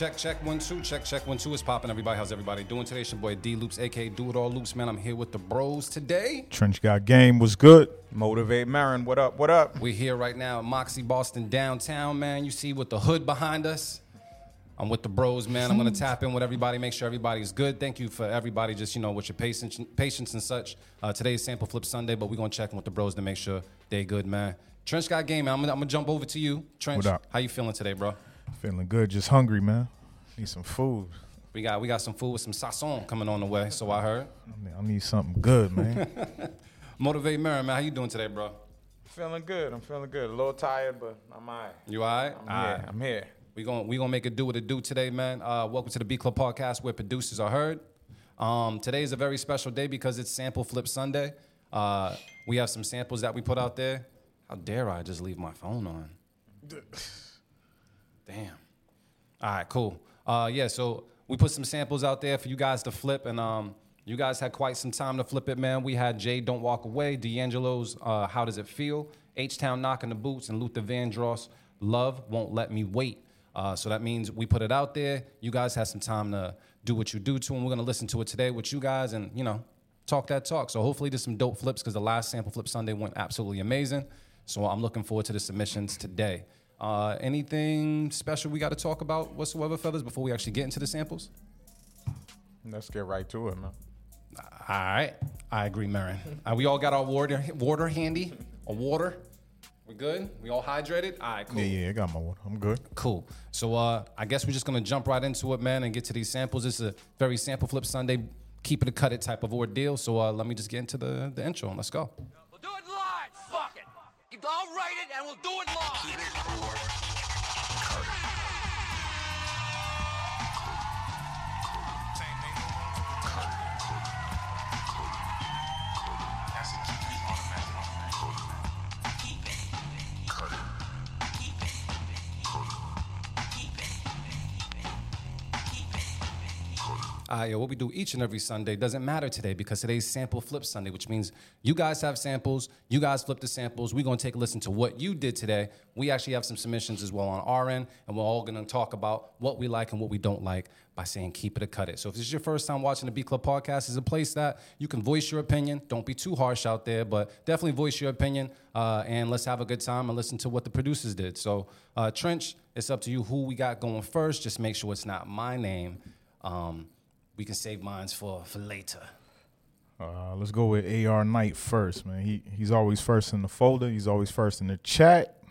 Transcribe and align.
Check, 0.00 0.16
check, 0.16 0.42
one, 0.46 0.58
two, 0.58 0.80
check, 0.80 1.04
check, 1.04 1.26
one, 1.26 1.36
two. 1.36 1.52
It's 1.52 1.62
popping, 1.62 1.90
everybody. 1.90 2.16
How's 2.16 2.32
everybody 2.32 2.64
doing 2.64 2.86
today? 2.86 3.02
It's 3.02 3.12
your 3.12 3.20
boy 3.20 3.34
D 3.34 3.54
Loops, 3.54 3.78
aka 3.78 4.08
Do 4.08 4.30
It 4.30 4.34
All 4.34 4.50
Loops, 4.50 4.74
man. 4.74 4.88
I'm 4.88 4.96
here 4.96 5.14
with 5.14 5.30
the 5.30 5.36
bros 5.38 5.90
today. 5.90 6.46
Trench 6.48 6.80
got 6.80 7.04
game 7.04 7.38
was 7.38 7.54
good. 7.54 7.90
Motivate 8.10 8.66
Merren, 8.66 9.04
what 9.04 9.18
up? 9.18 9.38
What 9.38 9.50
up? 9.50 9.78
We're 9.78 9.92
here 9.92 10.16
right 10.16 10.34
now 10.34 10.60
at 10.60 10.64
Moxy 10.64 11.02
Boston 11.02 11.50
downtown, 11.50 12.18
man. 12.18 12.46
You 12.46 12.50
see 12.50 12.72
with 12.72 12.88
the 12.88 12.98
hood 12.98 13.26
behind 13.26 13.66
us. 13.66 14.00
I'm 14.78 14.88
with 14.88 15.02
the 15.02 15.10
bros, 15.10 15.46
man. 15.46 15.70
I'm 15.70 15.76
gonna 15.76 15.90
tap 15.90 16.22
in 16.22 16.32
with 16.32 16.42
everybody, 16.42 16.78
make 16.78 16.94
sure 16.94 17.04
everybody's 17.04 17.52
good. 17.52 17.78
Thank 17.78 18.00
you 18.00 18.08
for 18.08 18.24
everybody, 18.24 18.74
just 18.74 18.96
you 18.96 19.02
know, 19.02 19.12
with 19.12 19.28
your 19.28 19.36
patience, 19.36 19.78
patience 19.96 20.32
and 20.32 20.42
such. 20.42 20.78
Uh, 21.02 21.12
today's 21.12 21.44
sample 21.44 21.66
flip 21.66 21.84
Sunday, 21.84 22.14
but 22.14 22.30
we're 22.30 22.36
gonna 22.36 22.48
check 22.48 22.70
in 22.70 22.76
with 22.76 22.86
the 22.86 22.90
bros 22.90 23.14
to 23.16 23.20
make 23.20 23.36
sure 23.36 23.60
they 23.90 24.04
good, 24.04 24.24
man. 24.24 24.54
Trench 24.86 25.10
got 25.10 25.26
game, 25.26 25.44
man. 25.44 25.52
I'm 25.52 25.60
gonna, 25.60 25.72
I'm 25.72 25.78
gonna 25.78 25.90
jump 25.90 26.08
over 26.08 26.24
to 26.24 26.38
you, 26.38 26.64
Trench. 26.78 27.04
What 27.04 27.12
up? 27.16 27.26
How 27.28 27.38
you 27.38 27.50
feeling 27.50 27.74
today, 27.74 27.92
bro? 27.92 28.14
Feeling 28.60 28.88
good, 28.88 29.10
just 29.10 29.28
hungry, 29.28 29.60
man. 29.60 29.88
Need 30.40 30.48
some 30.48 30.62
food. 30.62 31.06
We 31.52 31.60
got 31.60 31.82
we 31.82 31.86
got 31.86 32.00
some 32.00 32.14
food 32.14 32.30
with 32.30 32.40
some 32.40 32.54
sazon 32.54 33.06
coming 33.06 33.28
on 33.28 33.40
the 33.40 33.44
way, 33.44 33.68
so 33.68 33.90
I 33.90 34.00
heard. 34.00 34.26
I, 34.46 34.64
mean, 34.64 34.74
I 34.74 34.80
need 34.80 35.02
something 35.02 35.38
good, 35.38 35.70
man. 35.76 36.08
Motivate 36.98 37.38
Mary, 37.38 37.62
man. 37.62 37.76
How 37.76 37.82
you 37.82 37.90
doing 37.90 38.08
today, 38.08 38.26
bro? 38.26 38.52
Feeling 39.04 39.42
good. 39.44 39.70
I'm 39.70 39.82
feeling 39.82 40.08
good. 40.08 40.30
A 40.30 40.32
little 40.32 40.54
tired, 40.54 40.98
but 40.98 41.18
I'm 41.30 41.46
all 41.46 41.58
right. 41.58 41.72
You 41.86 42.02
all 42.02 42.08
right? 42.08 42.34
I'm 42.40 42.48
All 42.48 42.64
here. 42.64 42.74
right. 42.74 42.84
I'm 42.88 43.00
here. 43.02 43.26
We 43.54 43.64
gonna 43.64 43.82
we 43.82 43.98
gonna 43.98 44.08
make 44.08 44.24
it 44.24 44.34
do 44.34 44.46
what 44.46 44.56
it 44.56 44.66
do 44.66 44.80
today, 44.80 45.10
man. 45.10 45.42
Uh, 45.42 45.66
welcome 45.66 45.92
to 45.92 45.98
the 45.98 46.06
Beat 46.06 46.20
Club 46.20 46.36
Podcast, 46.36 46.82
where 46.82 46.94
producers 46.94 47.38
are 47.38 47.50
heard. 47.50 47.80
Um, 48.38 48.80
today 48.80 49.02
is 49.02 49.12
a 49.12 49.16
very 49.16 49.36
special 49.36 49.70
day 49.70 49.88
because 49.88 50.18
it's 50.18 50.30
Sample 50.30 50.64
Flip 50.64 50.88
Sunday. 50.88 51.34
Uh, 51.70 52.16
we 52.46 52.56
have 52.56 52.70
some 52.70 52.82
samples 52.82 53.20
that 53.20 53.34
we 53.34 53.42
put 53.42 53.58
out 53.58 53.76
there. 53.76 54.06
How 54.48 54.54
dare 54.54 54.88
I 54.88 55.02
just 55.02 55.20
leave 55.20 55.36
my 55.36 55.52
phone 55.52 55.86
on? 55.86 56.08
Damn. 58.26 58.54
All 59.42 59.50
right, 59.50 59.68
cool. 59.68 60.00
Uh, 60.30 60.46
yeah, 60.46 60.68
so 60.68 61.02
we 61.26 61.36
put 61.36 61.50
some 61.50 61.64
samples 61.64 62.04
out 62.04 62.20
there 62.20 62.38
for 62.38 62.48
you 62.48 62.54
guys 62.54 62.84
to 62.84 62.92
flip, 62.92 63.26
and 63.26 63.40
um, 63.40 63.74
you 64.04 64.16
guys 64.16 64.38
had 64.38 64.52
quite 64.52 64.76
some 64.76 64.92
time 64.92 65.16
to 65.16 65.24
flip 65.24 65.48
it, 65.48 65.58
man. 65.58 65.82
We 65.82 65.96
had 65.96 66.20
Jade 66.20 66.44
Don't 66.44 66.60
Walk 66.62 66.84
Away, 66.84 67.16
D'Angelo's 67.16 67.96
uh, 68.00 68.28
How 68.28 68.44
Does 68.44 68.56
It 68.56 68.68
Feel, 68.68 69.08
H 69.36 69.58
Town 69.58 69.82
Knocking 69.82 70.08
the 70.08 70.14
Boots, 70.14 70.48
and 70.48 70.62
Luther 70.62 70.82
Vandross 70.82 71.48
Love 71.80 72.22
Won't 72.28 72.54
Let 72.54 72.70
Me 72.70 72.84
Wait. 72.84 73.24
Uh, 73.56 73.74
so 73.74 73.88
that 73.88 74.02
means 74.02 74.30
we 74.30 74.46
put 74.46 74.62
it 74.62 74.70
out 74.70 74.94
there. 74.94 75.24
You 75.40 75.50
guys 75.50 75.74
had 75.74 75.88
some 75.88 76.00
time 76.00 76.30
to 76.30 76.54
do 76.84 76.94
what 76.94 77.12
you 77.12 77.18
do 77.18 77.40
to, 77.40 77.54
and 77.56 77.64
we're 77.64 77.70
gonna 77.70 77.82
listen 77.82 78.06
to 78.06 78.20
it 78.20 78.28
today 78.28 78.52
with 78.52 78.72
you 78.72 78.78
guys, 78.78 79.14
and 79.14 79.32
you 79.34 79.42
know, 79.42 79.64
talk 80.06 80.28
that 80.28 80.44
talk. 80.44 80.70
So 80.70 80.80
hopefully 80.80 81.10
there's 81.10 81.24
some 81.24 81.38
dope 81.38 81.58
flips 81.58 81.82
because 81.82 81.94
the 81.94 82.00
last 82.00 82.30
sample 82.30 82.52
flip 82.52 82.68
Sunday 82.68 82.92
went 82.92 83.14
absolutely 83.16 83.58
amazing. 83.58 84.06
So 84.46 84.64
I'm 84.64 84.80
looking 84.80 85.02
forward 85.02 85.26
to 85.26 85.32
the 85.32 85.40
submissions 85.40 85.96
today. 85.96 86.44
Uh, 86.80 87.16
anything 87.20 88.10
special 88.10 88.50
we 88.50 88.58
got 88.58 88.70
to 88.70 88.76
talk 88.76 89.02
about 89.02 89.34
whatsoever, 89.34 89.76
fellas, 89.76 90.02
before 90.02 90.24
we 90.24 90.32
actually 90.32 90.52
get 90.52 90.64
into 90.64 90.80
the 90.80 90.86
samples? 90.86 91.28
Let's 92.64 92.88
get 92.88 93.04
right 93.04 93.28
to 93.28 93.48
it, 93.48 93.58
man. 93.58 93.70
All 94.68 94.76
right, 94.76 95.14
I 95.50 95.66
agree, 95.66 95.86
Merren. 95.88 96.18
Uh, 96.46 96.54
we 96.54 96.64
all 96.66 96.78
got 96.78 96.92
our 96.92 97.02
water, 97.02 97.44
water 97.54 97.88
handy, 97.88 98.32
a 98.66 98.72
water. 98.72 99.18
We 99.86 99.94
good? 99.94 100.30
We 100.40 100.50
all 100.50 100.62
hydrated? 100.62 101.16
All 101.20 101.34
right, 101.34 101.48
cool. 101.48 101.60
yeah, 101.60 101.80
yeah, 101.80 101.88
I 101.88 101.92
got 101.92 102.14
my 102.14 102.20
water. 102.20 102.40
I'm 102.46 102.58
good. 102.58 102.78
Cool. 102.94 103.26
So 103.50 103.74
uh, 103.74 104.04
I 104.16 104.24
guess 104.24 104.46
we're 104.46 104.52
just 104.52 104.64
gonna 104.64 104.80
jump 104.80 105.08
right 105.08 105.22
into 105.22 105.52
it, 105.52 105.60
man, 105.60 105.82
and 105.82 105.92
get 105.92 106.04
to 106.04 106.12
these 106.12 106.30
samples. 106.30 106.64
It's 106.64 106.80
a 106.80 106.94
very 107.18 107.36
sample 107.36 107.66
flip 107.66 107.84
Sunday, 107.84 108.22
keep 108.62 108.82
it 108.82 108.88
or 108.88 108.92
cut 108.92 109.12
it 109.12 109.20
type 109.20 109.42
of 109.42 109.52
ordeal. 109.52 109.96
So 109.96 110.20
uh, 110.20 110.32
let 110.32 110.46
me 110.46 110.54
just 110.54 110.70
get 110.70 110.78
into 110.78 110.96
the, 110.96 111.32
the 111.34 111.44
intro 111.44 111.68
and 111.68 111.76
let's 111.76 111.90
go. 111.90 112.10
I'll 114.48 114.74
write 114.74 114.96
it 115.02 115.08
and 115.16 115.26
we'll 115.26 115.36
do 115.42 115.50
it 115.60 115.68
live. 115.74 116.79
Uh, 137.30 137.46
yeah, 137.48 137.54
what 137.54 137.68
we 137.68 137.76
do 137.76 137.92
each 137.94 138.14
and 138.14 138.24
every 138.24 138.40
Sunday 138.40 138.74
doesn't 138.74 139.04
matter 139.04 139.28
today 139.28 139.54
because 139.54 139.80
today's 139.80 140.04
sample 140.04 140.40
flip 140.40 140.64
Sunday, 140.64 140.90
which 140.90 141.08
means 141.08 141.30
you 141.62 141.76
guys 141.76 142.00
have 142.00 142.18
samples, 142.18 142.68
you 142.88 142.98
guys 142.98 143.22
flip 143.22 143.38
the 143.38 143.46
samples. 143.46 143.94
We're 143.94 144.02
gonna 144.02 144.16
take 144.16 144.34
a 144.34 144.38
listen 144.38 144.58
to 144.62 144.70
what 144.72 144.98
you 144.98 145.14
did 145.14 145.36
today. 145.36 145.68
We 145.94 146.10
actually 146.10 146.32
have 146.32 146.44
some 146.44 146.56
submissions 146.56 147.04
as 147.04 147.12
well 147.12 147.28
on 147.28 147.40
our 147.42 147.70
end, 147.70 147.86
and 148.08 148.16
we're 148.16 148.24
all 148.24 148.42
gonna 148.42 148.64
talk 148.64 148.94
about 148.94 149.34
what 149.38 149.58
we 149.58 149.68
like 149.68 149.92
and 149.92 150.00
what 150.00 150.10
we 150.10 150.18
don't 150.18 150.42
like 150.42 150.70
by 150.96 151.04
saying 151.04 151.30
keep 151.30 151.56
it 151.56 151.62
or 151.62 151.68
cut 151.68 151.88
it. 151.88 152.00
So 152.00 152.08
if 152.08 152.16
this 152.16 152.24
is 152.24 152.32
your 152.32 152.40
first 152.40 152.66
time 152.66 152.82
watching 152.82 153.06
the 153.06 153.12
Beat 153.12 153.26
Club 153.26 153.44
podcast, 153.44 153.88
is 153.88 153.96
a 153.96 154.02
place 154.02 154.34
that 154.34 154.58
you 154.78 154.88
can 154.88 155.00
voice 155.00 155.30
your 155.30 155.40
opinion. 155.40 155.82
Don't 155.86 156.04
be 156.04 156.14
too 156.14 156.34
harsh 156.34 156.66
out 156.66 156.84
there, 156.84 157.04
but 157.04 157.30
definitely 157.44 157.72
voice 157.72 158.00
your 158.00 158.10
opinion 158.10 158.50
uh, 158.74 159.04
and 159.06 159.30
let's 159.30 159.44
have 159.44 159.60
a 159.60 159.64
good 159.64 159.80
time 159.80 160.10
and 160.10 160.16
listen 160.16 160.36
to 160.38 160.48
what 160.48 160.64
the 160.64 160.70
producers 160.70 161.14
did. 161.14 161.38
So 161.38 161.68
uh, 161.96 162.10
Trench, 162.10 162.56
it's 162.74 162.90
up 162.90 163.00
to 163.02 163.10
you 163.12 163.22
who 163.22 163.44
we 163.44 163.54
got 163.54 163.78
going 163.78 164.02
first. 164.02 164.42
Just 164.42 164.58
make 164.58 164.74
sure 164.74 164.92
it's 164.92 165.06
not 165.06 165.28
my 165.28 165.56
name. 165.56 165.98
Um, 166.42 166.88
we 167.40 167.44
can 167.46 167.54
save 167.54 167.80
mines 167.80 168.12
for 168.12 168.44
for 168.44 168.58
later. 168.58 169.00
Uh, 169.98 170.34
let's 170.36 170.50
go 170.50 170.66
with 170.66 170.84
AR 171.06 171.24
Knight 171.24 171.56
first, 171.56 172.04
man. 172.04 172.20
He 172.20 172.42
he's 172.54 172.70
always 172.70 173.00
first 173.00 173.32
in 173.32 173.40
the 173.40 173.48
folder. 173.48 173.88
He's 173.88 174.06
always 174.06 174.30
first 174.30 174.60
in 174.60 174.66
the 174.66 174.76
chat. 174.76 175.42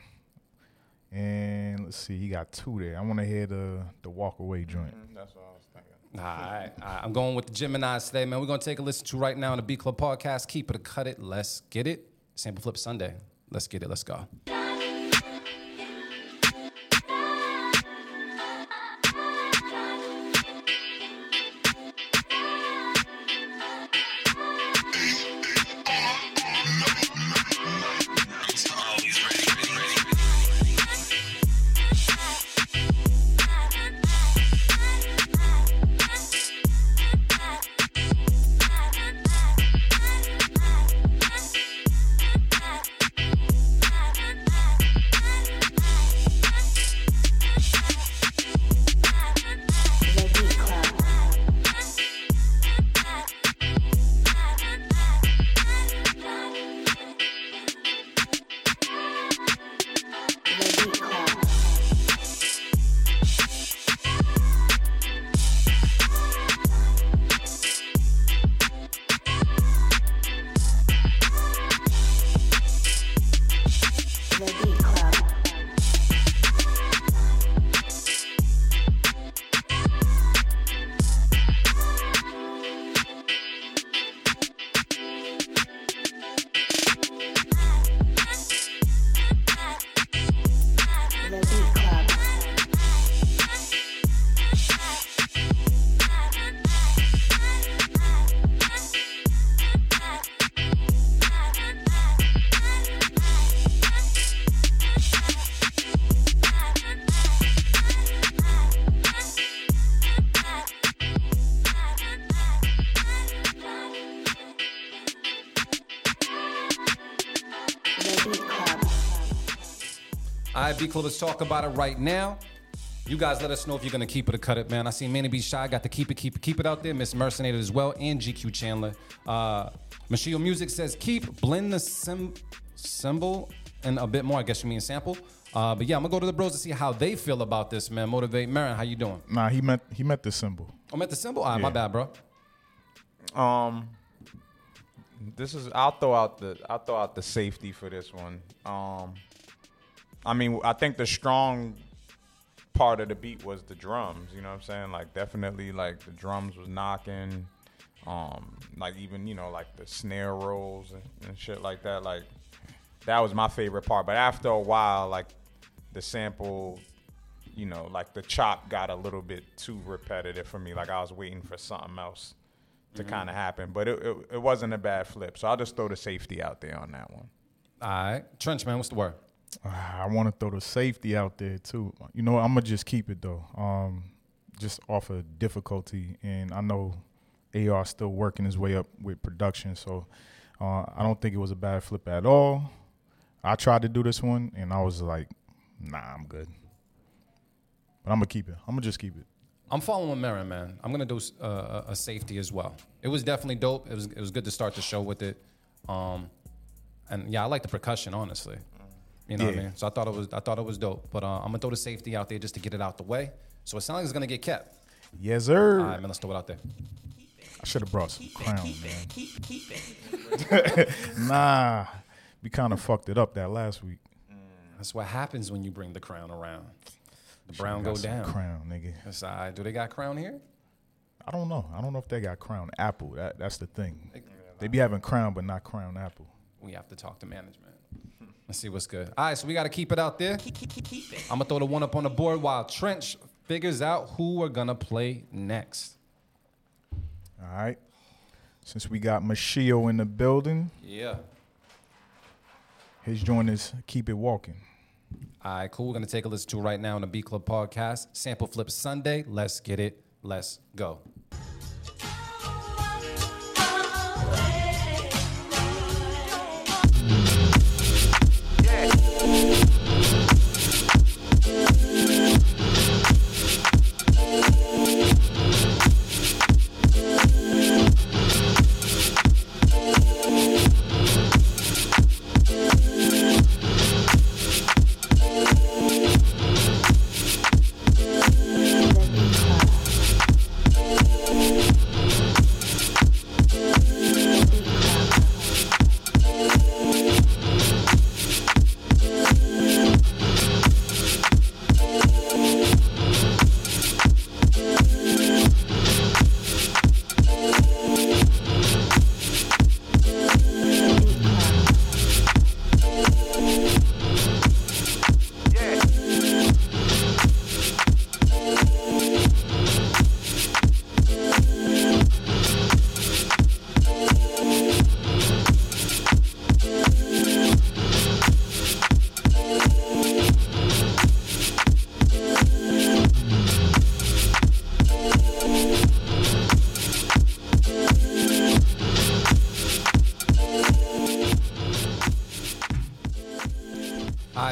And 1.12 1.86
let's 1.86 1.98
see, 1.98 2.16
he 2.16 2.30
got 2.30 2.52
two 2.52 2.78
there. 2.80 2.96
I 2.96 3.02
want 3.02 3.18
to 3.18 3.26
hear 3.26 3.48
the 3.48 3.82
the 4.04 4.10
walk 4.12 4.38
away 4.38 4.66
joint. 4.66 4.94
That's 5.16 5.34
what 5.34 5.46
I 5.46 5.54
was 5.56 5.66
thinking. 5.74 6.20
All 6.20 6.24
right, 6.24 6.72
all 6.80 6.88
right. 6.88 7.04
I'm 7.04 7.12
going 7.12 7.34
with 7.34 7.48
the 7.48 7.54
Gemini's 7.54 8.06
today, 8.06 8.26
man. 8.26 8.40
We're 8.40 8.46
gonna 8.46 8.62
take 8.62 8.78
a 8.78 8.84
listen 8.84 9.08
to 9.08 9.18
right 9.18 9.36
now 9.36 9.54
on 9.54 9.58
the 9.58 9.64
Beat 9.64 9.80
Club 9.80 9.98
podcast. 9.98 10.48
Keep 10.48 10.70
it 10.70 10.84
cut 10.84 11.08
it. 11.08 11.20
Let's 11.20 11.64
get 11.72 11.88
it. 11.88 12.08
Sample 12.36 12.62
Flip 12.62 12.78
Sunday. 12.78 13.16
Let's 13.50 13.68
get 13.68 13.82
it. 13.82 13.90
Let's 13.90 14.04
go. 14.04 14.28
Beat 120.80 120.92
Club, 120.92 121.04
let's 121.04 121.20
talk 121.20 121.42
about 121.42 121.66
it 121.66 121.70
right 121.70 122.00
now. 122.00 122.38
You 123.06 123.18
guys 123.18 123.42
let 123.42 123.52
us 123.52 123.68
know 123.68 123.76
if 123.76 123.84
you're 123.84 123.92
gonna 123.92 124.06
keep 124.06 124.30
it 124.30 124.36
or 124.36 124.38
cut 124.38 124.58
it, 124.58 124.70
man. 124.70 124.88
I 124.88 124.92
see 124.92 125.08
Manny 125.10 125.28
B 125.28 125.42
Shy 125.42 125.68
got 125.68 125.84
the 125.84 125.90
keep 125.90 126.10
it, 126.10 126.16
keep 126.16 126.38
it, 126.38 126.42
keep 126.42 126.60
it 126.60 126.66
out 126.66 126.84
there. 126.84 126.94
Miss 126.94 127.14
Mercenator 127.14 127.58
as 127.58 127.70
well, 127.70 127.94
and 128.00 128.22
GQ 128.22 128.54
Chandler. 128.54 128.94
Uh 129.28 129.72
Machio 130.10 130.40
Music 130.40 130.70
says 130.70 130.96
keep 130.98 131.42
blend 131.42 131.74
the 131.74 131.80
sim- 131.80 132.34
symbol 132.76 133.50
and 133.84 134.00
a 134.00 134.08
bit 134.08 134.24
more. 134.24 134.40
I 134.40 134.44
guess 134.44 134.64
you 134.64 134.70
mean 134.70 134.80
sample. 134.80 135.18
Uh, 135.54 135.76
but 135.76 135.88
yeah, 135.88 135.98
I'm 135.98 136.04
gonna 136.04 136.12
go 136.12 136.20
to 136.20 136.26
the 136.26 136.34
bros 136.34 136.52
to 136.54 136.58
see 136.58 136.72
how 136.72 136.94
they 136.94 137.16
feel 137.16 137.42
about 137.42 137.70
this, 137.70 137.92
man. 137.92 138.08
Motivate 138.10 138.48
Merren, 138.48 138.76
how 138.76 138.84
you 138.84 138.96
doing? 138.96 139.22
Nah, 139.30 139.50
he 139.50 139.62
meant 139.62 139.82
he 139.94 140.04
meant 140.04 140.24
the 140.24 140.32
symbol. 140.32 140.74
I'm 140.94 141.02
at 141.02 141.10
the 141.10 141.16
symbol. 141.16 141.42
All 141.44 141.52
right, 141.52 141.62
my 141.62 141.72
bad, 141.72 141.92
bro. 141.92 142.10
Um, 143.34 143.90
this 145.36 145.56
is 145.56 145.70
I'll 145.74 145.92
throw 145.92 146.14
out 146.14 146.38
the 146.38 146.58
I'll 146.70 146.80
throw 146.80 146.96
out 146.96 147.16
the 147.16 147.22
safety 147.24 147.72
for 147.72 147.90
this 147.90 148.14
one. 148.14 148.42
Um, 148.66 149.16
I 150.26 150.34
mean 150.34 150.60
I 150.64 150.74
think 150.74 150.98
the 150.98 151.06
strong 151.06 151.76
part 152.74 153.02
of 153.02 153.10
the 153.10 153.16
beat 153.16 153.44
was 153.44 153.62
the 153.64 153.76
drums. 153.76 154.30
You 154.34 154.42
know 154.42 154.50
what 154.50 154.56
I'm 154.56 154.62
saying? 154.62 154.92
Like 154.92 155.14
definitely 155.14 155.72
like 155.72 156.00
the 156.00 156.12
drums 156.12 156.56
was 156.56 156.68
knocking. 156.68 157.46
Um, 158.08 158.58
like 158.78 158.96
even 158.98 159.28
you 159.28 159.36
know 159.36 159.50
like 159.50 159.76
the 159.76 159.86
snare 159.86 160.34
rolls 160.34 160.92
and, 160.92 161.04
and 161.28 161.38
shit 161.38 161.62
like 161.62 161.84
that. 161.84 162.04
Like 162.04 162.24
that 163.06 163.20
was 163.20 163.34
my 163.34 163.48
favorite 163.48 163.84
part. 163.84 164.06
But 164.06 164.16
after 164.16 164.48
a 164.48 164.60
while, 164.60 165.10
like 165.10 165.28
the 165.94 166.02
sample, 166.02 166.80
you 167.56 167.66
know, 167.66 167.90
like 167.92 168.14
the 168.14 168.22
chop 168.22 168.70
got 168.70 168.90
a 168.90 168.96
little 168.96 169.22
bit 169.22 169.44
too 169.58 169.80
repetitive 169.86 170.48
for 170.48 170.60
me. 170.60 170.74
Like 170.74 170.90
I 170.90 171.02
was 171.02 171.12
waiting 171.12 171.42
for 171.42 171.58
something 171.58 172.00
else 172.00 172.36
to 172.96 173.04
kind 173.04 173.30
of 173.30 173.36
happen. 173.36 173.72
But 173.74 173.88
it, 173.90 174.00
it 174.04 174.18
it 174.36 174.42
wasn't 174.42 174.74
a 174.74 174.78
bad 174.78 175.06
flip. 175.06 175.38
So 175.38 175.50
I'll 175.50 175.58
just 175.58 175.76
throw 175.76 175.90
the 175.90 175.98
safety 175.98 176.42
out 176.42 176.62
there 176.62 176.80
on 176.80 176.92
that 176.94 177.12
one. 177.12 177.28
All 177.82 177.90
right, 177.90 178.24
Trench, 178.40 178.66
man, 178.66 178.78
what's 178.78 178.90
the 178.90 178.96
word? 178.96 179.14
Ah, 179.66 180.04
I 180.04 180.08
want 180.08 180.28
to 180.28 180.32
throw 180.40 180.52
the 180.56 180.62
safety 180.62 181.16
out 181.18 181.38
there 181.38 181.58
too. 181.58 181.94
You 182.14 182.22
know, 182.22 182.38
I'm 182.38 182.50
gonna 182.54 182.62
just 182.62 182.86
keep 182.86 183.10
it 183.10 183.22
though. 183.22 183.46
Um, 183.58 184.04
just 184.60 184.80
off 184.88 185.10
of 185.10 185.40
difficulty, 185.40 186.18
and 186.22 186.54
I 186.54 186.62
know 186.62 186.94
AR 187.56 187.86
still 187.86 188.10
working 188.10 188.46
his 188.46 188.58
way 188.58 188.76
up 188.76 188.88
with 189.02 189.22
production, 189.24 189.76
so 189.76 190.06
uh, 190.62 190.84
I 190.96 191.00
don't 191.00 191.20
think 191.20 191.34
it 191.34 191.40
was 191.40 191.52
a 191.52 191.56
bad 191.56 191.84
flip 191.84 192.08
at 192.08 192.26
all. 192.26 192.70
I 193.44 193.56
tried 193.56 193.82
to 193.84 193.90
do 193.90 194.04
this 194.04 194.22
one, 194.22 194.52
and 194.56 194.72
I 194.74 194.82
was 194.82 195.02
like, 195.02 195.28
Nah, 195.82 195.98
I'm 196.16 196.26
good. 196.26 196.48
But 198.04 198.12
I'm 198.12 198.18
gonna 198.18 198.26
keep 198.28 198.50
it. 198.50 198.56
I'm 198.68 198.76
gonna 198.76 198.82
just 198.82 199.00
keep 199.00 199.16
it. 199.18 199.26
I'm 199.72 199.82
following 199.82 200.20
Merren, 200.20 200.48
man. 200.48 200.80
I'm 200.84 200.92
gonna 200.92 201.06
do 201.06 201.20
uh, 201.42 201.84
a 201.88 201.96
safety 201.96 202.38
as 202.38 202.52
well. 202.52 202.76
It 203.02 203.08
was 203.08 203.24
definitely 203.24 203.56
dope. 203.56 203.90
It 203.90 203.96
was 203.96 204.06
it 204.06 204.20
was 204.20 204.32
good 204.32 204.46
to 204.46 204.52
start 204.52 204.76
the 204.76 204.82
show 204.82 205.02
with 205.02 205.22
it. 205.22 205.42
Um, 205.88 206.30
and 207.10 207.32
yeah, 207.32 207.44
I 207.44 207.46
like 207.48 207.62
the 207.62 207.68
percussion, 207.68 208.14
honestly. 208.14 208.58
You 209.30 209.38
know 209.38 209.46
what 209.46 209.54
I 209.54 209.58
mean? 209.58 209.72
So 209.76 209.88
I 209.88 209.90
thought 209.92 210.08
it 210.08 210.14
was 210.14 210.28
I 210.34 210.40
thought 210.40 210.58
it 210.58 210.66
was 210.66 210.78
dope. 210.78 211.08
But 211.12 211.24
uh, 211.24 211.38
I'm 211.38 211.48
gonna 211.48 211.60
throw 211.60 211.70
the 211.70 211.78
safety 211.78 212.16
out 212.16 212.30
there 212.30 212.40
just 212.40 212.56
to 212.56 212.60
get 212.60 212.74
it 212.74 212.82
out 212.82 212.98
the 212.98 213.04
way. 213.04 213.32
So 213.64 213.78
it 213.78 213.82
sounds 213.82 213.98
like 213.98 214.04
it's 214.06 214.14
gonna 214.14 214.28
get 214.28 214.42
kept. 214.42 214.76
Yes, 215.20 215.46
sir. 215.46 215.80
All 215.80 215.86
right, 215.86 216.02
man. 216.02 216.10
Let's 216.10 216.20
throw 216.20 216.32
it 216.32 216.36
out 216.36 216.48
there. 216.48 216.58
I 217.62 217.66
should 217.66 217.82
have 217.82 217.92
brought 217.92 218.12
some 218.12 218.30
crown, 218.30 218.74
man. 218.82 220.88
nah, 221.28 221.86
we 222.42 222.50
kind 222.50 222.74
of 222.74 222.82
fucked 222.82 223.10
it 223.10 223.18
up 223.18 223.34
that 223.36 223.50
last 223.50 223.84
week. 223.84 224.00
That's 224.78 224.96
what 224.96 225.08
happens 225.08 225.52
when 225.52 225.64
you 225.64 225.72
bring 225.72 225.92
the 225.92 226.00
crown 226.00 226.32
around. 226.32 226.66
The 227.48 227.54
brown 227.54 227.84
Got 227.84 227.90
go 227.90 227.96
some 227.96 228.12
down. 228.12 228.26
Crown, 228.26 228.62
nigga. 228.70 228.94
That's 229.04 229.22
all 229.24 229.36
right. 229.36 229.54
Do 229.54 229.62
they 229.62 229.74
got 229.74 229.90
crown 229.90 230.16
here? 230.16 230.40
I 231.28 231.32
don't 231.32 231.50
know. 231.50 231.66
I 231.76 231.82
don't 231.82 231.92
know 231.92 232.00
if 232.00 232.08
they 232.08 232.22
got 232.22 232.40
crown 232.40 232.70
apple. 232.78 233.12
That 233.12 233.38
that's 233.38 233.58
the 233.58 233.68
thing. 233.68 234.10
They 234.60 234.68
be 234.68 234.78
having 234.78 235.02
crown, 235.02 235.34
but 235.34 235.44
not 235.44 235.64
crown 235.64 235.98
apple. 235.98 236.28
We 236.62 236.74
have 236.74 236.88
to 236.90 236.96
talk 236.96 237.20
to 237.20 237.26
management. 237.26 237.74
Let's 238.50 238.58
see 238.58 238.68
what's 238.70 238.88
good. 238.88 239.14
All 239.16 239.26
right, 239.26 239.38
so 239.38 239.46
we 239.46 239.54
got 239.54 239.62
to 239.64 239.70
keep 239.70 239.92
it 239.92 240.00
out 240.00 240.18
there. 240.18 240.36
I'm 241.30 241.38
gonna 241.38 241.46
throw 241.46 241.60
the 241.60 241.68
one 241.68 241.84
up 241.84 241.96
on 241.96 242.02
the 242.02 242.10
board 242.10 242.42
while 242.42 242.66
Trench 242.66 243.16
figures 243.44 243.80
out 243.80 244.10
who 244.18 244.38
we're 244.38 244.50
gonna 244.50 244.74
play 244.74 245.26
next. 245.32 245.98
All 247.40 247.48
right. 247.56 247.78
Since 248.66 248.90
we 248.90 248.98
got 248.98 249.22
Machio 249.22 249.88
in 249.88 249.98
the 249.98 250.06
building, 250.06 250.72
Yeah. 250.84 251.18
his 253.04 253.22
joint 253.22 253.52
is 253.52 253.72
Keep 253.86 254.10
It 254.10 254.14
Walking. 254.14 254.56
All 255.46 255.54
right, 255.60 255.72
cool. 255.72 255.90
We're 255.90 255.94
gonna 255.94 256.08
take 256.08 256.26
a 256.26 256.28
listen 256.28 256.50
to 256.50 256.58
it 256.58 256.64
right 256.64 256.80
now 256.80 256.96
on 256.96 257.02
the 257.02 257.08
Beat 257.08 257.26
Club 257.26 257.46
podcast. 257.46 258.08
Sample 258.14 258.48
Flip 258.48 258.72
Sunday. 258.72 259.26
Let's 259.28 259.60
get 259.60 259.80
it. 259.80 260.04
Let's 260.24 260.60
go. 260.76 261.00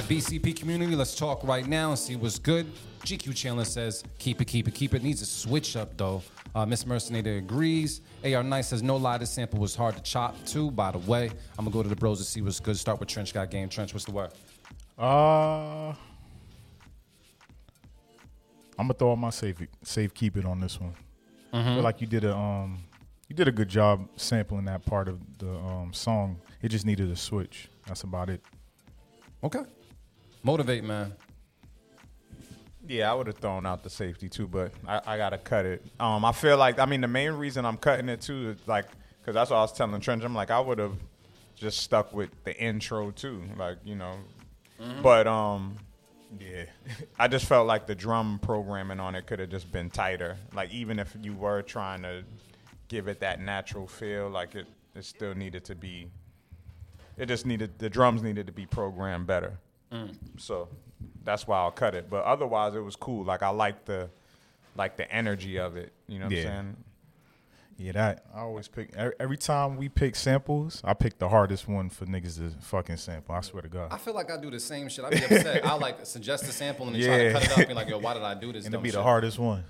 BCP 0.07 0.55
community, 0.55 0.95
let's 0.95 1.15
talk 1.15 1.43
right 1.43 1.67
now 1.67 1.89
and 1.89 1.99
see 1.99 2.15
what's 2.15 2.39
good. 2.39 2.65
GQ 3.01 3.35
Chandler 3.35 3.65
says, 3.65 4.03
keep 4.19 4.41
it, 4.41 4.45
keep 4.45 4.67
it, 4.67 4.73
keep 4.73 4.93
it. 4.93 5.03
Needs 5.03 5.21
a 5.21 5.25
switch 5.25 5.75
up, 5.75 5.97
though. 5.97 6.23
Uh, 6.55 6.65
Miss 6.65 6.85
Mercenator 6.85 7.37
agrees. 7.37 8.01
AR 8.23 8.41
Nice 8.41 8.69
says, 8.69 8.81
no 8.81 8.95
lie, 8.95 9.17
this 9.17 9.29
sample 9.31 9.59
was 9.59 9.75
hard 9.75 9.95
to 9.95 10.01
chop, 10.03 10.35
too. 10.45 10.71
By 10.71 10.91
the 10.91 10.97
way, 10.99 11.25
I'm 11.57 11.65
going 11.65 11.71
to 11.71 11.71
go 11.71 11.83
to 11.83 11.89
the 11.89 11.95
bros 11.95 12.19
and 12.19 12.25
see 12.25 12.41
what's 12.41 12.59
good. 12.59 12.77
Start 12.77 12.99
with 12.99 13.09
Trench 13.09 13.33
Got 13.33 13.51
Game. 13.51 13.67
Trench, 13.69 13.93
what's 13.93 14.05
the 14.05 14.11
word? 14.11 14.31
Uh 14.97 15.93
I'm 18.79 18.85
gonna 18.85 18.93
throw 18.93 19.11
out 19.11 19.19
my 19.19 19.29
safe 19.29 19.57
safe 19.83 20.11
keep 20.13 20.37
it 20.37 20.45
on 20.45 20.59
this 20.59 20.79
one. 20.81 20.93
I 21.53 21.63
feel 21.63 21.83
like 21.83 22.01
you 22.01 22.07
did 22.07 22.23
a 22.23 22.35
um 22.35 22.79
you 23.27 23.35
did 23.35 23.47
a 23.47 23.51
good 23.51 23.69
job 23.69 24.07
sampling 24.15 24.65
that 24.65 24.85
part 24.85 25.07
of 25.07 25.19
the 25.37 25.49
um 25.51 25.93
song. 25.93 26.39
It 26.63 26.69
just 26.69 26.85
needed 26.85 27.11
a 27.11 27.15
switch. 27.15 27.69
That's 27.85 28.01
about 28.03 28.29
it. 28.31 28.41
Okay. 29.43 29.59
Motivate, 30.47 30.85
man. 30.85 31.13
Yeah, 32.87 33.11
I 33.11 33.13
would 33.13 33.27
have 33.27 33.35
thrown 33.35 33.65
out 33.65 33.83
the 33.83 33.89
safety 33.89 34.29
too, 34.29 34.47
but 34.47 34.71
I, 34.87 35.01
I 35.05 35.17
gotta 35.17 35.37
cut 35.37 35.65
it. 35.65 35.85
Um, 35.99 36.23
I 36.23 36.31
feel 36.31 36.55
like 36.55 36.79
I 36.79 36.85
mean 36.85 37.01
the 37.01 37.07
main 37.09 37.31
reason 37.31 37.65
I'm 37.65 37.75
cutting 37.75 38.07
it 38.07 38.21
too 38.21 38.51
is 38.51 38.65
like 38.65 38.85
because 39.19 39.33
that's 39.33 39.49
what 39.49 39.57
I 39.57 39.61
was 39.61 39.73
telling 39.73 39.99
Trench. 39.99 40.23
I'm 40.23 40.33
like 40.33 40.49
I 40.49 40.61
would 40.61 40.79
have 40.79 40.95
just 41.57 41.79
stuck 41.79 42.13
with 42.13 42.29
the 42.45 42.57
intro 42.57 43.11
too, 43.11 43.43
like 43.57 43.79
you 43.83 43.95
know. 43.95 44.19
But 45.03 45.27
um, 45.27 45.75
yeah, 46.39 46.63
I 47.19 47.27
just 47.27 47.45
felt 47.45 47.67
like 47.67 47.85
the 47.85 47.95
drum 47.95 48.39
programming 48.41 49.01
on 49.01 49.15
it 49.15 49.27
could 49.27 49.39
have 49.39 49.49
just 49.49 49.69
been 49.73 49.89
tighter. 49.89 50.37
Like 50.53 50.71
even 50.71 50.97
if 50.97 51.13
you 51.21 51.33
were 51.33 51.61
trying 51.61 52.03
to 52.03 52.23
give 52.87 53.09
it 53.09 53.19
that 53.19 53.41
natural 53.41 53.85
feel, 53.85 54.29
like 54.29 54.55
it, 54.55 54.67
it 54.95 55.03
still 55.03 55.35
needed 55.35 55.65
to 55.65 55.75
be. 55.75 56.09
It 57.17 57.25
just 57.25 57.45
needed 57.45 57.79
the 57.79 57.89
drums 57.89 58.23
needed 58.23 58.47
to 58.47 58.53
be 58.53 58.65
programmed 58.65 59.27
better. 59.27 59.59
So 60.37 60.69
that's 61.23 61.47
why 61.47 61.57
I'll 61.59 61.71
cut 61.71 61.95
it. 61.95 62.09
But 62.09 62.23
otherwise, 62.23 62.75
it 62.75 62.79
was 62.81 62.95
cool. 62.95 63.23
Like 63.25 63.43
I 63.43 63.49
like 63.49 63.85
the, 63.85 64.09
like 64.75 64.97
the 64.97 65.11
energy 65.11 65.57
of 65.57 65.75
it. 65.77 65.91
You 66.07 66.19
know 66.19 66.25
what 66.25 66.33
Yeah. 66.33 66.39
I'm 66.39 66.45
saying? 66.45 66.77
Yeah, 67.79 67.91
that 67.91 68.25
I 68.33 68.39
always 68.39 68.67
pick 68.67 68.89
every, 68.95 69.13
every 69.19 69.37
time 69.37 69.77
we 69.77 69.87
pick 69.87 70.15
samples. 70.15 70.81
I 70.83 70.95
pick 70.95 71.19
the 71.19 71.29
hardest 71.29 71.67
one 71.67 71.89
for 71.89 72.07
niggas 72.07 72.37
to 72.39 72.49
fucking 72.65 72.97
sample. 72.97 73.35
I 73.35 73.41
swear 73.41 73.61
to 73.61 73.69
God. 73.69 73.93
I 73.93 73.97
feel 73.99 74.15
like 74.15 74.31
I 74.31 74.37
do 74.41 74.49
the 74.49 74.59
same 74.59 74.89
shit. 74.89 75.05
I 75.05 75.11
be 75.11 75.17
upset. 75.23 75.63
I 75.63 75.75
like 75.75 76.03
suggest 76.07 76.45
a 76.45 76.51
sample 76.51 76.87
and 76.87 76.95
then 76.95 77.03
try 77.03 77.17
to 77.25 77.31
cut 77.33 77.43
it 77.43 77.51
up 77.51 77.57
and 77.59 77.67
be 77.67 77.73
like, 77.75 77.87
yo, 77.87 77.99
why 77.99 78.15
did 78.15 78.23
I 78.23 78.33
do 78.33 78.51
this? 78.51 78.65
and 78.65 78.73
it'll 78.73 78.81
be 78.83 78.89
the 78.89 79.03
hardest 79.03 79.37
one. 79.37 79.63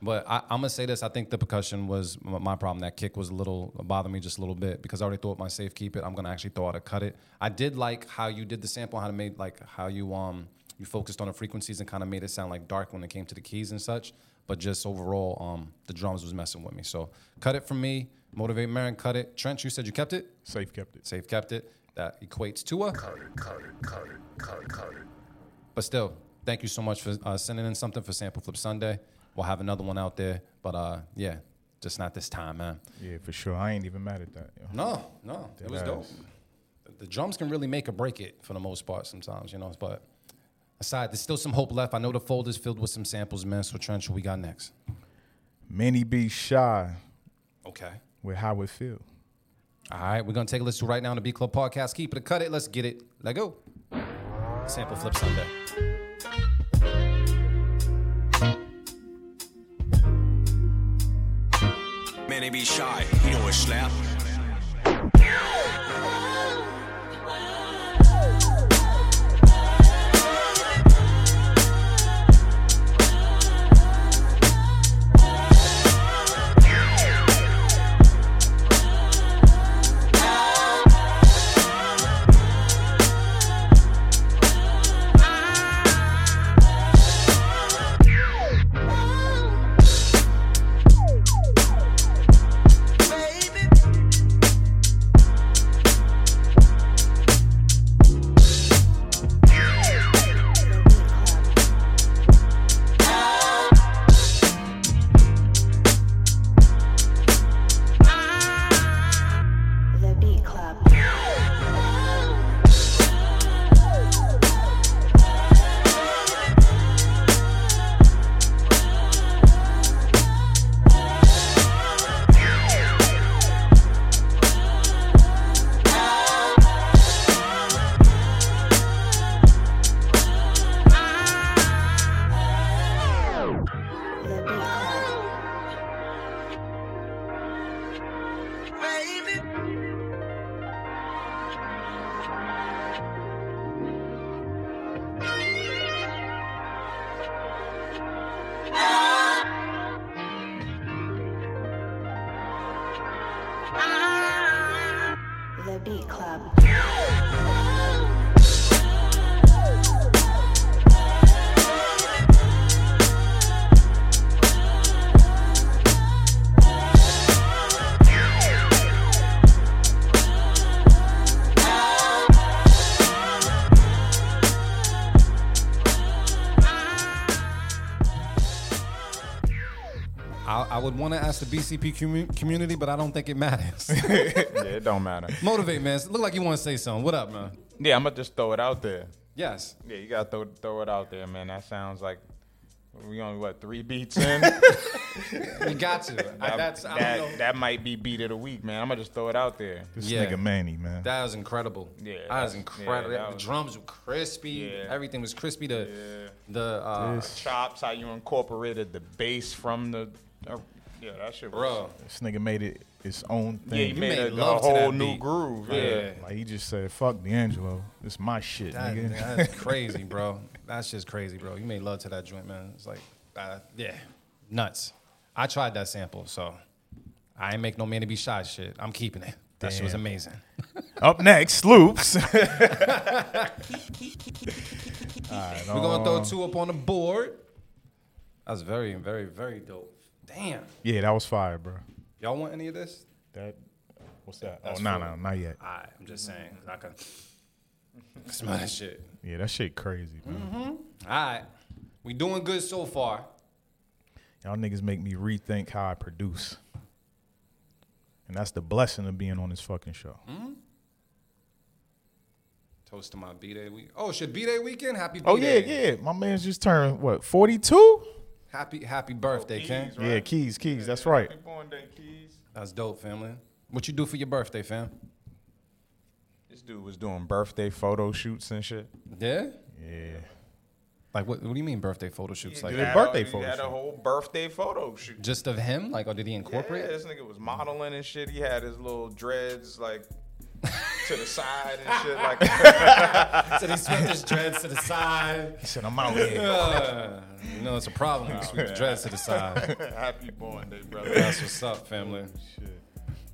But 0.00 0.24
I, 0.28 0.36
I'm 0.50 0.58
gonna 0.58 0.70
say 0.70 0.86
this: 0.86 1.02
I 1.02 1.08
think 1.08 1.30
the 1.30 1.38
percussion 1.38 1.88
was 1.88 2.18
my 2.22 2.54
problem. 2.54 2.80
That 2.80 2.96
kick 2.96 3.16
was 3.16 3.30
a 3.30 3.34
little 3.34 3.72
bothered 3.82 4.12
me 4.12 4.20
just 4.20 4.38
a 4.38 4.40
little 4.40 4.54
bit 4.54 4.80
because 4.80 5.02
I 5.02 5.04
already 5.06 5.20
thought 5.20 5.38
my 5.38 5.48
safe 5.48 5.74
keep 5.74 5.96
it. 5.96 6.04
I'm 6.04 6.14
gonna 6.14 6.30
actually 6.30 6.50
throw 6.50 6.68
out 6.68 6.76
a 6.76 6.80
cut 6.80 7.02
it. 7.02 7.16
I 7.40 7.48
did 7.48 7.76
like 7.76 8.08
how 8.08 8.28
you 8.28 8.44
did 8.44 8.62
the 8.62 8.68
sample, 8.68 9.00
how 9.00 9.08
to 9.08 9.12
made 9.12 9.38
like 9.38 9.60
how 9.66 9.88
you 9.88 10.14
um 10.14 10.48
you 10.78 10.86
focused 10.86 11.20
on 11.20 11.26
the 11.26 11.32
frequencies 11.32 11.80
and 11.80 11.88
kind 11.88 12.02
of 12.02 12.08
made 12.08 12.22
it 12.22 12.30
sound 12.30 12.50
like 12.50 12.68
dark 12.68 12.92
when 12.92 13.02
it 13.02 13.10
came 13.10 13.26
to 13.26 13.34
the 13.34 13.40
keys 13.40 13.72
and 13.72 13.82
such. 13.82 14.12
But 14.46 14.58
just 14.58 14.86
overall, 14.86 15.36
um, 15.40 15.72
the 15.86 15.92
drums 15.92 16.22
was 16.22 16.32
messing 16.32 16.62
with 16.62 16.74
me. 16.74 16.82
So 16.82 17.10
cut 17.40 17.54
it 17.56 17.64
from 17.66 17.80
me. 17.80 18.08
Motivate 18.32 18.68
Merren, 18.68 18.96
cut 18.96 19.16
it. 19.16 19.36
Trench, 19.36 19.64
you 19.64 19.70
said 19.70 19.84
you 19.84 19.92
kept 19.92 20.12
it. 20.12 20.26
Safe 20.44 20.72
kept 20.72 20.96
it. 20.96 21.06
Safe 21.06 21.26
kept 21.26 21.52
it. 21.52 21.70
That 21.96 22.20
equates 22.22 22.62
to 22.66 22.84
a. 22.84 22.92
Cut 22.92 23.14
it, 23.16 23.36
cut 23.36 23.56
it, 23.56 23.86
cut 23.86 24.04
it, 24.06 24.38
cut 24.38 24.62
it, 24.62 24.68
cut 24.68 24.92
it. 24.92 25.02
But 25.74 25.82
still, 25.82 26.14
thank 26.46 26.62
you 26.62 26.68
so 26.68 26.82
much 26.82 27.02
for 27.02 27.16
uh, 27.24 27.36
sending 27.36 27.66
in 27.66 27.74
something 27.74 28.02
for 28.02 28.12
Sample 28.12 28.40
Flip 28.40 28.56
Sunday. 28.56 29.00
We'll 29.38 29.46
have 29.46 29.60
another 29.60 29.84
one 29.84 29.96
out 29.96 30.16
there. 30.16 30.42
But 30.62 30.74
uh, 30.74 30.98
yeah, 31.14 31.36
just 31.80 32.00
not 32.00 32.12
this 32.12 32.28
time, 32.28 32.56
man. 32.56 32.80
Yeah, 33.00 33.18
for 33.22 33.30
sure. 33.30 33.54
I 33.54 33.70
ain't 33.70 33.84
even 33.86 34.02
mad 34.02 34.20
at 34.20 34.34
that. 34.34 34.50
yo. 34.60 34.66
No, 34.72 35.06
no, 35.22 35.50
it 35.64 35.70
was 35.70 35.80
Deadass. 35.80 35.86
dope. 35.86 36.06
The, 36.98 37.06
drums 37.06 37.36
can 37.36 37.48
really 37.48 37.68
make 37.68 37.88
or 37.88 37.92
break 37.92 38.18
it 38.18 38.38
for 38.42 38.52
the 38.54 38.58
most 38.58 38.84
part 38.84 39.06
sometimes, 39.06 39.52
you 39.52 39.60
know. 39.60 39.70
But 39.78 40.02
aside, 40.80 41.12
there's 41.12 41.20
still 41.20 41.36
some 41.36 41.52
hope 41.52 41.70
left. 41.70 41.94
I 41.94 41.98
know 41.98 42.10
the 42.10 42.18
folder's 42.18 42.56
filled 42.56 42.80
with 42.80 42.90
some 42.90 43.04
samples, 43.04 43.46
man. 43.46 43.62
So 43.62 43.78
Trench, 43.78 44.08
what 44.08 44.16
we 44.16 44.22
got 44.22 44.40
next? 44.40 44.72
Manny 45.70 46.02
B 46.02 46.28
Shy 46.28 46.90
Okay. 47.64 47.92
with 48.24 48.38
How 48.38 48.60
It 48.62 48.70
Feel. 48.70 49.00
All 49.92 50.00
right, 50.00 50.26
we're 50.26 50.32
gonna 50.32 50.46
take 50.46 50.62
a 50.62 50.64
listen 50.64 50.88
right 50.88 51.00
now 51.00 51.10
on 51.10 51.16
the 51.16 51.20
Beat 51.22 51.36
Club 51.36 51.52
podcast. 51.52 51.94
Keep 51.94 52.16
it, 52.16 52.24
cut 52.24 52.42
it. 52.42 52.50
Let's 52.50 52.66
get 52.66 52.84
it. 52.84 53.04
Let 53.22 53.36
go. 53.36 53.54
Sample 54.66 54.96
Flip 54.96 55.14
Sunday. 55.14 55.46
Man, 62.38 62.44
they 62.44 62.50
be 62.50 62.64
shy. 62.64 63.04
You 63.24 63.32
know 63.32 63.42
what 63.42 63.52
slap? 63.52 64.17
I, 180.78 180.80
I 180.80 180.84
would 180.84 180.96
want 180.96 181.12
to 181.14 181.20
ask 181.20 181.40
the 181.40 181.56
BCP 181.56 181.96
commu- 181.96 182.36
community, 182.36 182.76
but 182.76 182.88
I 182.88 182.94
don't 182.96 183.12
think 183.12 183.28
it 183.28 183.36
matters. 183.36 183.90
yeah, 184.08 184.62
it 184.62 184.84
don't 184.84 185.02
matter. 185.02 185.26
Motivate, 185.42 185.82
man. 185.82 185.98
Look 186.08 186.22
like 186.22 186.34
you 186.34 186.42
want 186.42 186.56
to 186.56 186.62
say 186.62 186.76
something. 186.76 187.02
What 187.04 187.14
up, 187.14 187.32
man? 187.32 187.50
Yeah, 187.80 187.96
I'm 187.96 188.04
gonna 188.04 188.14
just 188.14 188.36
throw 188.36 188.52
it 188.52 188.60
out 188.60 188.80
there. 188.82 189.06
Yes. 189.34 189.74
Yeah, 189.88 189.96
you 189.96 190.08
gotta 190.08 190.28
throw 190.30 190.44
throw 190.44 190.82
it 190.82 190.88
out 190.88 191.10
there, 191.10 191.26
man. 191.26 191.48
That 191.48 191.64
sounds 191.64 192.00
like 192.00 192.18
we 193.08 193.20
only 193.20 193.38
what 193.38 193.60
three 193.60 193.82
beats 193.82 194.16
in. 194.16 194.42
We 195.66 195.74
got 195.74 196.02
to. 196.04 196.12
I, 196.40 196.50
that, 196.50 196.56
that's 196.56 196.84
I 196.84 196.98
that, 196.98 197.18
know. 197.18 197.36
that 197.38 197.56
might 197.56 197.82
be 197.82 197.96
beat 197.96 198.20
of 198.20 198.28
the 198.28 198.36
week, 198.36 198.62
man. 198.62 198.80
I'm 198.80 198.86
gonna 198.88 199.00
just 199.00 199.12
throw 199.12 199.28
it 199.28 199.34
out 199.36 199.58
there. 199.58 199.82
This 199.96 200.08
Yeah. 200.08 200.26
nigga 200.26 200.38
Manny, 200.40 200.76
man. 200.76 201.02
That 201.02 201.24
was 201.24 201.34
incredible. 201.34 201.88
Yeah, 202.00 202.18
that 202.30 202.42
was 202.44 202.54
incredible. 202.54 203.10
yeah, 203.12 203.18
that 203.18 203.28
the 203.30 203.34
was- 203.34 203.42
drums 203.44 203.76
were 203.76 203.82
crispy. 203.84 204.50
Yeah. 204.72 204.84
Everything 204.94 205.20
was 205.20 205.34
crispy. 205.34 205.66
The 205.66 205.88
Yeah. 205.90 206.28
the 206.48 206.82
uh, 206.86 207.20
Chops, 207.20 207.80
how 207.80 207.90
you 207.90 208.08
incorporated 208.10 208.92
the 208.92 209.00
bass 209.00 209.52
from 209.52 209.90
the. 209.90 210.08
Yeah, 210.46 211.12
that 211.18 211.34
shit. 211.34 211.52
Was, 211.52 211.58
bro. 211.58 211.90
This 212.02 212.18
nigga 212.20 212.40
made 212.40 212.62
it 212.62 212.82
his 213.04 213.22
own 213.30 213.60
Yeah, 213.66 213.70
thing. 213.70 213.94
he 213.94 214.00
made, 214.00 214.08
made 214.08 214.18
a, 214.18 214.28
a 214.28 214.34
love 214.34 214.62
to 214.62 214.66
whole 214.68 214.74
that 214.90 214.94
new 214.94 215.12
beat. 215.12 215.20
groove. 215.20 215.68
Yeah. 215.70 215.76
Yeah. 215.82 216.10
Like 216.22 216.32
he 216.32 216.44
just 216.44 216.68
said, 216.68 216.90
"Fuck 216.90 217.22
D'Angelo, 217.22 217.82
it's 218.02 218.18
my 218.18 218.40
shit, 218.40 218.72
That, 218.72 218.96
nigga." 218.96 219.36
that's 219.36 219.54
crazy, 219.54 220.02
bro. 220.02 220.40
That's 220.66 220.90
just 220.90 221.06
crazy, 221.06 221.36
bro. 221.38 221.54
You 221.56 221.64
made 221.64 221.82
love 221.82 222.00
to 222.00 222.08
that 222.08 222.24
joint, 222.24 222.46
man. 222.46 222.72
It's 222.74 222.86
like, 222.86 222.98
uh, 223.36 223.60
yeah, 223.76 223.94
nuts. 224.50 224.92
I 225.36 225.46
tried 225.46 225.74
that 225.74 225.86
sample, 225.88 226.26
so 226.26 226.52
I 227.38 227.52
ain't 227.52 227.62
make 227.62 227.78
no 227.78 227.86
man 227.86 228.00
to 228.00 228.06
be 228.08 228.16
shy 228.16 228.42
shit. 228.42 228.74
I'm 228.80 228.90
keeping 228.92 229.22
it. 229.22 229.34
That 229.60 229.72
shit 229.72 229.82
was 229.84 229.92
Damn. 229.92 230.00
amazing. 230.02 230.32
Up 231.02 231.20
next, 231.20 231.64
Loops. 231.64 232.16
We're 232.34 233.50
gonna 235.30 236.04
throw 236.04 236.24
two 236.24 236.42
up 236.44 236.56
on 236.56 236.68
the 236.68 236.72
board. 236.72 237.38
That's 238.46 238.62
very, 238.62 238.94
very, 238.94 239.24
very 239.26 239.60
dope. 239.60 239.94
Damn. 240.28 240.62
yeah, 240.82 241.00
that 241.00 241.10
was 241.10 241.24
fire, 241.26 241.58
bro. 241.58 241.74
Y'all 242.20 242.36
want 242.36 242.52
any 242.52 242.68
of 242.68 242.74
this? 242.74 243.06
That 243.32 243.56
what's 244.24 244.38
that? 244.40 244.62
That's 244.62 244.80
oh 244.80 244.82
no, 244.82 244.98
no, 244.98 245.16
not 245.16 245.38
yet. 245.38 245.56
All 245.60 245.66
right, 245.66 245.88
I'm 245.98 246.06
just 246.06 246.26
saying. 246.26 246.50
'cause 246.58 246.68
I 246.68 246.76
can 246.76 246.94
smell 248.32 248.58
that 248.58 248.68
shit. 248.70 249.02
Yeah, 249.24 249.38
that 249.38 249.50
shit 249.50 249.74
crazy, 249.74 250.20
man. 250.26 250.78
All 251.04 251.08
right. 251.08 251.42
We 252.02 252.12
doing 252.14 252.42
good 252.44 252.62
so 252.62 252.84
far. 252.86 253.24
Y'all 254.44 254.56
niggas 254.56 254.82
make 254.82 255.00
me 255.00 255.14
rethink 255.14 255.70
how 255.70 255.90
I 255.90 255.94
produce. 255.94 256.56
And 258.28 258.36
that's 258.36 258.50
the 258.50 258.60
blessing 258.60 259.06
of 259.06 259.16
being 259.18 259.38
on 259.38 259.48
this 259.50 259.60
fucking 259.60 259.94
show. 259.94 260.18
Hmm? 260.28 260.52
Toast 262.88 263.10
to 263.12 263.16
my 263.18 263.32
B-Day 263.34 263.68
week. 263.68 263.88
Oh, 263.96 264.12
shit, 264.12 264.32
B-Day 264.32 264.58
weekend? 264.60 264.96
Happy 264.96 265.20
Oh 265.24 265.36
yeah, 265.36 265.56
yeah. 265.56 265.96
My 266.00 266.12
man's 266.12 266.44
just 266.44 266.62
turned 266.62 267.00
what, 267.00 267.22
42? 267.24 268.02
Happy 268.50 268.84
happy 268.84 269.14
birthday, 269.14 269.62
oh, 269.62 269.66
Ken. 269.66 269.90
Keys, 269.90 269.98
Yeah, 270.00 270.20
keys, 270.20 270.58
keys. 270.58 270.86
That's 270.86 271.04
right. 271.06 271.28
Happy 271.30 271.42
born 271.44 271.68
day, 271.68 271.84
keys. 271.94 272.38
That's 272.54 272.72
dope, 272.72 273.00
family. 273.00 273.32
What 273.70 273.86
you 273.86 273.94
do 273.94 274.06
for 274.06 274.16
your 274.16 274.26
birthday, 274.26 274.62
fam? 274.62 274.90
This 276.48 276.62
dude 276.62 276.82
was 276.82 276.96
doing 276.96 277.26
birthday 277.26 277.68
photo 277.70 278.10
shoots 278.12 278.50
and 278.50 278.64
shit. 278.64 278.88
Yeah? 279.20 279.48
Yeah. 279.86 280.16
Like 281.14 281.26
what? 281.26 281.42
What 281.42 281.52
do 281.52 281.58
you 281.58 281.64
mean 281.64 281.80
birthday 281.80 282.08
photo 282.08 282.32
shoots? 282.34 282.62
Like 282.62 282.74
did 282.74 282.84
Had 282.86 282.94
birthday 282.94 283.22
a, 283.22 283.26
photo 283.26 283.38
He 283.40 283.44
had 283.44 283.54
a 283.58 283.62
shoot. 283.62 283.68
whole 283.68 284.00
birthday 284.02 284.48
photo 284.48 284.96
shoot. 284.96 285.20
just 285.22 285.46
of 285.46 285.58
him? 285.58 285.90
Like, 285.90 286.06
or 286.06 286.14
did 286.14 286.26
he 286.26 286.34
incorporate? 286.34 286.84
it? 286.84 286.88
this 286.88 287.04
nigga 287.04 287.26
was 287.26 287.38
modeling 287.38 287.92
and 287.94 288.04
shit. 288.04 288.30
He 288.30 288.40
had 288.40 288.62
his 288.62 288.78
little 288.78 289.08
dreads 289.08 289.78
like 289.78 290.04
to 291.08 291.16
the 291.16 291.26
side 291.26 291.78
and 291.86 292.02
shit 292.06 292.16
like 292.16 292.38
that. 292.40 293.60
So 293.60 293.66
he 293.66 293.76
swept 293.76 294.08
his 294.10 294.22
dreads 294.22 294.60
to 294.62 294.68
the 294.68 294.76
side. 294.76 295.56
He 295.60 295.66
said, 295.66 295.84
I'm 295.84 295.98
out 295.98 296.14
here. 296.14 296.40
Uh, 296.40 297.20
you 297.56 297.62
know, 297.62 297.76
it's 297.76 297.86
a 297.86 297.90
problem 297.90 298.28
when 298.28 298.36
you 298.38 298.44
sweep 298.44 298.66
the 298.68 298.74
dreads 298.74 299.02
to 299.02 299.08
the 299.08 299.16
side. 299.16 299.76
Happy 299.96 300.30
born 300.30 300.68
day, 300.68 300.80
brother. 300.90 301.08
That's 301.14 301.40
what's 301.40 301.62
up, 301.62 301.86
family. 301.88 302.24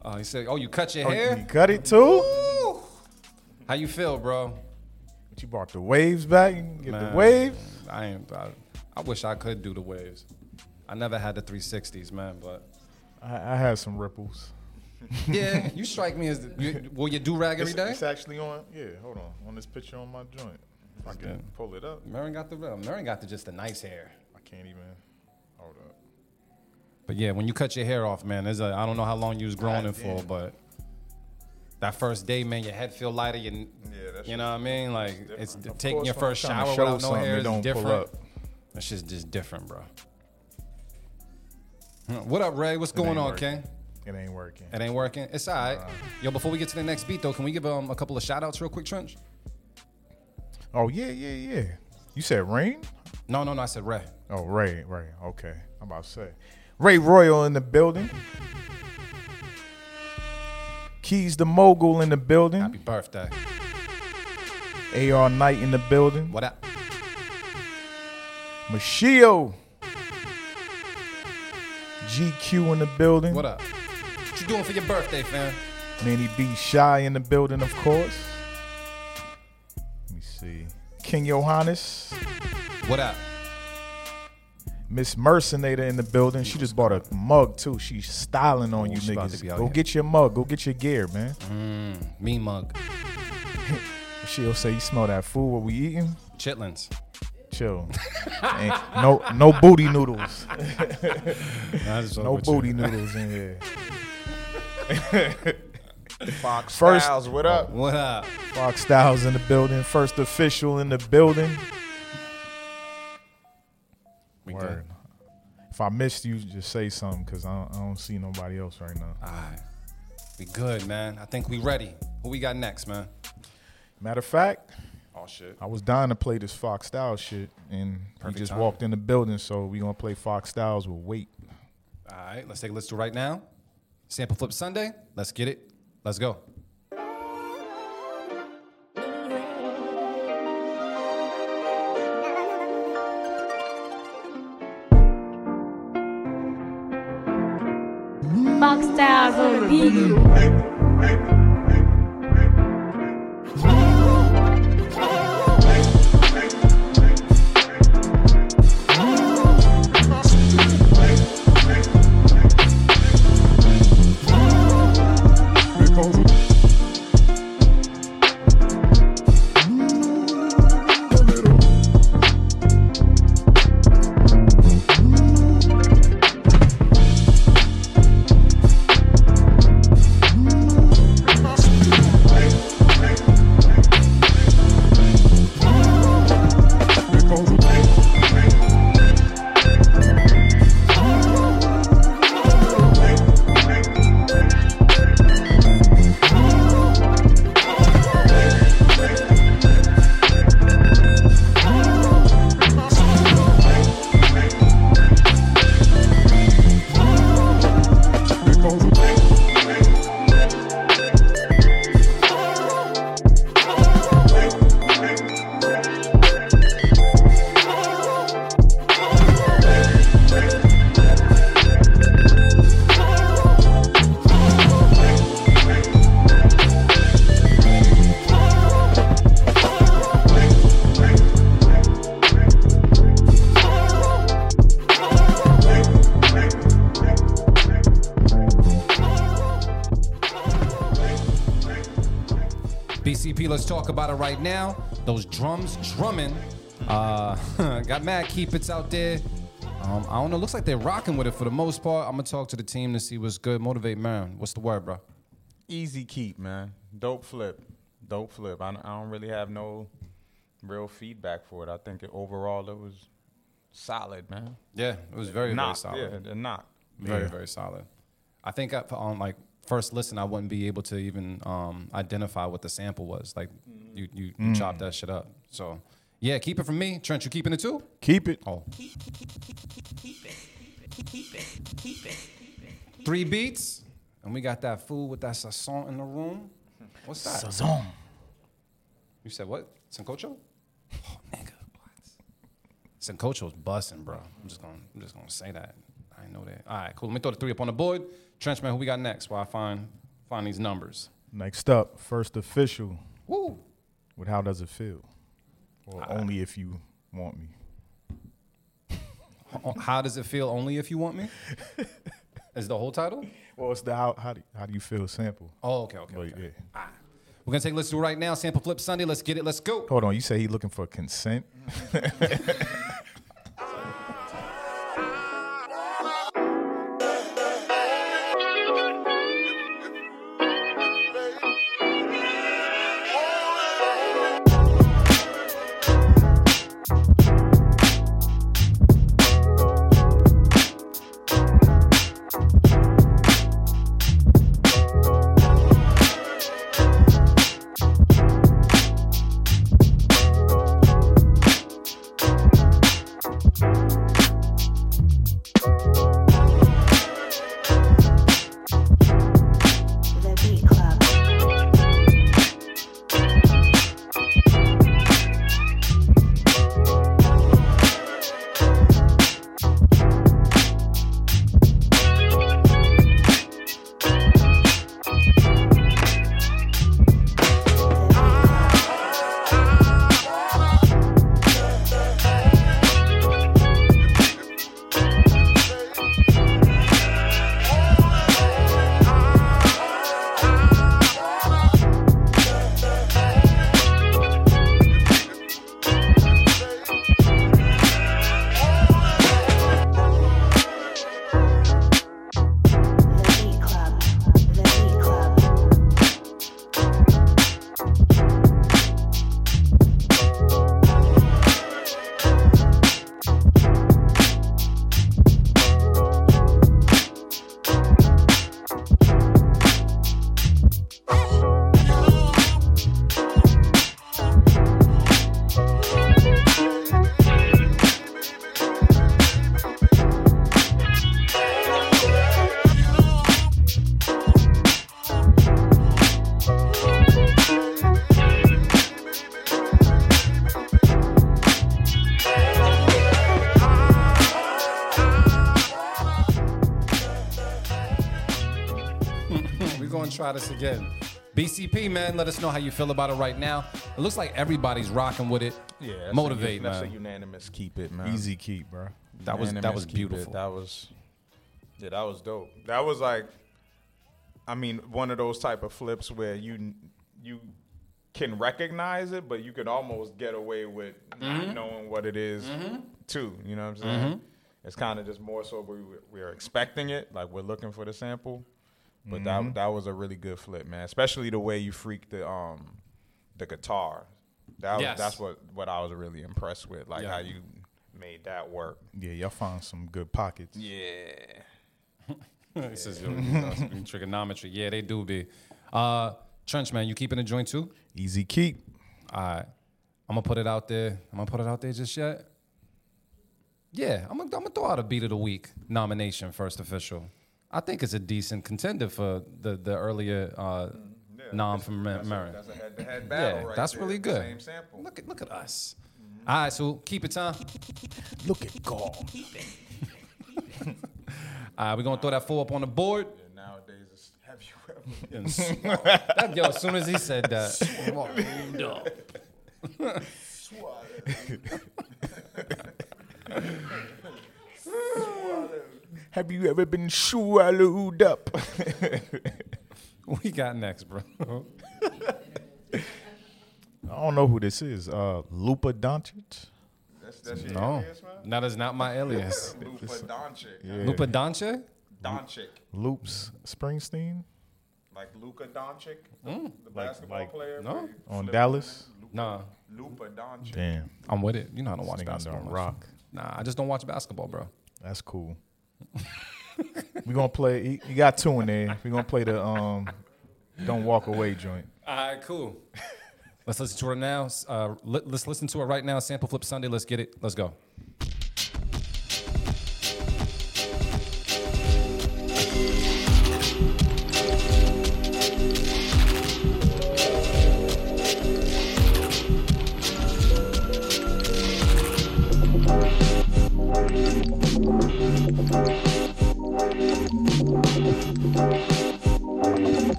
Uh, 0.00 0.16
he 0.16 0.24
said, 0.24 0.46
"Oh, 0.48 0.56
you 0.56 0.68
cut 0.68 0.94
your 0.94 1.08
Oh, 1.08 1.10
hair? 1.10 1.36
you 1.36 1.44
cut 1.44 1.68
it 1.70 1.84
too? 1.84 2.22
How 3.68 3.74
you 3.74 3.86
feel, 3.88 4.16
bro? 4.16 4.54
But 5.28 5.42
you 5.42 5.48
brought 5.48 5.68
the 5.70 5.80
waves 5.80 6.24
back? 6.24 6.54
You 6.54 6.62
get 6.82 6.92
Man, 6.92 7.10
the 7.10 7.16
waves? 7.16 7.58
I 7.90 8.06
ain't. 8.06 8.32
I, 8.32 8.48
I 8.96 9.00
wish 9.02 9.24
I 9.24 9.34
could 9.34 9.60
do 9.60 9.74
the 9.74 9.80
waves. 9.82 10.24
I 10.88 10.94
never 10.94 11.18
had 11.18 11.34
the 11.34 11.42
360s, 11.42 12.12
man. 12.12 12.38
But 12.40 12.66
I, 13.20 13.52
I 13.52 13.56
had 13.56 13.78
some 13.78 13.98
ripples. 13.98 14.52
yeah, 15.28 15.70
you 15.74 15.84
strike 15.84 16.16
me 16.16 16.28
as. 16.28 16.40
The, 16.40 16.62
you, 16.62 16.90
will 16.94 17.08
you 17.08 17.18
do 17.18 17.36
rag 17.36 17.60
every 17.60 17.72
It's, 17.72 17.74
day? 17.74 17.90
it's 17.90 18.02
actually 18.02 18.38
on. 18.38 18.64
Yeah, 18.74 18.86
hold 19.02 19.16
on. 19.18 19.32
On 19.46 19.54
this 19.54 19.66
picture 19.66 19.96
on 19.96 20.10
my 20.10 20.22
joint. 20.36 20.58
If 20.98 21.06
I 21.06 21.14
can 21.14 21.42
pull 21.56 21.74
it 21.74 21.84
up, 21.84 22.06
Merren 22.08 22.32
got 22.32 22.50
the 22.50 22.56
Merren 22.56 23.04
got 23.04 23.20
the 23.20 23.26
just 23.26 23.46
the 23.46 23.52
nice 23.52 23.80
hair. 23.80 24.10
I 24.36 24.40
can't 24.40 24.66
even. 24.66 24.82
Hold 25.56 25.76
up. 25.78 25.94
But 27.06 27.16
yeah, 27.16 27.30
when 27.30 27.46
you 27.46 27.54
cut 27.54 27.76
your 27.76 27.84
hair 27.86 28.04
off, 28.04 28.24
man, 28.24 28.44
there's 28.44 28.60
a 28.60 28.74
I 28.74 28.84
don't 28.84 28.96
know 28.96 29.04
how 29.04 29.14
long 29.14 29.38
you 29.38 29.46
was 29.46 29.54
growing 29.54 29.86
it 29.86 29.94
for, 29.94 30.22
but 30.24 30.52
that 31.80 31.94
first 31.94 32.26
day, 32.26 32.42
man, 32.42 32.64
your 32.64 32.72
head 32.72 32.92
feel 32.92 33.12
lighter. 33.12 33.38
You, 33.38 33.68
Yeah, 33.92 34.22
you 34.24 34.36
know 34.36 34.50
what 34.50 34.56
I 34.56 34.58
mean? 34.58 34.92
Like 34.92 35.14
it's 35.38 35.54
Of 35.54 35.78
taking 35.78 36.04
your 36.04 36.14
first 36.14 36.44
I'm 36.44 36.50
trying 36.50 36.66
to 36.66 36.74
shower 36.74 36.86
show 36.86 36.94
without 36.96 37.10
no 37.12 37.14
hair 37.18 37.34
it 37.36 37.38
is 37.38 37.44
don't 37.44 37.62
pull 37.62 37.62
different. 37.62 37.86
up. 38.08 38.16
That 38.74 38.82
shit's 38.82 39.02
just 39.02 39.30
different, 39.30 39.68
bro. 39.68 39.82
What 42.24 42.42
up, 42.42 42.56
Ray? 42.56 42.76
What's 42.76 42.92
going 42.92 43.18
on, 43.18 43.30
working. 43.30 43.62
King? 43.62 43.70
It 44.08 44.14
ain't 44.14 44.32
working. 44.32 44.68
It 44.72 44.80
ain't 44.80 44.94
working. 44.94 45.28
It's 45.34 45.46
all 45.48 45.54
right. 45.54 45.78
Yo, 46.22 46.30
before 46.30 46.50
we 46.50 46.56
get 46.56 46.70
to 46.70 46.76
the 46.76 46.82
next 46.82 47.06
beat, 47.06 47.20
though, 47.20 47.34
can 47.34 47.44
we 47.44 47.52
give 47.52 47.66
um, 47.66 47.90
a 47.90 47.94
couple 47.94 48.16
of 48.16 48.22
shout 48.22 48.42
outs 48.42 48.58
real 48.58 48.70
quick, 48.70 48.86
Trench? 48.86 49.18
Oh 50.72 50.88
yeah, 50.88 51.08
yeah, 51.08 51.54
yeah. 51.54 51.64
You 52.14 52.22
said 52.22 52.48
rain? 52.50 52.80
No, 53.28 53.44
no, 53.44 53.52
no. 53.52 53.60
I 53.60 53.66
said 53.66 53.86
Ray. 53.86 54.02
Oh 54.30 54.44
Ray, 54.44 54.82
Ray. 54.88 55.08
Okay, 55.22 55.52
I'm 55.82 55.88
about 55.88 56.04
to 56.04 56.08
say 56.08 56.28
Ray 56.78 56.96
Royal 56.96 57.44
in 57.44 57.52
the 57.52 57.60
building. 57.60 58.08
Keys 61.02 61.36
the 61.36 61.44
mogul 61.44 62.00
in 62.00 62.08
the 62.08 62.16
building. 62.16 62.62
Happy 62.62 62.78
birthday. 62.78 63.28
AR 65.12 65.28
Knight 65.28 65.58
in 65.58 65.70
the 65.70 65.82
building. 65.90 66.32
What 66.32 66.44
up? 66.44 66.64
Machio. 68.68 69.52
GQ 72.06 72.72
in 72.72 72.78
the 72.78 72.88
building. 72.96 73.34
What 73.34 73.44
up? 73.44 73.60
What 74.38 74.42
you 74.42 74.54
doing 74.54 74.62
for 74.64 74.70
your 74.72 74.84
birthday, 74.84 75.22
fam? 75.24 75.52
Manny 76.04 76.28
B 76.36 76.54
Shy 76.54 77.00
in 77.00 77.12
the 77.12 77.18
building, 77.18 77.60
of 77.60 77.74
course. 77.78 78.16
Let 79.76 80.14
me 80.14 80.20
see. 80.20 80.66
King 81.02 81.26
Johannes. 81.26 82.12
What 82.86 83.00
up? 83.00 83.16
Miss 84.88 85.16
Mercenator 85.16 85.82
in 85.82 85.96
the 85.96 86.04
building. 86.04 86.44
She 86.44 86.56
just 86.56 86.76
bought 86.76 86.92
a 86.92 87.02
mug 87.12 87.56
too. 87.56 87.80
She's 87.80 88.08
styling 88.08 88.72
on 88.74 88.86
Ooh, 88.90 88.94
you 88.94 89.00
she 89.00 89.12
about 89.14 89.30
to 89.30 89.36
niggas. 89.38 89.56
Go 89.56 89.64
here. 89.64 89.72
get 89.72 89.92
your 89.92 90.04
mug. 90.04 90.34
Go 90.36 90.44
get 90.44 90.64
your 90.66 90.74
gear, 90.74 91.08
man. 91.08 91.34
Mm, 91.50 92.20
me 92.20 92.38
mug. 92.38 92.76
She'll 94.28 94.54
say, 94.54 94.70
"You 94.74 94.78
smell 94.80 95.08
that 95.08 95.24
food? 95.24 95.46
What 95.48 95.62
we 95.62 95.74
eating? 95.74 96.14
Chitlins. 96.38 96.88
Chill. 97.50 97.88
No, 98.94 99.20
no 99.34 99.52
booty 99.60 99.88
noodles. 99.88 100.46
Nah, 101.84 101.98
I 101.98 102.02
just 102.02 102.14
fuck 102.14 102.24
No 102.24 102.34
with 102.34 102.46
you. 102.46 102.52
booty 102.52 102.72
noodles 102.72 103.16
in 103.16 103.30
here. 103.30 103.58
Fox 106.40 106.76
First- 106.76 107.04
Styles, 107.06 107.28
what 107.28 107.46
up? 107.46 107.70
What 107.70 107.94
up? 107.94 108.24
Fox 108.24 108.80
Styles 108.82 109.24
in 109.24 109.32
the 109.34 109.38
building. 109.40 109.82
First 109.82 110.18
official 110.18 110.78
in 110.78 110.88
the 110.88 110.98
building. 111.10 111.50
We 114.44 114.54
Word. 114.54 114.84
good. 114.84 114.84
If 115.70 115.80
I 115.80 115.90
missed 115.90 116.24
you, 116.24 116.38
just 116.38 116.70
say 116.70 116.88
something 116.88 117.24
because 117.24 117.44
I, 117.44 117.54
don't- 117.54 117.74
I 117.74 117.78
don't 117.78 117.98
see 117.98 118.18
nobody 118.18 118.58
else 118.58 118.80
right 118.80 118.96
now. 118.96 119.14
All 119.24 119.30
right. 119.32 119.58
We 120.38 120.46
good, 120.46 120.86
man. 120.86 121.18
I 121.20 121.24
think 121.24 121.48
we 121.48 121.58
ready. 121.58 121.94
Who 122.22 122.30
we 122.30 122.38
got 122.38 122.56
next, 122.56 122.86
man? 122.86 123.06
Matter 124.00 124.20
of 124.20 124.24
fact, 124.24 124.70
Oh 125.16 125.26
shit. 125.26 125.56
I 125.60 125.66
was 125.66 125.82
dying 125.82 126.10
to 126.10 126.14
play 126.14 126.38
this 126.38 126.54
Fox 126.54 126.86
Styles 126.86 127.18
shit, 127.20 127.50
and 127.72 127.98
Perfect 128.20 128.38
he 128.38 128.42
just 128.42 128.50
time. 128.52 128.60
walked 128.60 128.82
in 128.84 128.92
the 128.92 128.96
building, 128.96 129.36
so 129.38 129.66
we 129.66 129.80
gonna 129.80 129.92
play 129.92 130.14
Fox 130.14 130.50
Styles 130.50 130.86
with 130.86 130.98
weight. 131.04 131.28
All 132.08 132.16
right, 132.16 132.46
let's 132.46 132.60
take 132.60 132.70
a 132.70 132.74
listen 132.74 132.90
to 132.90 132.96
right 132.96 133.12
now. 133.12 133.42
Sample 134.08 134.36
Flip 134.36 134.52
Sunday. 134.52 134.92
Let's 135.14 135.32
get 135.32 135.48
it. 135.48 135.70
Let's 136.04 136.18
go. 136.18 136.38
Fox 148.58 148.84
Styles 148.86 149.36
on. 149.36 149.68
BCP, 208.68 209.17
talk 243.68 243.90
about 243.90 244.08
it 244.08 244.14
right 244.14 244.40
now. 244.40 244.82
Those 245.04 245.26
drums 245.26 245.76
drumming. 245.94 246.34
Uh, 246.88 247.36
got 247.82 248.02
mad 248.02 248.24
keepits 248.26 248.70
out 248.70 248.90
there. 248.90 249.18
Um, 249.82 250.06
I 250.08 250.14
don't 250.14 250.30
know. 250.30 250.38
Looks 250.38 250.54
like 250.54 250.64
they're 250.64 250.78
rocking 250.78 251.18
with 251.18 251.26
it 251.26 251.34
for 251.34 251.44
the 251.44 251.50
most 251.50 251.82
part. 251.82 252.06
I'm 252.06 252.12
gonna 252.12 252.22
talk 252.22 252.48
to 252.48 252.56
the 252.56 252.62
team 252.62 252.94
to 252.94 253.00
see 253.00 253.18
what's 253.18 253.36
good. 253.36 253.60
Motivate 253.60 253.98
man. 253.98 254.38
What's 254.38 254.54
the 254.54 254.60
word, 254.60 254.86
bro? 254.86 255.00
Easy 255.68 256.06
keep, 256.06 256.38
man. 256.38 256.72
Dope 256.98 257.24
flip. 257.26 257.60
Dope 258.06 258.32
flip. 258.32 258.62
I 258.62 258.72
don't, 258.72 258.84
I 258.84 259.00
don't 259.00 259.10
really 259.10 259.28
have 259.28 259.50
no 259.50 259.86
real 260.62 260.88
feedback 260.88 261.44
for 261.44 261.62
it. 261.64 261.68
I 261.68 261.76
think 261.76 262.02
it, 262.02 262.10
overall 262.12 262.68
it 262.70 262.78
was 262.78 262.94
solid, 263.70 264.30
man. 264.30 264.56
Yeah, 264.74 264.92
it 265.12 265.14
was 265.14 265.28
very, 265.28 265.52
very 265.54 265.74
solid. 265.74 266.24
yeah, 266.26 266.34
not. 266.34 266.66
Very, 266.98 267.24
Yeah. 267.24 267.28
very 267.28 267.46
solid. 267.46 267.84
I 268.42 268.50
think 268.50 268.72
I, 268.72 268.82
on 268.92 269.18
like 269.18 269.36
first 269.68 269.92
listen, 269.92 270.18
I 270.18 270.24
wouldn't 270.24 270.48
be 270.48 270.66
able 270.66 270.82
to 270.84 270.96
even 270.96 271.40
um, 271.44 271.88
identify 271.94 272.46
what 272.46 272.62
the 272.62 272.68
sample 272.68 273.06
was. 273.06 273.34
Like 273.36 273.50
you, 273.94 274.08
you, 274.12 274.32
you 274.38 274.54
chopped 274.54 274.78
that 274.80 274.94
shit 274.94 275.10
up. 275.10 275.28
So 275.50 275.80
Yeah, 276.20 276.38
keep 276.38 276.58
it 276.58 276.64
from 276.64 276.78
me. 276.78 276.98
Trench, 276.98 277.24
you 277.24 277.30
keeping 277.30 277.52
it 277.52 277.60
too? 277.60 277.82
Keep 278.00 278.28
it. 278.28 278.42
Oh. 278.46 278.64
Keep 278.72 278.96
it. 278.96 279.14
Keep 279.14 280.24
it. 280.24 280.36
Keep 281.06 281.34
it. 281.34 281.46
Keep 281.76 282.06
it. 282.06 283.04
Three 283.04 283.24
beats, 283.24 283.82
and 284.24 284.34
we 284.34 284.40
got 284.40 284.60
that 284.62 284.86
food 284.86 285.06
with 285.06 285.20
that 285.20 285.34
sazon 285.34 285.88
in 285.88 285.96
the 285.96 286.04
room. 286.04 286.50
What's 287.06 287.24
that? 287.24 287.44
Sazon. 287.44 287.84
You 289.24 289.30
said 289.30 289.46
what? 289.46 289.68
Sancocho? 289.90 290.36
Oh, 290.92 291.16
nigga, 291.32 291.52
what? 291.80 291.92
Sancocho's 293.00 293.54
busting, 293.54 294.02
bro. 294.02 294.16
I'm 294.42 294.48
just 294.48 294.60
gonna, 294.60 294.74
I'm 294.94 295.00
just 295.00 295.14
gonna 295.14 295.30
say 295.30 295.52
that. 295.52 295.74
I 296.18 296.30
know 296.32 296.44
that. 296.44 296.62
All 296.66 296.76
right, 296.76 296.94
cool. 296.96 297.08
Let 297.08 297.14
me 297.14 297.20
throw 297.20 297.30
the 297.30 297.38
three 297.38 297.50
up 297.52 297.60
on 297.60 297.68
the 297.68 297.72
board. 297.72 298.02
Trenchman, 298.40 298.72
who 298.72 298.78
we 298.78 298.86
got 298.86 299.00
next? 299.00 299.30
While 299.30 299.42
I 299.42 299.44
find 299.44 299.88
find 300.28 300.46
these 300.46 300.60
numbers. 300.60 301.10
Next 301.32 301.68
up, 301.68 301.98
first 301.98 302.36
official 302.36 302.98
Woo. 303.26 303.58
with 304.16 304.28
how 304.28 304.42
does 304.42 304.60
it 304.60 304.68
feel? 304.68 305.04
Or 305.86 306.04
only 306.10 306.40
if 306.40 306.56
you 306.56 306.80
want 307.12 307.38
me. 307.38 307.48
Oh, 309.64 309.72
how 309.80 310.02
does 310.02 310.18
it 310.18 310.26
feel? 310.26 310.50
Only 310.50 310.76
if 310.76 310.90
you 310.90 310.98
want 310.98 311.16
me. 311.16 311.26
Is 312.54 312.68
the 312.68 312.76
whole 312.76 312.92
title? 312.92 313.24
Well, 313.56 313.72
it's 313.72 313.80
the 313.80 313.96
how 313.96 314.14
how 314.18 314.34
do, 314.34 314.42
how 314.54 314.66
do 314.66 314.74
you 314.74 314.80
feel 314.80 315.08
sample? 315.08 315.50
Oh, 315.62 315.84
okay, 315.84 315.96
okay. 315.96 316.14
But, 316.14 316.26
okay. 316.26 316.52
yeah. 316.74 316.82
We're 317.46 317.52
gonna 317.52 317.62
take 317.62 317.72
a 317.72 317.76
listen 317.76 317.92
to 317.92 317.96
it 317.96 318.02
right 318.02 318.18
now. 318.18 318.34
Sample 318.34 318.60
Flip 318.60 318.78
Sunday. 318.78 319.06
Let's 319.06 319.22
get 319.22 319.38
it. 319.38 319.44
Let's 319.44 319.60
go. 319.60 319.86
Hold 319.88 320.04
on, 320.04 320.14
you 320.14 320.20
say 320.20 320.38
he 320.38 320.48
looking 320.48 320.68
for 320.68 320.86
consent? 320.86 321.46
We're 450.28 450.34
gonna 450.34 450.46
try 450.46 450.56
this 450.56 450.78
again. 450.78 450.86
BCP, 451.34 451.90
man, 451.90 452.16
let 452.16 452.28
us 452.28 452.38
know 452.40 452.50
how 452.50 452.58
you 452.58 452.70
feel 452.70 452.90
about 452.90 453.08
it 453.08 453.14
right 453.14 453.38
now. 453.38 453.64
It 453.96 454.00
looks 454.00 454.18
like 454.18 454.36
everybody's 454.36 454.90
rocking 454.90 455.30
with 455.30 455.42
it. 455.42 455.58
Yeah, 455.80 455.94
that's 455.96 456.14
motivate, 456.14 456.60
a, 456.60 456.64
That's 456.64 456.82
a 456.82 456.88
unanimous 456.88 457.48
keep 457.48 457.78
it, 457.78 457.92
man. 457.92 458.12
Easy 458.12 458.36
keep, 458.36 458.70
bro. 458.70 458.88
That 459.24 459.38
was 459.38 459.54
that 459.54 459.74
was 459.74 459.86
keep 459.86 459.94
it. 459.94 459.96
beautiful. 459.96 460.32
That 460.34 460.46
was 460.46 460.88
yeah, 461.78 461.88
that 461.90 462.02
was 462.02 462.20
dope. 462.20 462.50
That 462.66 462.84
was 462.84 463.00
like, 463.00 463.26
I 464.46 464.54
mean, 464.54 464.78
one 464.90 465.10
of 465.10 465.16
those 465.16 465.38
type 465.38 465.62
of 465.62 465.72
flips 465.72 466.10
where 466.10 466.34
you 466.34 466.74
you 467.22 467.40
can 468.12 468.36
recognize 468.36 469.12
it, 469.12 469.28
but 469.28 469.42
you 469.42 469.52
could 469.52 469.68
almost 469.68 470.18
get 470.18 470.34
away 470.34 470.66
with 470.66 470.94
Mm-hmm. 471.18 471.46
not 471.46 471.54
knowing 471.54 471.90
what 471.90 472.04
it 472.06 472.16
is 472.16 472.48
too. 473.06 473.36
You 473.46 473.56
know 473.56 473.70
what 473.70 473.82
I'm 473.82 474.02
saying? 474.02 474.20
It's 474.64 474.76
kind 474.76 474.98
of 475.00 475.06
just 475.06 475.20
more 475.20 475.42
so 475.42 475.60
we 475.62 475.78
we're 476.12 476.30
expecting 476.30 476.90
it, 476.90 477.14
like 477.14 477.30
we're 477.30 477.40
looking 477.40 477.72
for 477.72 477.84
the 477.86 477.92
sample. 477.92 478.44
But 479.06 479.24
that 479.24 479.54
that 479.54 479.66
was 479.66 479.86
a 479.86 479.92
really 479.92 480.16
good 480.16 480.38
flip, 480.38 480.66
man. 480.66 480.82
Especially 480.84 481.30
the 481.30 481.38
way 481.38 481.58
you 481.58 481.72
freaked 481.72 482.10
the 482.10 482.28
um 482.28 482.76
the 483.36 483.46
guitar. 483.46 484.06
That 484.60 484.74
was, 484.76 484.82
Yes. 484.82 484.98
that's 484.98 485.18
what 485.18 485.38
what 485.54 485.68
I 485.68 485.80
was 485.80 485.92
really 485.92 486.22
impressed 486.22 486.68
with, 486.68 486.88
like 486.88 487.02
Yeah. 487.04 487.12
how 487.12 487.18
you 487.18 487.36
made 487.98 488.24
that 488.24 488.50
work. 488.50 488.78
Yeah, 488.98 489.12
y'all 489.12 489.30
found 489.30 489.64
some 489.64 489.86
good 489.90 490.12
pockets. 490.12 490.56
Yeah. 490.56 491.12
this 492.54 492.86
is 492.86 493.00
your, 493.02 493.12
you 493.12 493.20
know, 493.40 493.52
trigonometry. 493.84 494.50
Yeah, 494.50 494.70
they 494.70 494.82
do 494.82 495.04
be. 495.04 495.26
Uh, 495.72 496.12
Trench, 496.46 496.72
man, 496.72 496.88
you 496.88 496.94
keeping 496.94 497.18
a 497.18 497.22
joint 497.24 497.48
too? 497.48 497.70
Easy 497.94 498.24
keep. 498.24 498.58
All 499.12 499.20
right. 499.22 499.44
I'm 500.08 500.14
gonna 500.14 500.22
put 500.22 500.38
it 500.38 500.46
out 500.46 500.66
there. 500.68 500.98
I'm 501.12 501.18
gonna 501.18 501.26
put 501.30 501.40
it 501.40 501.46
out 501.46 501.60
there 501.60 501.72
just 501.72 501.96
yet. 501.96 502.24
Yeah, 503.72 504.06
I'm 504.10 504.16
gonna, 504.16 504.24
I'm 504.24 504.42
gonna 504.42 504.50
throw 504.50 504.66
out 504.70 504.78
a 504.78 504.82
beat 504.82 505.02
of 505.02 505.10
the 505.10 505.16
week 505.16 505.50
nomination, 505.68 506.32
first 506.32 506.58
official. 506.60 507.06
I 507.50 507.60
think 507.60 507.82
it's 507.82 507.94
a 507.94 507.98
decent 507.98 508.44
contender 508.44 508.88
for 508.88 509.22
the 509.40 509.56
the 509.56 509.76
earlier 509.76 510.32
uh, 510.36 510.68
nom 511.32 511.60
from 511.60 511.82
Mer- 511.82 512.02
That's 512.32 512.48
a 512.48 512.54
head-to-head 512.54 513.08
battle 513.08 513.40
Yeah, 513.40 513.46
right 513.46 513.56
that's 513.56 513.72
there. 513.72 513.82
really 513.82 513.98
good. 513.98 514.22
Same 514.22 514.40
sample. 514.40 514.82
Look 514.82 514.98
at 514.98 515.08
look 515.08 515.22
at 515.22 515.30
us. 515.32 515.76
All 516.26 516.42
right, 516.42 516.52
so 516.52 516.74
keep 516.84 517.04
it 517.06 517.12
time. 517.12 517.34
Look 518.26 518.44
at 518.44 518.62
God. 518.62 518.96
All 520.66 520.74
right, 521.58 521.74
we're 521.76 521.82
gonna 521.82 522.00
throw 522.00 522.10
that 522.10 522.26
four 522.26 522.42
up 522.42 522.52
on 522.52 522.60
the 522.60 522.66
board. 522.66 523.06
Nowadays, 523.34 523.86
it's 523.92 524.12
have 524.20 524.42
you 524.42 524.52
ever? 524.68 524.80
And 525.16 525.26
that, 525.26 526.32
yo, 526.36 526.44
as 526.44 526.60
soon 526.60 526.74
as 526.76 526.86
he 526.86 526.98
said 526.98 527.24
that, 527.30 527.50
swallowed 527.52 528.62
up. 528.62 528.88
Have 536.18 536.32
you 536.32 536.50
ever 536.50 536.66
been 536.66 536.90
swallowed 536.90 538.02
up? 538.02 538.28
we 540.24 540.32
got 540.32 540.56
next, 540.56 540.82
bro. 540.88 541.00
I 542.74 542.80
don't 544.02 544.16
know 544.16 544.26
who 544.26 544.40
this 544.40 544.60
is. 544.60 544.88
Uh, 544.88 545.22
Lupa 545.30 545.72
Doncic. 545.72 546.46
That's, 547.00 547.20
that's 547.20 547.42
your 547.44 547.52
No, 547.52 547.76
alias, 547.78 548.02
man? 548.02 548.30
that 548.30 548.42
is 548.42 548.56
not 548.56 548.74
my 548.74 548.98
alias. 548.98 549.54
Lupa 549.64 549.86
Doncic. 549.86 550.46
Yeah. 550.64 550.74
Lupa 550.86 551.06
Doncic. 551.06 551.62
Doncic. 552.04 552.48
Loops 552.72 553.30
Springsteen 553.46 554.24
Like 554.96 555.10
Luka 555.22 555.44
Doncic, 555.46 555.98
Mm. 556.26 556.50
the 556.64 556.70
basketball 556.70 557.18
like- 557.20 557.30
player. 557.32 557.60
no. 557.62 557.88
on 558.08 558.26
Dallas. 558.26 558.88
Luka- 559.00 559.14
Nah, 559.16 559.42
Lupa 559.70 560.08
Doncic. 560.08 560.50
Damn, 560.50 560.90
I'm 561.08 561.22
with 561.22 561.36
it. 561.36 561.50
You 561.54 561.62
know 561.62 561.74
I 561.74 561.76
don't 561.76 561.86
watch 561.86 562.00
nigga 562.00 562.06
basketball. 562.06 562.40
under 562.40 562.50
a 562.50 562.52
much. 562.52 562.58
rock. 562.58 562.86
Nah, 563.12 563.34
I 563.38 563.44
just 563.44 563.56
don't 563.56 563.68
watch 563.68 563.86
basketball, 563.86 564.26
bro. 564.26 564.48
that's 564.82 565.00
cool. 565.00 565.36
We 567.04 567.14
gonna 567.14 567.28
play. 567.28 567.80
He 567.86 567.94
got 567.94 568.18
two 568.18 568.40
in 568.40 568.46
there. 568.46 568.76
We're 568.82 568.90
gonna 568.90 569.04
play 569.04 569.24
the 569.24 569.42
um, 569.42 569.88
don't 570.64 570.84
walk 570.84 571.06
away 571.06 571.34
joint. 571.34 571.66
All 571.86 571.96
right, 571.96 572.22
cool. 572.22 572.56
Let's 573.46 573.60
listen 573.60 573.78
to 573.78 573.92
it 573.92 573.96
now. 573.96 574.28
Uh, 574.46 574.74
let, 574.84 575.06
let's 575.06 575.26
listen 575.26 575.48
to 575.48 575.62
it 575.62 575.64
right 575.64 575.84
now. 575.84 575.98
Sample 576.00 576.28
Flip 576.28 576.44
Sunday. 576.44 576.68
Let's 576.68 576.84
get 576.84 577.00
it. 577.00 577.14
Let's 577.22 577.34
go. 577.34 577.54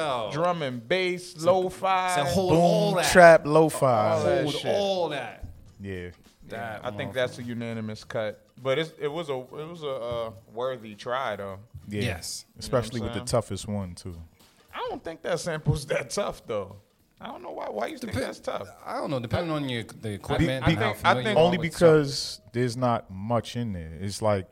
Yo. 0.00 0.30
drum 0.32 0.62
and 0.62 0.86
bass, 0.86 1.36
lo-fi. 1.42 2.16
So 2.16 2.24
hold 2.24 2.52
all 2.52 2.90
Boom, 2.92 3.02
that. 3.02 3.12
trap, 3.12 3.46
lo-fi. 3.46 4.12
All 4.14 4.24
that 4.24 4.42
hold 4.42 4.54
shit. 4.54 4.74
all 4.74 5.08
that. 5.10 5.46
Yeah. 5.80 6.10
That 6.48 6.80
I 6.84 6.90
think 6.90 7.12
that's 7.12 7.38
a 7.38 7.42
unanimous 7.42 8.02
cut, 8.02 8.44
but 8.60 8.78
it's, 8.78 8.92
it 8.98 9.06
was 9.08 9.28
a 9.28 9.34
it 9.38 9.68
was 9.68 9.82
a 9.84 9.90
uh, 9.90 10.30
worthy 10.52 10.94
try 10.96 11.36
though. 11.36 11.58
Yeah. 11.88 12.02
Yes. 12.02 12.44
Especially 12.58 13.00
You 13.00 13.06
know 13.06 13.12
with 13.14 13.22
the 13.22 13.26
toughest 13.30 13.68
one 13.68 13.94
too. 13.94 14.16
I 14.74 14.84
don't 14.88 15.02
think 15.02 15.22
that 15.22 15.38
sample's 15.40 15.86
that 15.86 16.10
tough 16.10 16.44
though. 16.46 16.76
I 17.20 17.26
don't 17.26 17.42
know 17.42 17.50
why. 17.52 17.66
Why 17.70 17.86
you 17.86 17.98
think 17.98 18.14
that's 18.14 18.40
tough? 18.40 18.68
I 18.84 18.94
don't 18.94 19.10
know. 19.10 19.20
Depending 19.20 19.52
on 19.52 19.68
your 19.68 19.82
the 19.84 20.10
equipment 20.12 20.64
I 20.66 20.70
and 20.70 20.78
how 20.78 20.92
think- 20.94 21.06
I 21.06 21.22
think- 21.22 21.38
Only 21.38 21.58
with 21.58 21.70
because 21.70 22.40
there's 22.52 22.76
not 22.76 23.10
much 23.10 23.56
in 23.56 23.72
there. 23.72 23.92
It's 24.00 24.20
like 24.22 24.46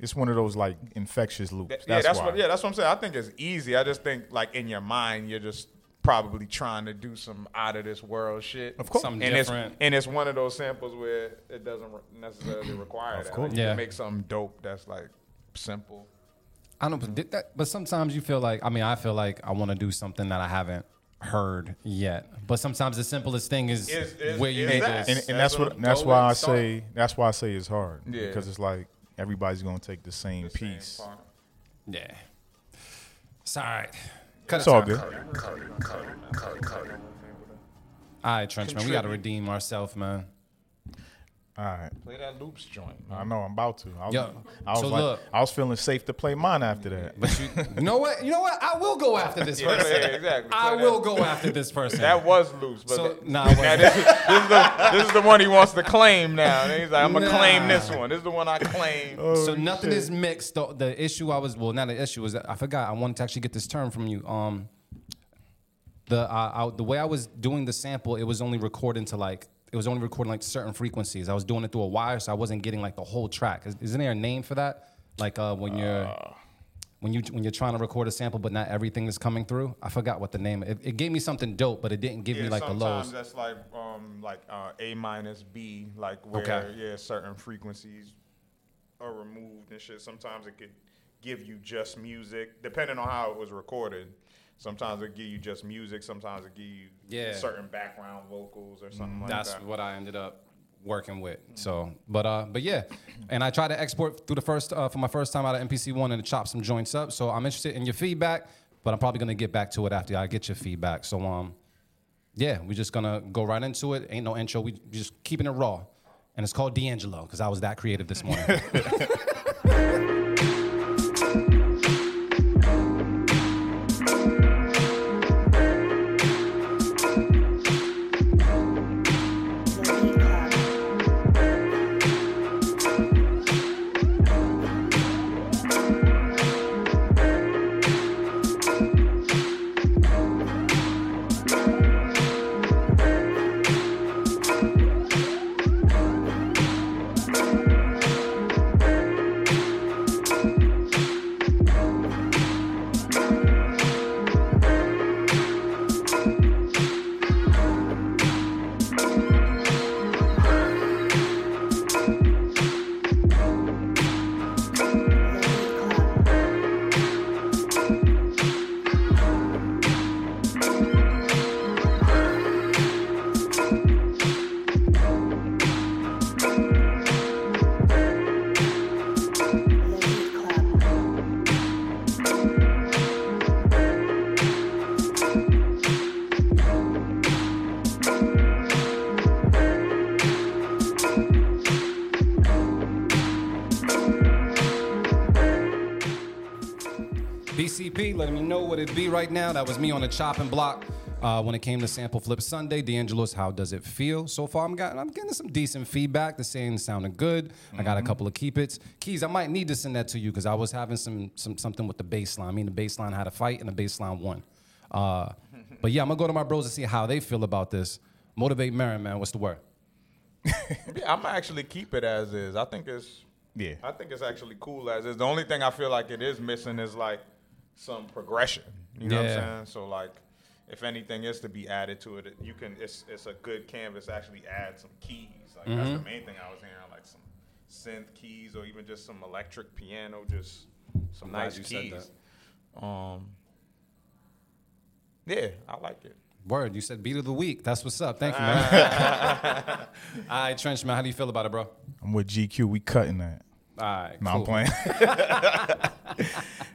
it's 0.00 0.14
one 0.14 0.28
of 0.28 0.36
those 0.36 0.56
like 0.56 0.76
infectious 0.94 1.52
loops. 1.52 1.68
Th- 1.70 1.80
That's 1.86 2.04
yeah, 2.04 2.08
that's 2.10 2.18
why. 2.20 2.26
what. 2.26 2.36
Yeah, 2.36 2.46
that's 2.48 2.62
what 2.62 2.70
I'm 2.70 2.74
saying. 2.74 2.88
I 2.88 2.94
think 2.96 3.14
it's 3.14 3.30
easy. 3.36 3.76
I 3.76 3.84
just 3.84 4.02
think 4.02 4.24
like 4.30 4.54
in 4.54 4.68
your 4.68 4.80
mind, 4.80 5.28
you're 5.30 5.40
just 5.40 5.68
probably 6.02 6.46
trying 6.46 6.84
to 6.86 6.94
do 6.94 7.16
some 7.16 7.48
out 7.54 7.74
of 7.76 7.84
this 7.84 8.02
world 8.02 8.42
shit. 8.42 8.76
Of 8.78 8.88
course. 8.90 9.02
Something 9.02 9.22
and 9.24 9.34
different. 9.34 9.72
it's 9.72 9.76
and 9.80 9.94
it's 9.94 10.06
one 10.06 10.28
of 10.28 10.34
those 10.36 10.56
samples 10.56 10.94
where 10.94 11.36
it 11.50 11.64
doesn't 11.64 11.90
re- 11.90 12.00
necessarily 12.20 12.72
require 12.78 13.22
that. 13.24 13.32
course. 13.32 13.48
Like, 13.50 13.56
you 13.58 13.62
Yeah. 13.64 13.70
can 13.70 13.76
make 13.78 13.92
something 13.92 14.24
dope 14.28 14.62
that's 14.62 14.86
like 14.86 15.08
simple. 15.54 16.06
I 16.80 16.88
don't 16.88 17.00
know, 17.02 17.08
but, 17.08 17.30
that, 17.30 17.56
but 17.56 17.66
sometimes 17.68 18.14
you 18.14 18.20
feel 18.20 18.38
like 18.38 18.60
I 18.62 18.68
mean 18.68 18.82
I 18.82 18.94
feel 18.96 19.14
like 19.14 19.40
I 19.42 19.52
want 19.52 19.70
to 19.70 19.74
do 19.76 19.90
something 19.90 20.28
that 20.28 20.40
I 20.40 20.46
haven't 20.48 20.84
heard 21.22 21.74
yet. 21.82 22.30
But 22.46 22.58
sometimes 22.60 22.98
the 22.98 23.04
simplest 23.04 23.48
thing 23.50 23.70
is, 23.70 23.88
Is- 23.88 24.12
is- 24.20 24.38
where 24.38 24.50
you 24.50 24.66
is 24.66 24.70
need 24.74 24.82
that. 24.82 25.06
this. 25.06 25.18
and, 25.20 25.30
and 25.30 25.38
That's 25.40 25.54
that's 25.54 25.58
what 25.58 25.72
what 25.74 25.82
that's 25.82 26.02
why 26.04 26.20
I 26.20 26.32
start. 26.34 26.58
say 26.58 26.84
that's 26.94 27.16
why 27.16 27.28
I 27.28 27.30
say 27.32 27.52
it's 27.54 27.66
hard. 27.66 28.02
Yeah. 28.08 28.26
Because 28.28 28.46
it's 28.46 28.58
like 28.58 28.86
everybody's 29.18 29.62
gonna 29.62 29.78
take 29.78 30.02
the 30.02 30.12
same 30.12 30.44
The 30.44 30.50
piece. 30.50 31.00
part. 31.00 31.18
Yeah, 31.86 32.14
it's 33.42 33.56
all 33.56 33.62
right. 33.64 33.90
Cut 34.46 34.56
It's 34.58 34.66
it 34.66 34.70
all 34.70 34.76
out. 34.80 34.86
good. 34.86 35.00
All 38.24 38.36
right, 38.38 38.50
Trenchman, 38.50 38.84
we 38.84 38.90
got 38.92 39.02
to 39.02 39.08
redeem 39.08 39.48
ourselves, 39.48 39.94
man. 39.96 40.24
All 41.58 41.64
right. 41.64 41.90
Play 42.04 42.18
that 42.18 42.38
loops 42.38 42.66
joint. 42.66 42.96
I 43.10 43.24
know 43.24 43.36
I'm 43.36 43.52
about 43.52 43.78
to. 43.78 43.88
I 43.98 44.04
was, 44.06 44.14
Yo, 44.14 44.30
I 44.66 44.70
was 44.72 44.80
so 44.80 44.88
like, 44.88 45.00
look. 45.02 45.20
I 45.32 45.40
was 45.40 45.50
feeling 45.50 45.76
safe 45.78 46.04
to 46.04 46.12
play 46.12 46.34
mine 46.34 46.62
after 46.62 46.90
that. 46.90 47.18
But 47.18 47.40
you, 47.40 47.48
you 47.76 47.82
know 47.82 47.96
what? 47.96 48.22
You 48.22 48.30
know 48.32 48.42
what? 48.42 48.62
I 48.62 48.76
will 48.78 48.96
go 48.96 49.16
after 49.16 49.42
this 49.42 49.58
Yeah, 49.62 49.68
person. 49.76 49.90
yeah, 49.92 50.06
exactly. 50.08 50.50
I 50.52 50.74
Play 50.74 50.82
will 50.84 51.00
go 51.00 51.16
after 51.16 51.50
this 51.50 51.72
person. 51.72 52.00
That 52.02 52.22
was 52.26 52.52
loose, 52.60 52.82
but 52.84 52.96
So- 52.96 53.08
that- 53.08 53.26
nah, 53.26 53.44
now 53.52 53.76
this, 53.76 53.96
is, 53.96 54.04
this, 54.04 54.12
is 54.42 54.48
the, 54.50 54.88
this 54.92 55.06
is 55.06 55.12
the 55.14 55.22
one 55.22 55.40
he 55.40 55.46
wants 55.46 55.72
to 55.72 55.82
claim 55.82 56.34
now. 56.34 56.64
And 56.64 56.82
he's 56.82 56.90
like, 56.90 57.02
I'm 57.02 57.14
gonna 57.14 57.30
claim 57.30 57.66
this 57.68 57.88
one. 57.90 58.10
This 58.10 58.18
is 58.18 58.24
the 58.24 58.30
one 58.30 58.48
I 58.48 58.58
claim. 58.58 59.16
so 59.36 59.54
nothing 59.54 59.92
is 59.92 60.10
mixed. 60.10 60.54
The, 60.56 60.74
the 60.74 61.02
issue 61.02 61.30
I 61.30 61.38
was 61.38 61.56
well, 61.56 61.72
not 61.72 61.88
the 61.88 62.00
issue 62.02 62.20
was 62.20 62.34
that 62.34 62.50
I 62.50 62.54
forgot. 62.56 62.86
I 62.86 62.92
wanted 62.92 63.16
to 63.16 63.22
actually 63.22 63.40
get 63.40 63.54
this 63.54 63.66
term 63.66 63.90
from 63.90 64.06
you. 64.06 64.22
Um, 64.26 64.68
the 66.08 66.20
uh, 66.30 66.52
I, 66.70 66.76
the 66.76 66.84
way 66.84 66.98
I 66.98 67.06
was 67.06 67.26
doing 67.26 67.64
the 67.64 67.72
sample, 67.72 68.16
it 68.16 68.24
was 68.24 68.42
only 68.42 68.58
recording 68.58 69.06
to 69.06 69.16
like 69.16 69.48
it 69.72 69.76
was 69.76 69.86
only 69.88 70.00
recording 70.02 70.30
like 70.30 70.42
certain 70.42 70.72
frequencies. 70.72 71.28
I 71.28 71.34
was 71.34 71.44
doing 71.44 71.64
it 71.64 71.72
through 71.72 71.82
a 71.82 71.86
wire, 71.86 72.20
so 72.20 72.32
I 72.32 72.34
wasn't 72.34 72.62
getting 72.62 72.80
like 72.80 72.96
the 72.96 73.04
whole 73.04 73.28
track. 73.28 73.62
Is, 73.66 73.76
isn't 73.80 74.00
there 74.00 74.12
a 74.12 74.14
name 74.14 74.42
for 74.42 74.54
that? 74.54 74.90
Like 75.18 75.38
uh, 75.38 75.54
when 75.56 75.76
you're 75.76 76.14
when 77.00 77.12
you 77.12 77.22
when 77.30 77.42
you're 77.42 77.50
trying 77.50 77.72
to 77.72 77.78
record 77.78 78.06
a 78.06 78.10
sample, 78.10 78.38
but 78.38 78.52
not 78.52 78.68
everything 78.68 79.06
is 79.06 79.18
coming 79.18 79.44
through. 79.44 79.74
I 79.82 79.88
forgot 79.88 80.20
what 80.20 80.32
the 80.32 80.38
name. 80.38 80.62
It, 80.62 80.78
it 80.82 80.96
gave 80.96 81.10
me 81.10 81.18
something 81.18 81.56
dope, 81.56 81.82
but 81.82 81.92
it 81.92 82.00
didn't 82.00 82.22
give 82.24 82.36
me 82.36 82.48
like 82.48 82.64
the 82.64 82.72
lows. 82.72 83.06
sometimes 83.06 83.12
that's 83.12 83.34
like 83.34 83.56
um 83.74 84.20
like 84.22 84.40
uh, 84.48 84.72
A 84.78 84.94
minus 84.94 85.42
B, 85.42 85.88
like 85.96 86.24
where 86.26 86.42
Okay. 86.42 86.74
yeah 86.76 86.96
certain 86.96 87.34
frequencies 87.34 88.12
are 89.00 89.12
removed 89.12 89.72
and 89.72 89.80
shit. 89.80 90.00
Sometimes 90.00 90.46
it 90.46 90.56
could 90.58 90.70
give 91.22 91.42
you 91.42 91.56
just 91.56 91.98
music, 91.98 92.62
depending 92.62 92.98
on 92.98 93.08
how 93.08 93.30
it 93.32 93.36
was 93.36 93.50
recorded. 93.50 94.08
Sometimes 94.58 95.02
it 95.02 95.14
give 95.14 95.26
you 95.26 95.38
just 95.38 95.64
music. 95.64 96.02
Sometimes 96.02 96.46
it 96.46 96.54
give 96.54 96.64
you 96.64 96.86
Yeah. 97.08 97.34
certain 97.34 97.66
background 97.68 98.28
vocals 98.30 98.82
or 98.82 98.90
something 98.90 99.20
like 99.20 99.28
That's 99.28 99.50
that. 99.50 99.58
That's 99.58 99.66
what 99.68 99.80
I 99.80 99.94
ended 99.96 100.16
up 100.16 100.42
working 100.84 101.20
with. 101.20 101.38
So, 101.54 101.92
but 102.08 102.24
uh, 102.26 102.46
but 102.50 102.62
yeah, 102.62 102.84
and 103.28 103.42
I 103.44 103.50
tried 103.50 103.68
to 103.68 103.80
export 103.80 104.26
through 104.26 104.36
the 104.36 104.40
first 104.42 104.72
uh, 104.72 104.88
for 104.88 104.98
my 104.98 105.08
first 105.08 105.32
time 105.32 105.44
out 105.44 105.54
of 105.54 105.68
MPC 105.68 105.92
one 105.92 106.12
and 106.12 106.22
to 106.24 106.28
chop 106.28 106.48
some 106.48 106.62
joints 106.62 106.94
up. 106.94 107.12
So 107.12 107.28
I'm 107.30 107.44
interested 107.44 107.74
in 107.74 107.84
your 107.84 107.94
feedback, 107.94 108.48
but 108.82 108.92
I'm 108.94 108.98
probably 108.98 109.18
gonna 109.18 109.34
get 109.34 109.52
back 109.52 109.70
to 109.72 109.86
it 109.86 109.92
after 109.92 110.16
I 110.16 110.26
get 110.26 110.48
your 110.48 110.54
feedback. 110.56 111.04
So 111.04 111.20
um, 111.20 111.54
yeah, 112.34 112.60
we're 112.62 112.74
just 112.74 112.92
gonna 112.92 113.20
go 113.32 113.42
right 113.44 113.62
into 113.62 113.94
it. 113.94 114.06
Ain't 114.10 114.24
no 114.24 114.36
intro. 114.36 114.60
We 114.60 114.72
just 114.90 115.12
keeping 115.24 115.46
it 115.46 115.50
raw, 115.50 115.82
and 116.36 116.44
it's 116.44 116.52
called 116.52 116.74
D'Angelo 116.74 117.22
because 117.22 117.40
I 117.40 117.48
was 117.48 117.60
that 117.60 117.76
creative 117.76 118.06
this 118.06 118.22
morning. 118.24 118.44
right 199.16 199.30
now. 199.30 199.50
That 199.50 199.66
was 199.66 199.78
me 199.78 199.90
on 199.92 200.02
the 200.02 200.08
chopping 200.08 200.50
block. 200.50 200.84
Uh, 201.22 201.42
when 201.42 201.54
it 201.54 201.60
came 201.60 201.80
to 201.80 201.88
Sample 201.88 202.20
Flip 202.20 202.42
Sunday, 202.42 202.82
D'Angelo's 202.82 203.32
How 203.32 203.50
Does 203.50 203.72
It 203.72 203.82
Feel? 203.82 204.28
So 204.28 204.46
far, 204.46 204.66
I'm, 204.66 204.76
got, 204.76 204.94
I'm 204.94 205.08
getting 205.08 205.32
some 205.32 205.46
decent 205.46 205.88
feedback. 205.88 206.36
The 206.36 206.44
saying 206.44 206.76
sounded 206.76 207.16
good. 207.16 207.54
I 207.78 207.82
got 207.82 207.96
a 207.96 208.02
couple 208.02 208.26
of 208.26 208.34
keep 208.34 208.58
its. 208.58 208.78
Keys, 209.00 209.22
I 209.22 209.28
might 209.28 209.48
need 209.48 209.68
to 209.68 209.74
send 209.74 209.96
that 209.96 210.08
to 210.08 210.18
you 210.18 210.30
because 210.30 210.44
I 210.44 210.52
was 210.52 210.70
having 210.70 210.98
some, 210.98 211.30
some 211.34 211.56
something 211.56 211.88
with 211.88 211.96
the 211.96 212.04
bass 212.04 212.38
line. 212.38 212.48
I 212.48 212.52
mean, 212.52 212.66
the 212.66 212.72
bass 212.72 212.98
line 212.98 213.12
had 213.12 213.26
a 213.26 213.30
fight 213.30 213.60
and 213.60 213.66
the 213.66 213.72
bass 213.72 213.98
line 213.98 214.18
won. 214.18 214.42
Uh, 214.90 215.30
but 215.80 215.92
yeah, 215.92 216.02
I'm 216.02 216.08
going 216.08 216.18
to 216.18 216.22
go 216.22 216.26
to 216.26 216.34
my 216.34 216.42
bros 216.42 216.66
and 216.66 216.72
see 216.74 216.82
how 216.82 217.06
they 217.06 217.20
feel 217.20 217.42
about 217.42 217.70
this. 217.70 217.98
Motivate 218.36 218.74
Merren, 218.74 219.00
man. 219.00 219.18
What's 219.18 219.32
the 219.32 219.38
word? 219.38 219.58
Yeah, 220.94 221.14
I'm 221.14 221.24
actually 221.24 221.62
keep 221.62 221.94
it 221.94 222.04
as 222.04 222.34
is. 222.34 222.54
I 222.54 222.66
think 222.66 222.86
it's 222.86 223.24
Yeah. 223.54 223.76
I 223.82 223.92
think 223.92 224.12
it's 224.12 224.22
actually 224.22 224.56
cool 224.60 224.90
as 224.90 225.06
is. 225.06 225.16
The 225.16 225.24
only 225.24 225.44
thing 225.44 225.62
I 225.62 225.70
feel 225.70 225.88
like 225.88 226.10
it 226.10 226.22
is 226.22 226.38
missing 226.38 226.78
is 226.78 226.94
like 226.94 227.20
some 227.76 228.04
progression. 228.06 228.64
You 228.98 229.08
know 229.08 229.16
what 229.22 229.26
I'm 229.26 229.32
saying? 229.32 229.66
So 229.66 229.86
like 229.88 230.12
if 230.68 230.82
anything 230.82 231.24
is 231.24 231.40
to 231.40 231.48
be 231.48 231.68
added 231.68 232.00
to 232.02 232.18
it, 232.18 232.36
you 232.42 232.54
can 232.54 232.76
it's 232.80 233.04
it's 233.08 233.26
a 233.26 233.34
good 233.34 233.68
canvas 233.68 234.08
actually 234.08 234.42
add 234.46 234.78
some 234.80 234.90
keys. 235.00 235.28
Like 235.56 235.66
that's 235.76 235.90
the 235.90 235.98
main 236.04 236.24
thing 236.24 236.34
I 236.44 236.50
was 236.50 236.60
hearing, 236.60 236.74
like 236.90 237.04
some 237.04 237.20
synth 237.70 238.14
keys 238.14 238.56
or 238.56 238.64
even 238.64 238.86
just 238.86 239.04
some 239.06 239.22
electric 239.22 239.74
piano, 239.74 240.24
just 240.30 240.66
some 241.12 241.30
glad 241.30 241.44
nice 241.44 241.58
you 241.58 241.64
said 241.64 241.82
keys. 241.82 242.10
Um 242.80 243.26
Yeah, 245.26 245.48
I 245.68 245.78
like 245.80 246.04
it. 246.04 246.16
Word, 246.46 246.74
you 246.76 246.80
said 246.80 247.02
beat 247.02 247.16
of 247.16 247.24
the 247.24 247.32
week. 247.32 247.64
That's 247.64 247.82
what's 247.82 248.00
up. 248.00 248.20
Thank 248.20 248.36
you, 248.36 248.40
man. 248.40 249.86
All 250.30 250.42
right, 250.44 250.56
Trench, 250.56 250.84
man. 250.84 250.94
How 250.94 251.02
do 251.02 251.08
you 251.08 251.14
feel 251.14 251.28
about 251.28 251.46
it, 251.46 251.50
bro? 251.52 251.68
I'm 252.00 252.12
with 252.12 252.28
GQ. 252.28 252.66
We 252.66 252.78
cutting 252.78 253.18
that. 253.18 253.42
All 253.78 253.84
right, 253.84 254.22
No, 254.22 254.44
cool. 254.44 254.54
I'm 254.54 254.66
playing. 254.66 254.98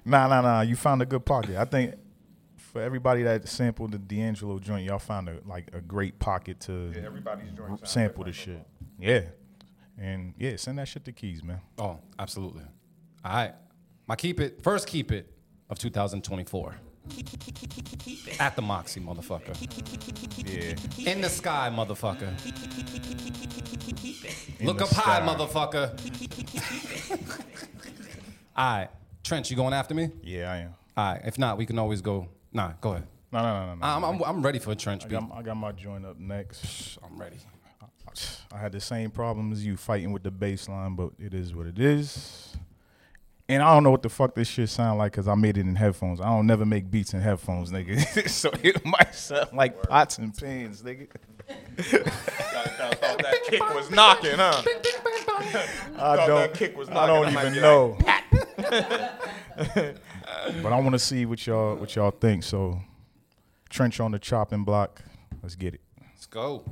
nah, 0.05 0.27
nah, 0.27 0.41
nah. 0.41 0.62
You 0.62 0.75
found 0.75 1.01
a 1.01 1.05
good 1.05 1.25
pocket. 1.25 1.55
I 1.55 1.63
think 1.65 1.95
for 2.71 2.81
everybody 2.81 3.23
that 3.23 3.47
sampled 3.47 3.91
the 3.91 3.97
D'Angelo 3.97 4.57
joint, 4.60 4.86
y'all 4.86 4.99
found 4.99 5.27
a 5.29 5.38
like 5.45 5.69
a 5.73 5.81
great 5.81 6.17
pocket 6.19 6.60
to 6.62 6.91
Yeah, 6.95 7.01
everybody's 7.05 7.51
joint 7.51 7.88
sample 7.88 8.23
the 8.23 8.31
different. 8.31 8.65
shit. 8.99 9.27
Yeah, 9.97 10.03
and 10.03 10.34
yeah, 10.38 10.55
send 10.55 10.77
that 10.79 10.88
shit 10.88 11.03
to 11.05 11.12
Keys, 11.12 11.43
man. 11.43 11.62
Oh, 11.77 11.99
absolutely. 12.17 12.63
All 13.25 13.34
right. 13.34 13.53
My 14.07 14.15
keep 14.15 14.39
it, 14.39 14.62
first 14.63 14.88
keep 14.88 15.12
it 15.12 15.31
of 15.69 15.77
2024. 15.79 16.75
At 18.39 18.55
the 18.55 18.62
Moxy, 18.62 18.99
motherfucker. 18.99 19.55
Yeah, 20.45 21.12
In 21.12 21.21
the 21.21 21.29
sky, 21.29 21.69
motherfucker. 21.73 22.29
In 24.60 24.67
Look 24.67 24.77
the 24.79 24.84
up 24.86 24.89
high, 24.91 25.21
motherfucker. 25.21 25.97
All 28.55 28.77
right. 28.77 28.89
Trench, 29.23 29.49
you 29.49 29.55
going 29.55 29.73
after 29.73 29.93
me? 29.93 30.10
yeah, 30.23 30.51
I 30.51 30.57
am. 30.57 30.73
All 30.97 31.13
right. 31.13 31.21
If 31.25 31.38
not, 31.39 31.57
we 31.57 31.65
can 31.65 31.79
always 31.79 32.01
go. 32.01 32.27
Nah, 32.53 32.73
go 32.81 32.91
ahead. 32.91 33.07
No, 33.31 33.41
no, 33.41 33.53
no, 33.53 33.65
no. 33.67 33.75
no. 33.75 33.87
I'm, 33.87 34.03
I'm, 34.03 34.23
I'm 34.23 34.41
ready 34.41 34.59
for 34.59 34.71
a 34.71 34.75
Trench 34.75 35.05
I 35.05 35.07
beat. 35.07 35.19
got, 35.19 35.31
I 35.33 35.41
got 35.41 35.55
my 35.57 35.71
joint 35.71 36.05
up 36.05 36.19
next. 36.19 36.97
I'm 37.03 37.17
ready. 37.19 37.37
I 38.53 38.57
had 38.57 38.73
the 38.73 38.81
same 38.81 39.09
problem 39.09 39.53
as 39.53 39.65
you 39.65 39.77
fighting 39.77 40.11
with 40.11 40.23
the 40.23 40.31
bass 40.31 40.67
line, 40.67 40.95
but 40.95 41.11
it 41.17 41.33
is 41.33 41.55
what 41.55 41.65
it 41.65 41.79
is. 41.79 42.57
And 43.47 43.63
I 43.63 43.73
don't 43.73 43.83
know 43.83 43.91
what 43.91 44.01
the 44.01 44.09
fuck 44.09 44.35
this 44.35 44.47
shit 44.49 44.67
sound 44.69 44.97
like 44.97 45.13
because 45.13 45.27
I 45.29 45.35
made 45.35 45.57
it 45.57 45.61
in 45.61 45.75
headphones. 45.75 46.19
I 46.19 46.25
don't 46.25 46.45
never 46.45 46.65
make 46.65 46.91
beats 46.91 47.13
in 47.13 47.21
headphones, 47.21 47.71
nigga. 47.71 48.27
so 48.29 48.51
it 48.63 48.85
might 48.85 49.15
sound 49.15 49.53
like 49.53 49.81
pots 49.83 50.17
and 50.17 50.35
pans, 50.37 50.81
nigga. 50.83 51.07
Thought 51.77 53.17
that 53.23 53.39
kick 53.49 53.61
was 53.73 53.89
knocking, 53.91 54.35
huh? 54.35 54.61
I 54.65 56.15
Thought 56.15 56.27
don't. 56.27 56.39
that 56.41 56.53
kick 56.53 56.77
was 56.77 56.89
I 56.89 56.93
knocking. 56.93 57.15
don't 57.15 57.33
might 57.33 57.41
even 57.41 57.53
be 57.53 57.61
know. 57.61 57.97
but 60.62 60.73
I 60.73 60.80
want 60.80 60.93
to 60.93 60.99
see 60.99 61.25
what 61.25 61.45
y'all 61.45 61.75
what 61.75 61.95
y'all 61.95 62.12
think. 62.12 62.43
So, 62.43 62.80
trench 63.69 63.99
on 63.99 64.12
the 64.12 64.19
chopping 64.19 64.63
block. 64.63 65.01
Let's 65.41 65.56
get 65.56 65.73
it. 65.75 65.82
Let's 65.99 66.25
go. 66.25 66.63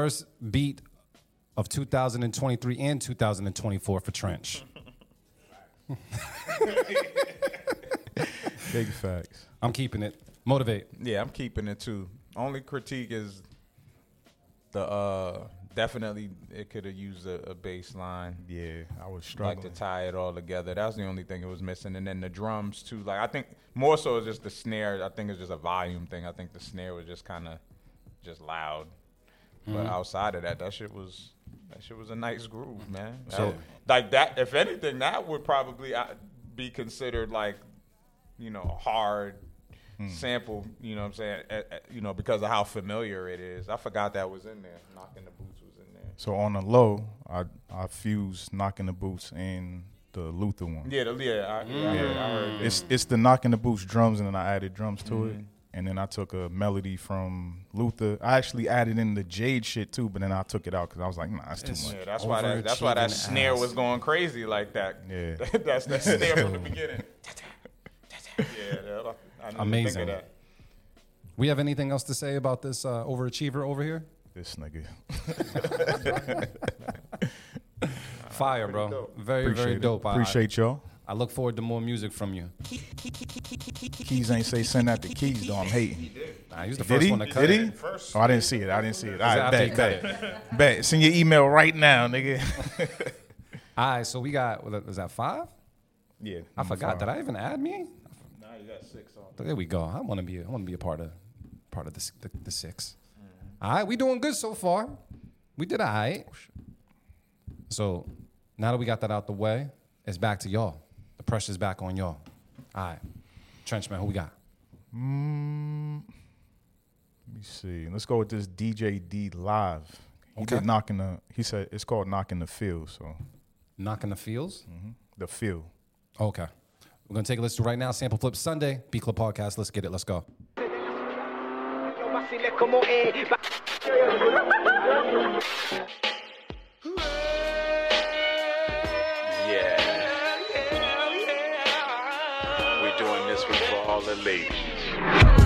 First 0.00 0.24
beat 0.50 0.80
of 1.58 1.68
2023 1.68 2.78
and 2.78 3.02
2024 3.02 4.00
for 4.00 4.10
Trench. 4.10 4.64
Big 8.72 8.86
facts. 8.86 9.44
I'm 9.60 9.74
keeping 9.74 10.02
it. 10.02 10.16
Motivate. 10.46 10.86
Yeah, 11.02 11.20
I'm 11.20 11.28
keeping 11.28 11.68
it 11.68 11.80
too. 11.80 12.08
Only 12.34 12.62
critique 12.62 13.10
is 13.10 13.42
the 14.72 14.80
uh 14.88 15.48
definitely 15.74 16.30
it 16.50 16.70
could 16.70 16.86
have 16.86 16.94
used 16.94 17.26
a, 17.26 17.50
a 17.50 17.54
bass 17.54 17.94
line. 17.94 18.36
Yeah, 18.48 18.84
I 19.04 19.06
was 19.06 19.16
Like 19.16 19.24
struggling. 19.24 19.70
to 19.70 19.78
tie 19.78 20.04
it 20.08 20.14
all 20.14 20.32
together. 20.32 20.72
That 20.72 20.86
was 20.86 20.96
the 20.96 21.04
only 21.04 21.24
thing 21.24 21.42
it 21.42 21.46
was 21.46 21.60
missing. 21.60 21.94
And 21.94 22.06
then 22.06 22.20
the 22.20 22.30
drums 22.30 22.82
too. 22.82 23.02
Like 23.02 23.20
I 23.20 23.26
think 23.26 23.48
more 23.74 23.98
so 23.98 24.16
is 24.16 24.24
just 24.24 24.44
the 24.44 24.48
snare. 24.50 25.04
I 25.04 25.10
think 25.10 25.28
it's 25.28 25.40
just 25.40 25.52
a 25.52 25.58
volume 25.58 26.06
thing. 26.06 26.24
I 26.24 26.32
think 26.32 26.54
the 26.54 26.60
snare 26.60 26.94
was 26.94 27.04
just 27.04 27.26
kind 27.26 27.46
of 27.46 27.58
just 28.22 28.40
loud. 28.40 28.86
But 29.66 29.86
outside 29.86 30.34
of 30.34 30.42
that, 30.42 30.58
that 30.58 30.72
shit 30.74 30.92
was 30.92 31.30
that 31.70 31.82
shit 31.82 31.96
was 31.96 32.10
a 32.10 32.16
nice 32.16 32.46
groove, 32.46 32.88
man. 32.90 33.20
That- 33.28 33.36
So- 33.36 33.54
like 33.88 34.10
that, 34.12 34.38
if 34.38 34.54
anything, 34.54 34.98
that 35.00 35.26
would 35.26 35.44
probably 35.44 35.94
uh, 35.94 36.06
be 36.54 36.70
considered 36.70 37.30
like 37.30 37.56
you 38.38 38.50
know 38.50 38.78
hard 38.80 39.34
sample. 40.08 40.66
You 40.80 40.94
know 40.94 41.02
what 41.02 41.06
I'm 41.08 41.12
saying? 41.14 41.42
Uh, 41.50 41.54
uh, 41.54 41.78
you 41.90 42.00
know 42.00 42.14
because 42.14 42.42
of 42.42 42.48
how 42.48 42.64
familiar 42.64 43.28
it 43.28 43.40
is. 43.40 43.68
I 43.68 43.76
forgot 43.76 44.14
that 44.14 44.30
was 44.30 44.46
in 44.46 44.62
there. 44.62 44.78
Knocking 44.94 45.24
the 45.24 45.30
boots 45.32 45.60
was 45.60 45.76
in 45.86 45.92
there. 45.94 46.10
So 46.16 46.34
on 46.34 46.54
the 46.54 46.60
low, 46.62 47.04
I 47.28 47.44
I 47.70 47.86
fused 47.86 48.52
knocking 48.52 48.86
the 48.86 48.92
boots 48.92 49.32
and 49.32 49.84
the 50.12 50.22
Luther 50.22 50.66
one. 50.66 50.90
Yeah, 50.90 51.04
the, 51.04 51.14
yeah, 51.14 51.32
I, 51.46 51.62
yeah, 51.64 51.90
I 51.90 51.96
heard, 51.96 52.16
I 52.16 52.30
heard 52.30 52.62
It's 52.62 52.84
it's 52.88 53.04
the 53.04 53.16
knocking 53.16 53.50
the 53.52 53.56
boots 53.56 53.84
drums, 53.84 54.18
and 54.20 54.26
then 54.26 54.34
I 54.34 54.54
added 54.54 54.74
drums 54.74 55.02
to 55.04 55.12
Mm-hmm. 55.12 55.38
it, 55.40 55.44
and 55.72 55.86
then 55.86 55.98
I 55.98 56.06
took 56.06 56.32
a 56.32 56.48
melody 56.48 56.96
from 56.96 57.64
Luther. 57.72 58.18
I 58.20 58.36
actually 58.36 58.68
added 58.68 58.98
in 58.98 59.14
the 59.14 59.22
Jade 59.22 59.64
shit 59.64 59.92
too, 59.92 60.08
but 60.08 60.20
then 60.22 60.32
I 60.32 60.42
took 60.42 60.66
it 60.66 60.74
out 60.74 60.88
because 60.88 61.02
I 61.02 61.06
was 61.06 61.16
like, 61.16 61.30
nah, 61.30 61.44
that's 61.48 61.62
too 61.62 61.72
much. 61.72 61.94
Yeah, 61.94 62.04
that's 62.04 62.24
why 62.24 62.42
that, 62.42 62.64
that's 62.64 62.80
why 62.80 62.94
that 62.94 63.10
Overachieving 63.10 63.12
snare 63.12 63.52
ass. 63.54 63.60
was 63.60 63.72
going 63.72 64.00
crazy 64.00 64.46
like 64.46 64.72
that. 64.72 65.02
Yeah. 65.08 65.34
that's 65.64 65.86
that 65.86 66.02
snare 66.02 66.36
from 66.36 66.52
the 66.52 66.58
beginning. 66.70 67.02
yeah, 68.38 68.44
that, 68.82 69.16
I 69.44 69.62
Amazing. 69.62 69.92
Think 69.94 70.00
of 70.02 70.06
that. 70.08 70.30
We 71.36 71.48
have 71.48 71.58
anything 71.58 71.90
else 71.90 72.02
to 72.04 72.14
say 72.14 72.36
about 72.36 72.62
this 72.62 72.84
uh, 72.84 73.04
overachiever 73.04 73.66
over 73.66 73.82
here? 73.82 74.04
This 74.34 74.56
nigga. 74.56 74.84
fire, 78.28 78.68
bro. 78.68 79.10
Very, 79.16 79.44
Appreciate 79.44 79.64
very 79.64 79.78
dope. 79.80 80.04
I- 80.04 80.12
Appreciate 80.12 80.56
y'all. 80.56 80.82
I 81.10 81.12
look 81.12 81.32
forward 81.32 81.56
to 81.56 81.62
more 81.62 81.80
music 81.80 82.12
from 82.12 82.34
you. 82.34 82.50
Keys 82.62 84.30
ain't 84.30 84.46
say 84.46 84.62
send 84.62 84.88
out 84.88 85.02
the 85.02 85.08
keys 85.08 85.44
though. 85.44 85.56
I'm 85.56 85.66
hating. 85.66 86.08
Nah, 86.48 86.62
he 86.62 86.68
was 86.68 86.78
the 86.78 86.84
Did 86.84 86.88
first 86.88 87.04
he? 87.04 87.10
one 87.10 87.18
to 87.18 87.26
cut 87.26 87.40
Did 87.40 87.50
it. 87.50 87.72
he? 87.72 87.72
Oh, 88.14 88.20
I 88.20 88.26
didn't 88.28 88.44
see 88.44 88.58
it. 88.58 88.70
I 88.70 88.80
didn't 88.80 88.94
see 88.94 89.08
it. 89.08 89.20
All 89.20 89.26
right, 89.26 89.38
after 89.38 89.64
he 89.64 89.70
bet, 89.70 90.02
cut 90.02 90.20
bet, 90.20 90.58
bet. 90.58 90.84
Send 90.84 91.02
your 91.02 91.12
email 91.12 91.48
right 91.48 91.74
now, 91.74 92.06
nigga. 92.06 92.40
All 93.76 93.90
right, 93.90 94.06
so 94.06 94.20
we 94.20 94.30
got, 94.30 94.62
was 94.86 94.98
that 94.98 95.10
five? 95.10 95.48
yeah, 96.22 96.42
I 96.56 96.62
forgot. 96.62 97.00
Did 97.00 97.08
I 97.08 97.18
even 97.18 97.34
add 97.34 97.58
me? 97.58 97.88
Now 98.40 98.46
you 98.56 98.68
got 98.68 98.84
six 98.84 99.12
on. 99.16 99.44
There 99.44 99.56
we 99.56 99.64
go. 99.64 99.82
I 99.82 100.00
want 100.02 100.18
to 100.20 100.22
be. 100.22 100.38
I 100.38 100.46
want 100.48 100.62
to 100.62 100.66
be 100.66 100.74
a 100.74 100.78
part 100.78 101.00
of, 101.00 101.10
part 101.72 101.88
of 101.88 101.94
the 101.94 102.10
the, 102.20 102.30
the 102.44 102.50
6 102.52 102.94
Mm-hmm. 103.18 103.64
All 103.66 103.72
right, 103.72 103.84
we 103.84 103.96
doing 103.96 104.20
good 104.20 104.36
so 104.36 104.54
far. 104.54 104.88
We 105.58 105.66
did 105.66 105.80
all 105.80 105.88
right. 105.88 106.24
So 107.68 108.06
now 108.56 108.70
that 108.70 108.78
we 108.78 108.86
got 108.86 109.00
that 109.00 109.10
out 109.10 109.26
the 109.26 109.32
way, 109.32 109.70
it's 110.06 110.16
back 110.16 110.38
to 110.40 110.48
y'all. 110.48 110.82
The 111.20 111.24
pressure's 111.24 111.58
back 111.58 111.82
on 111.82 111.98
y'all. 111.98 112.16
All 112.74 112.82
right, 112.82 112.98
Trenchman, 113.66 114.00
who 114.00 114.06
we 114.06 114.14
got? 114.14 114.32
Mm, 114.96 116.00
let 117.28 117.36
me 117.36 117.42
see. 117.42 117.88
Let's 117.92 118.06
go 118.06 118.16
with 118.16 118.30
this 118.30 118.46
DJ 118.46 119.06
D 119.06 119.28
live. 119.28 119.82
He 120.34 120.44
Okay. 120.44 120.56
did 120.56 120.64
knocking 120.64 120.96
the. 120.96 121.20
He 121.36 121.42
said 121.42 121.68
it's 121.72 121.84
called 121.84 122.08
knocking 122.08 122.38
the 122.38 122.46
field. 122.46 122.88
So 122.88 123.14
Knocking 123.76 124.08
the 124.08 124.16
fields. 124.16 124.64
the 125.18 125.26
field. 125.26 125.64
Okay. 126.18 126.46
We're 127.06 127.14
gonna 127.14 127.24
take 127.24 127.38
a 127.38 127.42
listen 127.42 127.66
right 127.66 127.78
now. 127.78 127.90
Sample 127.90 128.16
Flip 128.18 128.34
Sunday, 128.34 128.80
B 128.90 128.98
Club 128.98 129.16
Podcast. 129.16 129.58
Let's 129.58 129.70
get 129.70 129.84
it. 129.84 129.90
Let's 129.90 130.04
go. 130.04 130.24
All 144.00 144.06
the 144.06 144.16
ladies. 144.22 145.39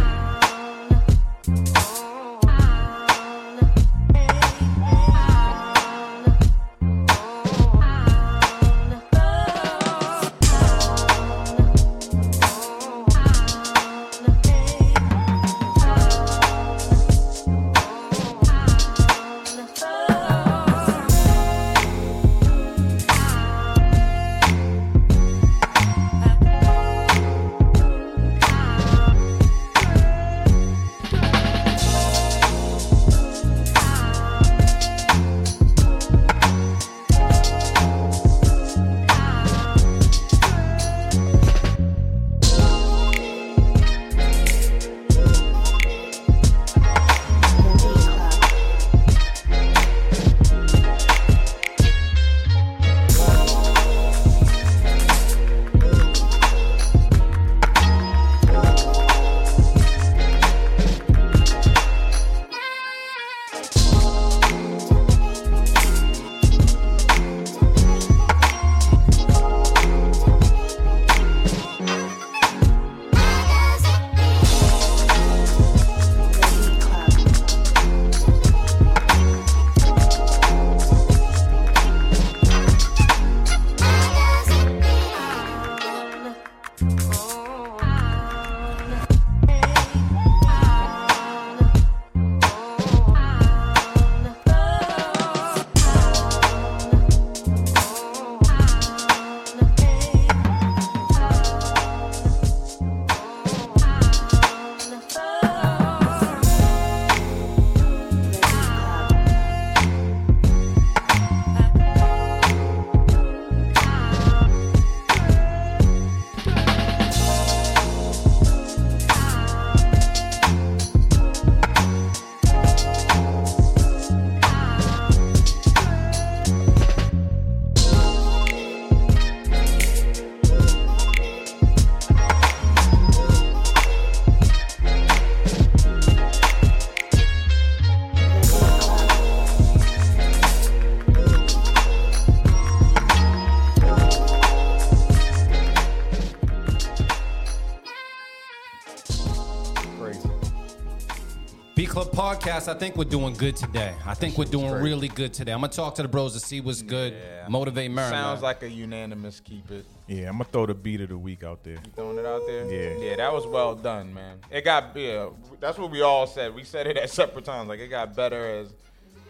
Podcast. 152.45 152.69
I 152.69 152.79
think 152.79 152.97
we're 152.97 153.05
doing 153.05 153.33
good 153.35 153.57
today. 153.57 153.95
I 154.05 154.13
think 154.15 154.37
we're 154.37 154.45
doing 154.45 154.71
really 154.71 155.09
good 155.09 155.33
today. 155.33 155.53
I'm 155.53 155.61
gonna 155.61 155.73
talk 155.73 155.95
to 155.97 156.03
the 156.03 156.09
bros 156.09 156.35
to 156.35 156.41
see 156.41 156.61
what's 156.61 156.83
good. 156.83 157.15
Yeah. 157.15 157.49
Motivate 157.49 157.91
Maryland. 157.91 158.17
Sounds 158.23 158.43
like 158.43 158.63
a 158.63 158.69
unanimous 158.69 159.41
keep 159.41 159.71
it. 159.71 159.87
Yeah, 160.07 160.27
I'm 160.29 160.35
gonna 160.35 160.45
throw 160.45 160.67
the 160.67 160.75
beat 160.75 161.01
of 161.01 161.09
the 161.09 161.17
week 161.17 161.43
out 161.43 161.65
there. 161.65 161.79
Throwing 161.97 162.19
it 162.19 162.27
out 162.27 162.43
there. 162.47 162.71
Yeah. 162.71 163.03
Yeah, 163.11 163.17
that 163.17 163.33
was 163.33 163.47
well 163.47 163.75
done, 163.75 164.13
man. 164.13 164.41
It 164.51 164.63
got 164.63 164.95
yeah. 164.95 165.29
That's 165.61 165.79
what 165.79 165.91
we 165.91 166.03
all 166.03 166.27
said. 166.27 166.55
We 166.55 166.65
said 166.65 166.87
it 166.87 166.97
at 166.99 167.09
separate 167.11 167.45
times. 167.47 167.69
Like 167.69 167.81
it 167.81 167.89
got 167.89 168.15
better 168.15 168.61
as 168.61 168.75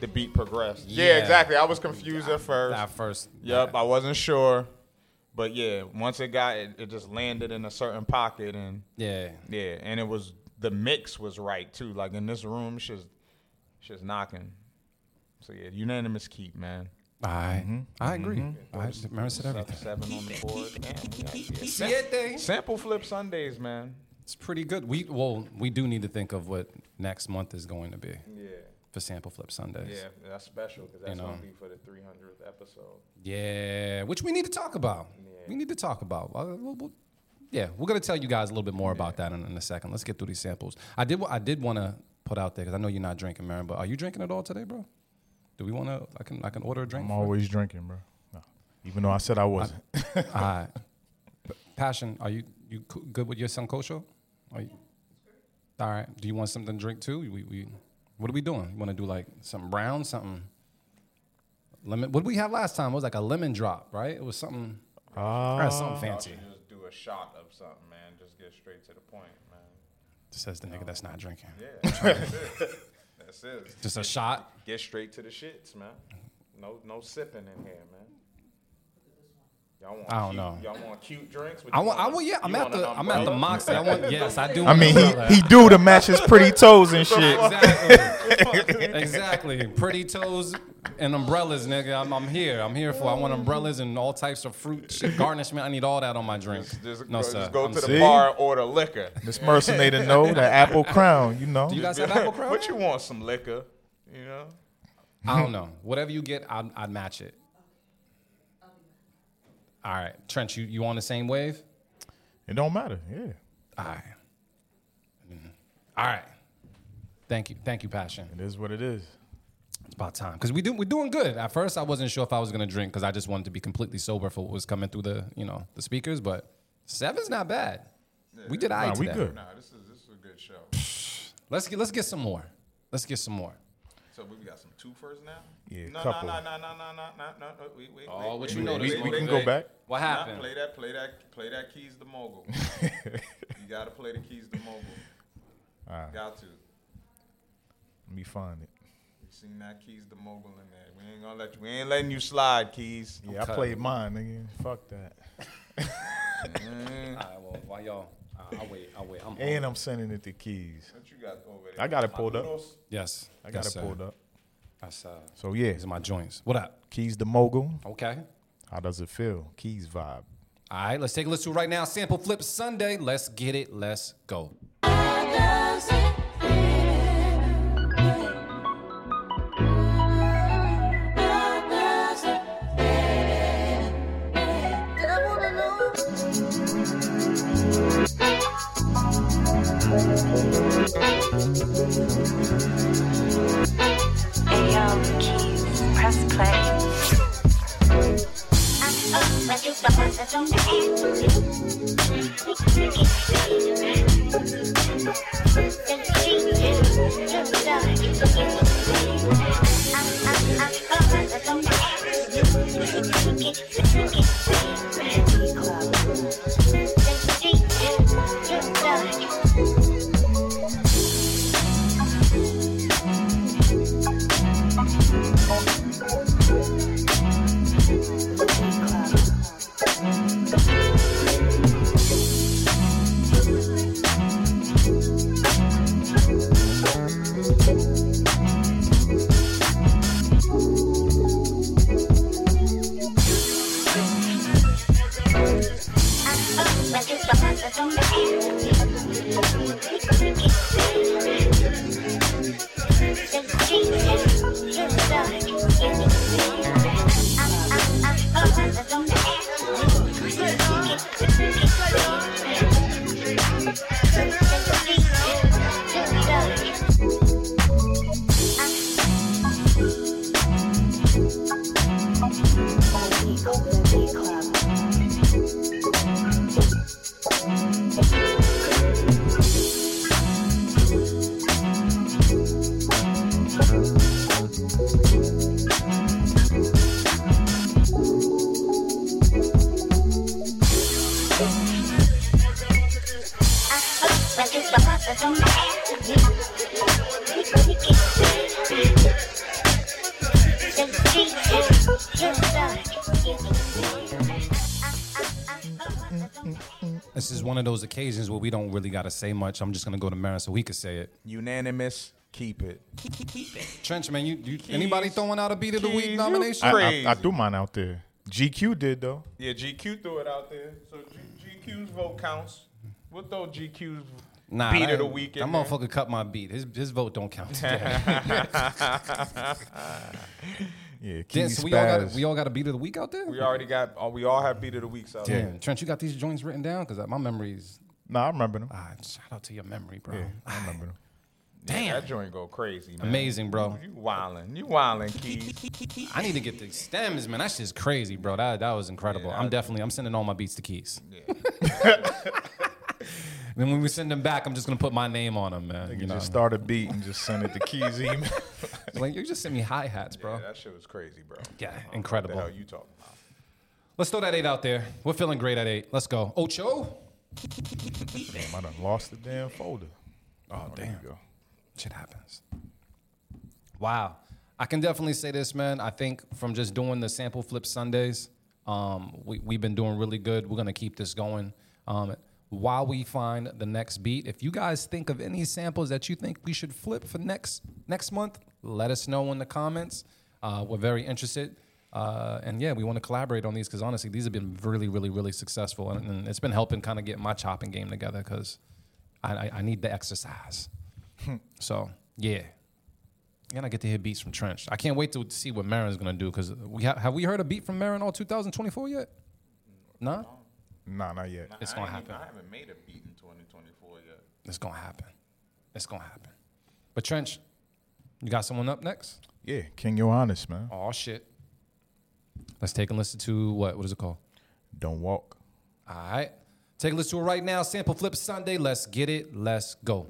the 0.00 0.08
beat 0.08 0.34
progressed. 0.34 0.88
Yeah, 0.88 1.04
Yeah. 1.04 1.18
exactly. 1.18 1.54
I 1.56 1.64
was 1.64 1.78
confused 1.78 2.28
at 2.28 2.40
first. 2.40 2.76
At 2.76 2.90
first. 2.90 3.30
Yep, 3.44 3.74
I 3.76 3.82
wasn't 3.82 4.16
sure. 4.16 4.66
But 5.36 5.54
yeah, 5.54 5.84
once 5.94 6.18
it 6.20 6.28
got 6.28 6.56
it, 6.56 6.70
it 6.78 6.90
just 6.90 7.08
landed 7.10 7.52
in 7.52 7.64
a 7.64 7.70
certain 7.70 8.04
pocket 8.04 8.56
and 8.56 8.82
Yeah. 8.96 9.28
yeah, 9.48 9.76
and 9.82 10.00
it 10.00 10.06
was 10.06 10.32
the 10.64 10.70
mix 10.70 11.18
was 11.18 11.38
right 11.38 11.72
too. 11.72 11.92
Like 11.92 12.14
in 12.14 12.26
this 12.26 12.44
room, 12.44 12.78
she's 12.78 13.04
she's 13.80 14.02
knocking. 14.02 14.50
So 15.40 15.52
yeah, 15.52 15.68
unanimous 15.72 16.26
keep, 16.26 16.56
man. 16.56 16.88
I 17.22 17.64
I 18.00 18.14
agree. 18.16 18.40
I 18.72 18.90
remember 19.10 19.30
said 19.30 19.46
everything. 19.46 19.76
seven 19.76 20.12
on 20.12 20.26
the 20.26 20.38
board. 20.40 20.68
Damn, 20.80 20.94
we 21.02 21.22
got, 21.22 21.34
yeah. 21.34 21.66
Siete. 21.66 22.40
Sample 22.40 22.76
flip 22.78 23.04
Sundays, 23.04 23.58
man. 23.60 23.94
It's 24.22 24.34
pretty 24.34 24.64
good. 24.64 24.86
We 24.88 25.04
well, 25.08 25.46
we 25.58 25.68
do 25.70 25.86
need 25.86 26.02
to 26.02 26.08
think 26.08 26.32
of 26.32 26.48
what 26.48 26.68
next 26.98 27.28
month 27.28 27.54
is 27.54 27.66
going 27.66 27.90
to 27.92 27.98
be 27.98 28.14
Yeah. 28.34 28.48
for 28.90 29.00
Sample 29.00 29.30
Flip 29.30 29.50
Sundays. 29.52 29.98
Yeah, 30.02 30.08
that's 30.30 30.44
special 30.46 30.86
because 30.86 31.00
that's 31.02 31.10
You 31.10 31.16
know. 31.16 31.28
gonna 31.28 31.42
be 31.42 31.52
for 31.58 31.68
the 31.68 31.76
300th 31.76 32.46
episode. 32.46 33.00
Yeah, 33.22 34.02
which 34.04 34.22
we 34.22 34.32
need 34.32 34.44
to 34.46 34.50
talk 34.50 34.74
about. 34.74 35.08
We 35.46 35.54
need 35.56 35.68
to 35.68 35.74
talk 35.76 36.00
about. 36.02 36.30
Uh, 36.34 36.56
we'll- 36.58 36.74
we'll- 36.80 36.92
yeah, 37.54 37.68
we're 37.76 37.86
gonna 37.86 38.00
tell 38.00 38.16
you 38.16 38.26
guys 38.26 38.50
a 38.50 38.52
little 38.52 38.64
bit 38.64 38.74
more 38.74 38.90
about 38.90 39.16
that 39.18 39.30
in, 39.32 39.44
in 39.46 39.56
a 39.56 39.60
second. 39.60 39.92
Let's 39.92 40.02
get 40.02 40.18
through 40.18 40.26
these 40.26 40.40
samples. 40.40 40.74
I 40.98 41.04
did. 41.04 41.22
I 41.28 41.38
did 41.38 41.62
want 41.62 41.78
to 41.78 41.94
put 42.24 42.36
out 42.36 42.56
there 42.56 42.64
because 42.64 42.74
I 42.74 42.78
know 42.82 42.88
you're 42.88 43.00
not 43.00 43.16
drinking, 43.16 43.46
Merren. 43.46 43.66
But 43.68 43.78
are 43.78 43.86
you 43.86 43.96
drinking 43.96 44.22
at 44.22 44.30
all 44.32 44.42
today, 44.42 44.64
bro? 44.64 44.84
Do 45.56 45.64
we 45.64 45.70
want 45.70 45.86
to? 45.88 46.04
I 46.18 46.24
can. 46.24 46.44
I 46.44 46.50
can 46.50 46.62
order 46.62 46.82
a 46.82 46.86
drink. 46.86 47.04
I'm 47.04 47.10
for- 47.10 47.22
always 47.22 47.48
drinking, 47.48 47.82
bro. 47.86 47.98
No. 48.32 48.40
Even 48.84 49.04
though 49.04 49.12
I 49.12 49.18
said 49.18 49.38
I 49.38 49.44
wasn't. 49.44 49.82
All 50.16 50.22
right. 50.34 50.68
Passion, 51.76 52.16
are 52.20 52.30
you 52.30 52.42
you 52.68 52.80
co- 52.88 53.00
good 53.12 53.28
with 53.28 53.38
your 53.38 53.48
sancocho? 53.48 54.02
Are 54.52 54.60
you, 54.62 54.70
all 55.78 55.90
right. 55.90 56.06
Do 56.20 56.26
you 56.26 56.34
want 56.34 56.48
something 56.48 56.76
to 56.76 56.80
drink 56.80 57.00
too? 57.00 57.20
We, 57.20 57.42
we 57.44 57.66
what 58.16 58.30
are 58.30 58.32
we 58.32 58.40
doing? 58.40 58.70
You 58.72 58.78
want 58.78 58.90
to 58.90 58.96
do 58.96 59.04
like 59.04 59.26
something 59.42 59.70
brown, 59.70 60.02
something 60.04 60.42
lemon. 61.84 62.10
What 62.10 62.22
did 62.24 62.26
we 62.26 62.34
have 62.36 62.50
last 62.50 62.74
time? 62.74 62.90
It 62.92 62.94
was 62.96 63.04
like 63.04 63.14
a 63.14 63.20
lemon 63.20 63.52
drop, 63.52 63.88
right? 63.92 64.16
It 64.16 64.24
was 64.24 64.36
something. 64.36 64.78
Ah, 65.16 65.68
something 65.68 66.00
fancy. 66.00 66.32
Just 66.94 67.04
do 67.04 67.10
a 67.10 67.14
shot 67.14 67.34
of 67.38 67.52
something, 67.52 67.88
man. 67.90 68.12
Just 68.18 68.38
get 68.38 68.52
straight 68.52 68.84
to 68.84 68.94
the 68.94 69.00
point, 69.00 69.24
man. 69.50 69.60
Says 70.30 70.60
the 70.60 70.66
nigga 70.66 70.84
that's 70.84 71.02
not 71.02 71.18
drinking. 71.18 71.50
Yeah, 71.60 71.90
that's 72.02 72.32
it. 72.60 72.70
That's 73.18 73.44
it. 73.44 73.74
Just 73.80 73.96
a 73.96 74.04
shot. 74.04 74.52
Get 74.66 74.80
straight 74.80 75.10
to 75.12 75.22
the 75.22 75.30
shits, 75.30 75.74
man. 75.74 75.88
No, 76.60 76.78
no 76.84 77.00
sipping 77.00 77.46
in 77.56 77.64
here, 77.64 77.82
man. 77.90 78.06
Y'all 79.84 79.96
want 79.96 80.12
I 80.12 80.16
don't 80.16 80.30
cute, 80.30 80.36
know. 80.36 80.58
Y'all 80.62 80.88
want 80.88 81.00
cute 81.02 81.30
drinks? 81.30 81.62
I 81.70 81.80
you 81.80 81.86
want. 81.86 82.00
I 82.00 82.06
a- 82.06 82.10
want. 82.10 82.26
Yeah, 82.26 82.38
I'm 82.42 82.54
at 82.54 82.72
the. 82.72 82.88
I'm 82.88 83.10
at 83.10 83.24
the? 83.26 83.36
Moxy. 83.36 83.72
I 83.72 83.80
want. 83.80 84.10
Yes, 84.10 84.38
I 84.38 84.50
do. 84.50 84.64
I 84.64 84.72
mean, 84.72 84.96
an 84.96 85.04
umbrella. 85.04 85.28
he 85.28 85.34
he 85.34 85.42
do 85.42 85.68
to 85.68 85.76
match 85.76 86.06
his 86.06 86.22
pretty 86.22 86.52
toes 86.52 86.94
and 86.94 87.06
shit. 87.06 87.38
Exactly. 87.38 88.84
exactly. 88.94 89.66
Pretty 89.66 90.04
toes 90.04 90.54
and 90.98 91.14
umbrellas, 91.14 91.66
nigga. 91.66 92.00
I'm, 92.00 92.14
I'm 92.14 92.28
here. 92.28 92.62
I'm 92.62 92.74
here 92.74 92.94
for. 92.94 93.10
I 93.10 93.12
want 93.12 93.34
umbrellas 93.34 93.78
and 93.80 93.98
all 93.98 94.14
types 94.14 94.46
of 94.46 94.56
fruit 94.56 94.90
shit, 94.90 95.18
garnishment. 95.18 95.66
I 95.66 95.68
need 95.68 95.84
all 95.84 96.00
that 96.00 96.16
on 96.16 96.24
my 96.24 96.38
drink. 96.38 96.66
Just, 96.82 97.06
no, 97.10 97.18
go, 97.18 97.22
sir. 97.22 97.40
just 97.40 97.52
go 97.52 97.66
I'm 97.66 97.74
to 97.74 97.80
the 97.82 97.86
See? 97.86 97.98
bar 97.98 98.30
and 98.30 98.38
order 98.38 98.64
liquor. 98.64 99.10
This 99.22 99.42
mercenator 99.42 100.02
know 100.06 100.32
the 100.32 100.40
apple 100.40 100.84
crown, 100.84 101.38
you 101.38 101.46
know. 101.46 101.68
Do 101.68 101.76
you 101.76 101.82
guys 101.82 101.98
have 101.98 102.10
apple 102.10 102.32
crown? 102.32 102.48
What 102.48 102.66
you 102.68 102.76
want? 102.76 103.02
Some 103.02 103.20
liquor? 103.20 103.64
You 104.10 104.24
know? 104.24 104.46
I 105.26 105.42
don't 105.42 105.52
know. 105.52 105.68
Whatever 105.82 106.10
you 106.10 106.22
get, 106.22 106.46
I'd, 106.48 106.70
I'd 106.74 106.90
match 106.90 107.20
it. 107.20 107.34
All 109.84 109.92
right, 109.92 110.14
Trench, 110.28 110.56
you, 110.56 110.64
you 110.64 110.84
on 110.86 110.96
the 110.96 111.02
same 111.02 111.28
wave? 111.28 111.62
It 112.48 112.54
don't 112.54 112.72
matter. 112.72 112.98
Yeah. 113.12 113.32
All 113.78 113.84
right. 113.84 114.02
Mm. 115.30 115.38
All 115.96 116.04
right. 116.06 116.24
Thank 117.28 117.50
you, 117.50 117.56
thank 117.64 117.82
you, 117.82 117.88
Passion. 117.88 118.28
It 118.32 118.40
is 118.40 118.56
what 118.58 118.70
it 118.70 118.80
is. 118.82 119.06
It's 119.86 119.94
about 119.94 120.14
time 120.14 120.34
because 120.34 120.52
we 120.52 120.62
do 120.62 120.72
we're 120.72 120.84
doing 120.86 121.10
good. 121.10 121.36
At 121.36 121.52
first, 121.52 121.76
I 121.76 121.82
wasn't 121.82 122.10
sure 122.10 122.24
if 122.24 122.32
I 122.32 122.38
was 122.38 122.50
gonna 122.52 122.66
drink 122.66 122.92
because 122.92 123.02
I 123.02 123.10
just 123.10 123.28
wanted 123.28 123.44
to 123.44 123.50
be 123.50 123.60
completely 123.60 123.98
sober 123.98 124.30
for 124.30 124.42
what 124.42 124.52
was 124.52 124.64
coming 124.64 124.88
through 124.88 125.02
the 125.02 125.24
you 125.36 125.44
know 125.44 125.66
the 125.74 125.82
speakers. 125.82 126.20
But 126.20 126.50
seven's 126.86 127.28
not 127.28 127.48
bad. 127.48 127.82
We 128.48 128.56
did 128.56 128.72
I 128.72 128.86
Nah, 128.86 128.92
we 128.98 129.06
today. 129.06 129.18
good. 129.18 129.34
Nah, 129.34 129.54
this 129.54 129.66
is 129.66 129.72
this 129.88 129.98
is 130.02 130.08
a 130.12 130.26
good 130.26 130.40
show. 130.40 131.34
Let's 131.50 131.68
get 131.68 131.78
let's 131.78 131.90
get 131.90 132.04
some 132.04 132.20
more. 132.20 132.44
Let's 132.90 133.04
get 133.06 133.18
some 133.18 133.34
more. 133.34 133.52
So 134.14 134.24
we 134.24 134.36
got 134.44 134.60
some 134.60 134.70
two 134.78 134.92
first 135.00 135.24
now? 135.24 135.38
Yeah, 135.68 135.88
no, 135.88 136.00
couple. 136.00 136.28
No, 136.28 136.34
no, 136.40 136.56
no, 136.56 136.56
no, 136.56 136.76
no, 136.76 136.92
no, 136.92 137.08
no, 137.18 137.24
no, 137.40 137.46
no. 137.58 137.70
Wait, 137.76 137.90
wait, 137.96 138.06
Oh, 138.08 138.30
wait, 138.32 138.38
what 138.40 138.50
you 138.52 138.58
wait, 138.58 138.64
noticed? 138.64 138.94
wait, 138.94 139.02
We, 139.04 139.10
we 139.10 139.16
can 139.18 139.26
go 139.26 139.44
back. 139.44 139.66
What 139.86 140.00
Nah, 140.00 140.06
happened? 140.06 140.38
play 140.40 140.54
that, 140.54 140.76
play 140.76 140.92
that, 140.92 141.30
play 141.32 141.48
that 141.50 141.74
keys 141.74 141.96
to 141.96 142.04
mogul. 142.04 142.46
you 142.82 143.68
gotta 143.68 143.90
play 143.90 144.12
the 144.12 144.20
keys 144.20 144.44
to 144.52 144.58
mogul. 144.58 144.80
Alright. 145.90 146.14
Got 146.14 146.38
to. 146.38 146.44
Let 148.06 148.16
me 148.16 148.22
find 148.22 148.62
it. 148.62 148.68
You 149.20 149.26
seen 149.30 149.58
that 149.58 149.84
keys 149.84 150.04
to 150.10 150.16
mogul 150.16 150.52
in 150.62 150.70
there? 150.70 150.86
We 150.96 151.12
ain't 151.12 151.22
gonna 151.22 151.34
let 151.34 151.54
you. 151.54 151.60
We 151.62 151.68
ain't 151.70 151.88
letting 151.88 152.10
you 152.12 152.20
slide, 152.20 152.70
keys. 152.72 153.20
Yeah, 153.28 153.42
I 153.42 153.46
cut. 153.46 153.56
played 153.56 153.78
mine, 153.78 154.12
nigga. 154.14 154.62
Fuck 154.62 154.88
that. 154.90 155.12
All 155.78 155.84
right, 157.16 157.40
well, 157.40 157.56
why 157.66 157.80
y'all? 157.80 158.08
Uh, 158.38 158.56
I'll 158.60 158.66
wait. 158.68 158.90
I'll 158.96 159.06
wait. 159.06 159.20
I'm 159.24 159.36
And 159.38 159.64
I'm 159.64 159.74
sending 159.74 160.10
it 160.10 160.22
to 160.24 160.32
Keys. 160.32 160.90
What 160.94 161.10
you 161.10 161.16
got 161.16 161.38
over 161.48 161.70
there? 161.74 161.84
I 161.84 161.88
got 161.88 162.04
it 162.04 162.12
pulled 162.12 162.36
up. 162.36 162.46
Yes. 162.88 163.28
I 163.44 163.50
got 163.50 163.64
yes, 163.64 163.66
it 163.68 163.72
sir. 163.72 163.80
pulled 163.82 164.02
up. 164.02 164.16
That's 164.80 165.04
uh. 165.04 165.20
So 165.34 165.54
yeah, 165.54 165.72
These 165.72 165.84
are 165.84 165.88
my 165.88 165.98
joints. 165.98 166.42
What 166.44 166.56
up? 166.56 166.78
Keys 166.90 167.16
the 167.16 167.26
mogul. 167.26 167.70
Okay. 167.86 168.18
How 168.70 168.80
does 168.80 169.00
it 169.00 169.08
feel? 169.08 169.52
Keys 169.56 169.86
vibe. 169.86 170.24
All 170.70 170.84
right, 170.86 171.00
let's 171.00 171.12
take 171.12 171.26
a 171.26 171.30
listen 171.30 171.52
to 171.52 171.58
it 171.58 171.60
right 171.60 171.68
now. 171.68 171.84
Sample 171.84 172.18
Flip 172.18 172.42
Sunday. 172.42 172.96
Let's 172.96 173.28
get 173.28 173.54
it. 173.54 173.72
Let's 173.72 174.14
go. 174.26 174.50
Thank 199.56 200.66
you. 208.68 208.73
Thank 247.74 248.12
you. 248.12 248.13
Occasions 307.94 308.28
where 308.28 308.40
we 308.40 308.50
don't 308.50 308.72
really 308.72 308.90
got 308.90 309.02
to 309.02 309.10
say 309.10 309.32
much. 309.32 309.60
I'm 309.60 309.72
just 309.72 309.84
gonna 309.84 309.98
go 309.98 310.10
to 310.10 310.16
Merren 310.16 310.40
so 310.40 310.52
he 310.52 310.64
could 310.64 310.74
say 310.74 310.96
it. 310.96 311.14
Unanimous. 311.24 312.12
Keep 312.32 312.64
it. 312.64 312.80
Keep 312.96 313.54
it. 313.54 313.78
Trench, 313.84 314.10
man, 314.10 314.26
you, 314.26 314.34
you 314.34 314.58
anybody 314.68 315.10
throwing 315.10 315.38
out 315.38 315.52
a 315.52 315.56
beat 315.56 315.76
of 315.76 315.82
the 315.82 315.86
Keys, 315.86 315.96
week 315.96 316.10
you 316.10 316.16
nomination? 316.16 316.66
I, 316.66 316.72
Crazy. 316.72 317.06
I, 317.06 317.12
I 317.12 317.14
threw 317.14 317.30
mine 317.30 317.54
out 317.54 317.72
there. 317.72 318.02
GQ 318.28 318.76
did 318.80 319.00
though. 319.00 319.22
Yeah, 319.38 319.52
GQ 319.52 320.02
threw 320.02 320.18
it 320.18 320.26
out 320.26 320.50
there. 320.50 320.72
So 320.90 320.96
G- 321.08 321.70
GQ's 321.72 321.90
vote 321.90 322.18
counts. 322.20 322.62
We'll 323.12 323.22
throw 323.22 323.46
GQ's 323.46 324.02
Nah, 324.50 324.72
beat 324.72 324.80
that 324.80 324.94
of 324.94 324.98
the 324.98 325.04
ain't- 325.04 325.14
week 325.14 325.34
That 325.34 325.42
in 325.44 325.52
there. 325.52 325.62
motherfucker 325.64 325.88
cut 325.88 326.10
my 326.10 326.24
beat. 326.24 326.50
His 326.50 326.66
his 326.74 326.90
vote 326.90 327.14
don't 327.14 327.30
count. 327.30 327.56
Damn, 327.60 328.00
Yeah, 331.00 331.22
Keys 331.22 331.58
so 331.58 331.64
we 331.64 331.72
all 331.74 331.86
got 332.00 332.12
we 332.12 332.24
all 332.24 332.34
got 332.34 332.46
a 332.48 332.50
beat 332.50 332.66
of 332.66 332.72
the 332.72 332.78
week 332.78 332.96
out 332.96 333.12
there. 333.12 333.26
We 333.26 333.40
already 333.40 333.66
got. 333.66 333.92
Oh, 333.96 334.08
we 334.08 334.24
all 334.24 334.42
have 334.42 334.60
beat 334.60 334.74
of 334.74 334.80
the 334.80 334.88
weeks 334.88 335.14
out 335.14 335.26
there. 335.26 335.42
Damn, 335.42 335.60
Trench, 335.60 335.80
you 335.82 335.86
got 335.86 336.00
these 336.00 336.16
joints 336.16 336.42
written 336.42 336.62
down 336.62 336.82
because 336.82 336.98
uh, 336.98 337.06
my 337.06 337.18
memory's. 337.18 337.78
Nah, 338.08 338.24
I 338.24 338.28
remember 338.28 338.58
them. 338.58 338.68
Ah, 338.72 338.92
shout 339.02 339.24
out 339.32 339.42
to 339.44 339.54
your 339.54 339.64
memory, 339.64 339.98
bro. 339.98 340.14
Yeah, 340.16 340.24
I 340.46 340.58
remember 340.60 340.86
them. 340.86 340.94
Damn, 341.66 341.94
That 341.94 342.06
joint 342.06 342.30
go 342.30 342.46
crazy, 342.46 342.94
man. 342.98 343.06
amazing, 343.08 343.50
bro. 343.50 343.78
You 343.82 343.88
wildin'. 343.92 344.54
You 344.54 344.66
wildin', 344.66 345.18
Keys. 345.22 346.10
I 346.14 346.20
need 346.20 346.34
to 346.34 346.40
get 346.40 346.58
the 346.58 346.68
stems, 346.68 347.26
man. 347.26 347.40
That 347.40 347.50
shit's 347.50 347.72
crazy, 347.72 348.16
bro. 348.16 348.36
That 348.36 348.60
that 348.60 348.72
was 348.72 348.90
incredible. 348.90 349.30
Yeah, 349.30 349.38
I'm 349.38 349.48
definitely 349.48 349.82
I'm 349.82 349.88
sending 349.88 350.14
all 350.14 350.24
my 350.24 350.34
beats 350.34 350.54
to 350.56 350.62
Keys. 350.62 351.00
Yeah. 351.10 351.32
then 353.56 353.70
when 353.70 353.80
we 353.80 353.88
send 353.88 354.10
them 354.10 354.20
back, 354.20 354.46
I'm 354.46 354.54
just 354.54 354.66
gonna 354.66 354.78
put 354.78 354.92
my 354.92 355.08
name 355.08 355.38
on 355.38 355.52
them, 355.52 355.68
man. 355.68 355.88
You 355.90 355.96
You 356.00 356.06
know, 356.06 356.14
just 356.16 356.26
start 356.26 356.52
a 356.52 356.58
beat 356.58 356.90
and 356.90 357.02
just 357.02 357.22
send 357.22 357.42
it 357.44 357.54
to 357.54 357.60
Keys 357.60 357.98
email. 357.98 358.28
like 358.94 359.14
you 359.14 359.24
just 359.24 359.40
send 359.40 359.54
me 359.54 359.62
hi 359.62 359.86
hats, 359.86 360.16
bro. 360.16 360.34
Yeah, 360.34 360.40
that 360.42 360.58
shit 360.58 360.74
was 360.74 360.86
crazy, 360.86 361.22
bro. 361.26 361.38
Yeah, 361.58 361.70
I 361.70 361.72
don't 361.72 361.84
know 361.86 361.92
incredible. 361.94 362.34
What 362.34 362.44
the 362.44 362.50
hell 362.50 362.58
you 362.58 362.64
talking 362.66 362.88
about? 362.98 363.14
Let's 363.96 364.10
throw 364.10 364.20
that 364.20 364.34
eight 364.34 364.44
out 364.44 364.60
there. 364.60 364.84
We're 365.02 365.14
feeling 365.14 365.38
great 365.38 365.56
at 365.56 365.66
eight. 365.66 365.86
Let's 365.92 366.06
go. 366.08 366.34
Ocho. 366.36 366.98
Damn, 367.34 368.54
I 368.54 368.60
done 368.60 368.74
lost 368.80 369.10
the 369.10 369.16
damn 369.16 369.48
folder. 369.48 369.86
Oh, 370.50 370.72
there 370.76 370.86
damn. 370.86 370.94
you 371.02 371.08
go. 371.08 371.18
Shit 371.76 371.92
happens. 371.92 372.42
Wow. 373.78 374.16
I 374.58 374.66
can 374.66 374.80
definitely 374.80 375.14
say 375.14 375.30
this, 375.30 375.54
man. 375.54 375.80
I 375.80 375.90
think 375.90 376.22
from 376.36 376.54
just 376.54 376.74
doing 376.74 377.00
the 377.00 377.08
sample 377.08 377.42
flip 377.42 377.66
Sundays, 377.66 378.30
um, 378.66 379.20
we, 379.24 379.40
we've 379.40 379.60
been 379.60 379.74
doing 379.74 379.98
really 379.98 380.18
good. 380.18 380.48
We're 380.48 380.56
going 380.56 380.66
to 380.66 380.72
keep 380.72 380.96
this 380.96 381.12
going. 381.12 381.52
Um, 381.88 382.14
while 382.50 382.86
we 382.86 383.02
find 383.02 383.50
the 383.58 383.66
next 383.66 383.98
beat, 383.98 384.26
if 384.26 384.42
you 384.42 384.50
guys 384.50 384.86
think 384.86 385.10
of 385.10 385.20
any 385.20 385.44
samples 385.44 385.88
that 385.88 386.08
you 386.08 386.14
think 386.14 386.38
we 386.44 386.52
should 386.52 386.72
flip 386.72 387.04
for 387.04 387.18
next 387.18 387.62
next 387.88 388.12
month, 388.12 388.38
let 388.62 388.90
us 388.90 389.08
know 389.08 389.32
in 389.32 389.38
the 389.38 389.46
comments. 389.46 390.04
Uh, 390.42 390.64
we're 390.66 390.78
very 390.78 391.04
interested. 391.04 391.56
Uh, 391.94 392.40
and 392.42 392.60
yeah, 392.60 392.72
we 392.72 392.82
want 392.82 392.96
to 392.96 393.00
collaborate 393.00 393.44
on 393.44 393.54
these 393.54 393.68
because 393.68 393.80
honestly, 393.82 394.10
these 394.10 394.24
have 394.24 394.32
been 394.32 394.58
really, 394.62 394.88
really, 394.88 395.10
really 395.10 395.30
successful. 395.32 395.90
And, 395.92 396.04
and 396.08 396.28
it's 396.28 396.40
been 396.40 396.50
helping 396.52 396.80
kind 396.80 396.98
of 396.98 397.04
get 397.04 397.18
my 397.20 397.34
chopping 397.34 397.70
game 397.70 397.88
together 397.88 398.18
because 398.18 398.58
I, 399.22 399.34
I, 399.34 399.50
I 399.54 399.62
need 399.62 399.80
the 399.82 399.92
exercise. 399.92 400.68
so 401.60 401.90
yeah. 402.16 402.42
And 403.54 403.64
I 403.64 403.68
get 403.68 403.80
to 403.82 403.86
hear 403.88 403.98
beats 403.98 404.18
from 404.20 404.32
Trench. 404.32 404.66
I 404.72 404.76
can't 404.76 404.96
wait 404.96 405.12
to 405.12 405.24
see 405.28 405.52
what 405.52 405.64
Merren's 405.66 405.96
gonna 405.96 406.12
do 406.12 406.30
because 406.32 406.52
we 406.54 406.82
ha- 406.82 406.98
have 406.98 407.14
we 407.14 407.22
heard 407.22 407.38
a 407.38 407.44
beat 407.44 407.64
from 407.64 407.78
Merren 407.78 408.00
all 408.00 408.10
2024 408.10 408.88
yet? 408.88 409.08
No, 410.00 410.26
Nah, 410.86 411.12
not 411.12 411.30
yet. 411.30 411.50
it's 411.60 411.72
gonna 411.72 411.86
ain't 411.86 411.94
happen. 411.94 412.10
even- 412.10 412.20
I 412.20 412.26
haven't 412.26 412.50
made 412.50 412.68
a 412.70 412.74
beat 412.86 413.04
in 413.06 413.14
2024 413.14 413.98
yet. 414.06 414.18
It's 414.44 414.58
gonna 414.58 414.74
happen. 414.74 415.06
It's 415.74 415.86
gonna 415.86 416.02
happen. 416.02 416.30
But 416.94 417.04
Trench, 417.04 417.38
you 418.20 418.28
got 418.30 418.44
someone 418.44 418.68
up 418.68 418.82
next? 418.82 419.28
Yeah, 419.44 419.62
King 419.76 419.96
Johannes, 419.96 420.48
man. 420.48 420.68
Oh 420.72 420.90
shit. 420.90 421.24
Let's 422.64 422.72
take 422.72 422.88
a 422.88 422.94
listen 422.94 423.20
to 423.20 423.52
what? 423.52 423.76
What 423.76 423.84
is 423.84 423.92
it 423.92 423.98
called? 423.98 424.16
Don't 424.78 425.02
walk. 425.02 425.36
All 425.86 425.96
right. 425.96 426.30
Take 426.78 426.94
a 426.94 426.96
listen 426.96 427.18
to 427.18 427.22
it 427.22 427.26
right 427.26 427.44
now. 427.44 427.62
Sample 427.62 427.92
Flip 427.92 428.16
Sunday. 428.16 428.56
Let's 428.56 428.86
get 428.86 429.10
it. 429.10 429.36
Let's 429.36 429.74
go. 429.84 430.06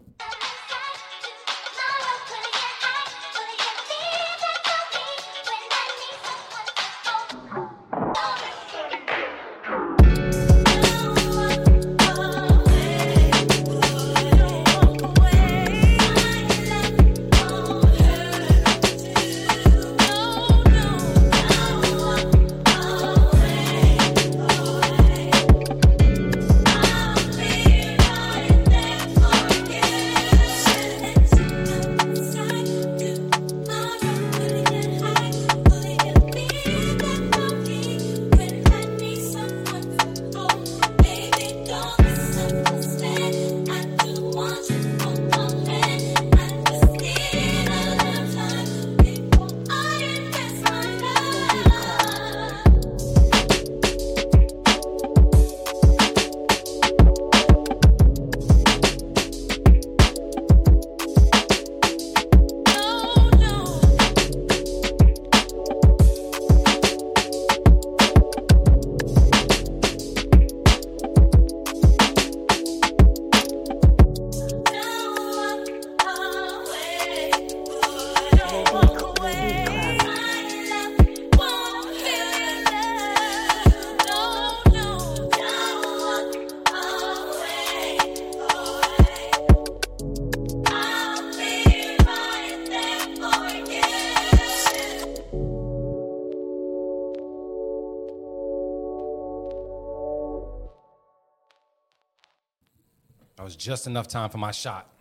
Just 103.64 103.86
enough 103.86 104.08
time 104.08 104.28
for 104.28 104.36
my 104.36 104.50
shot. 104.50 104.94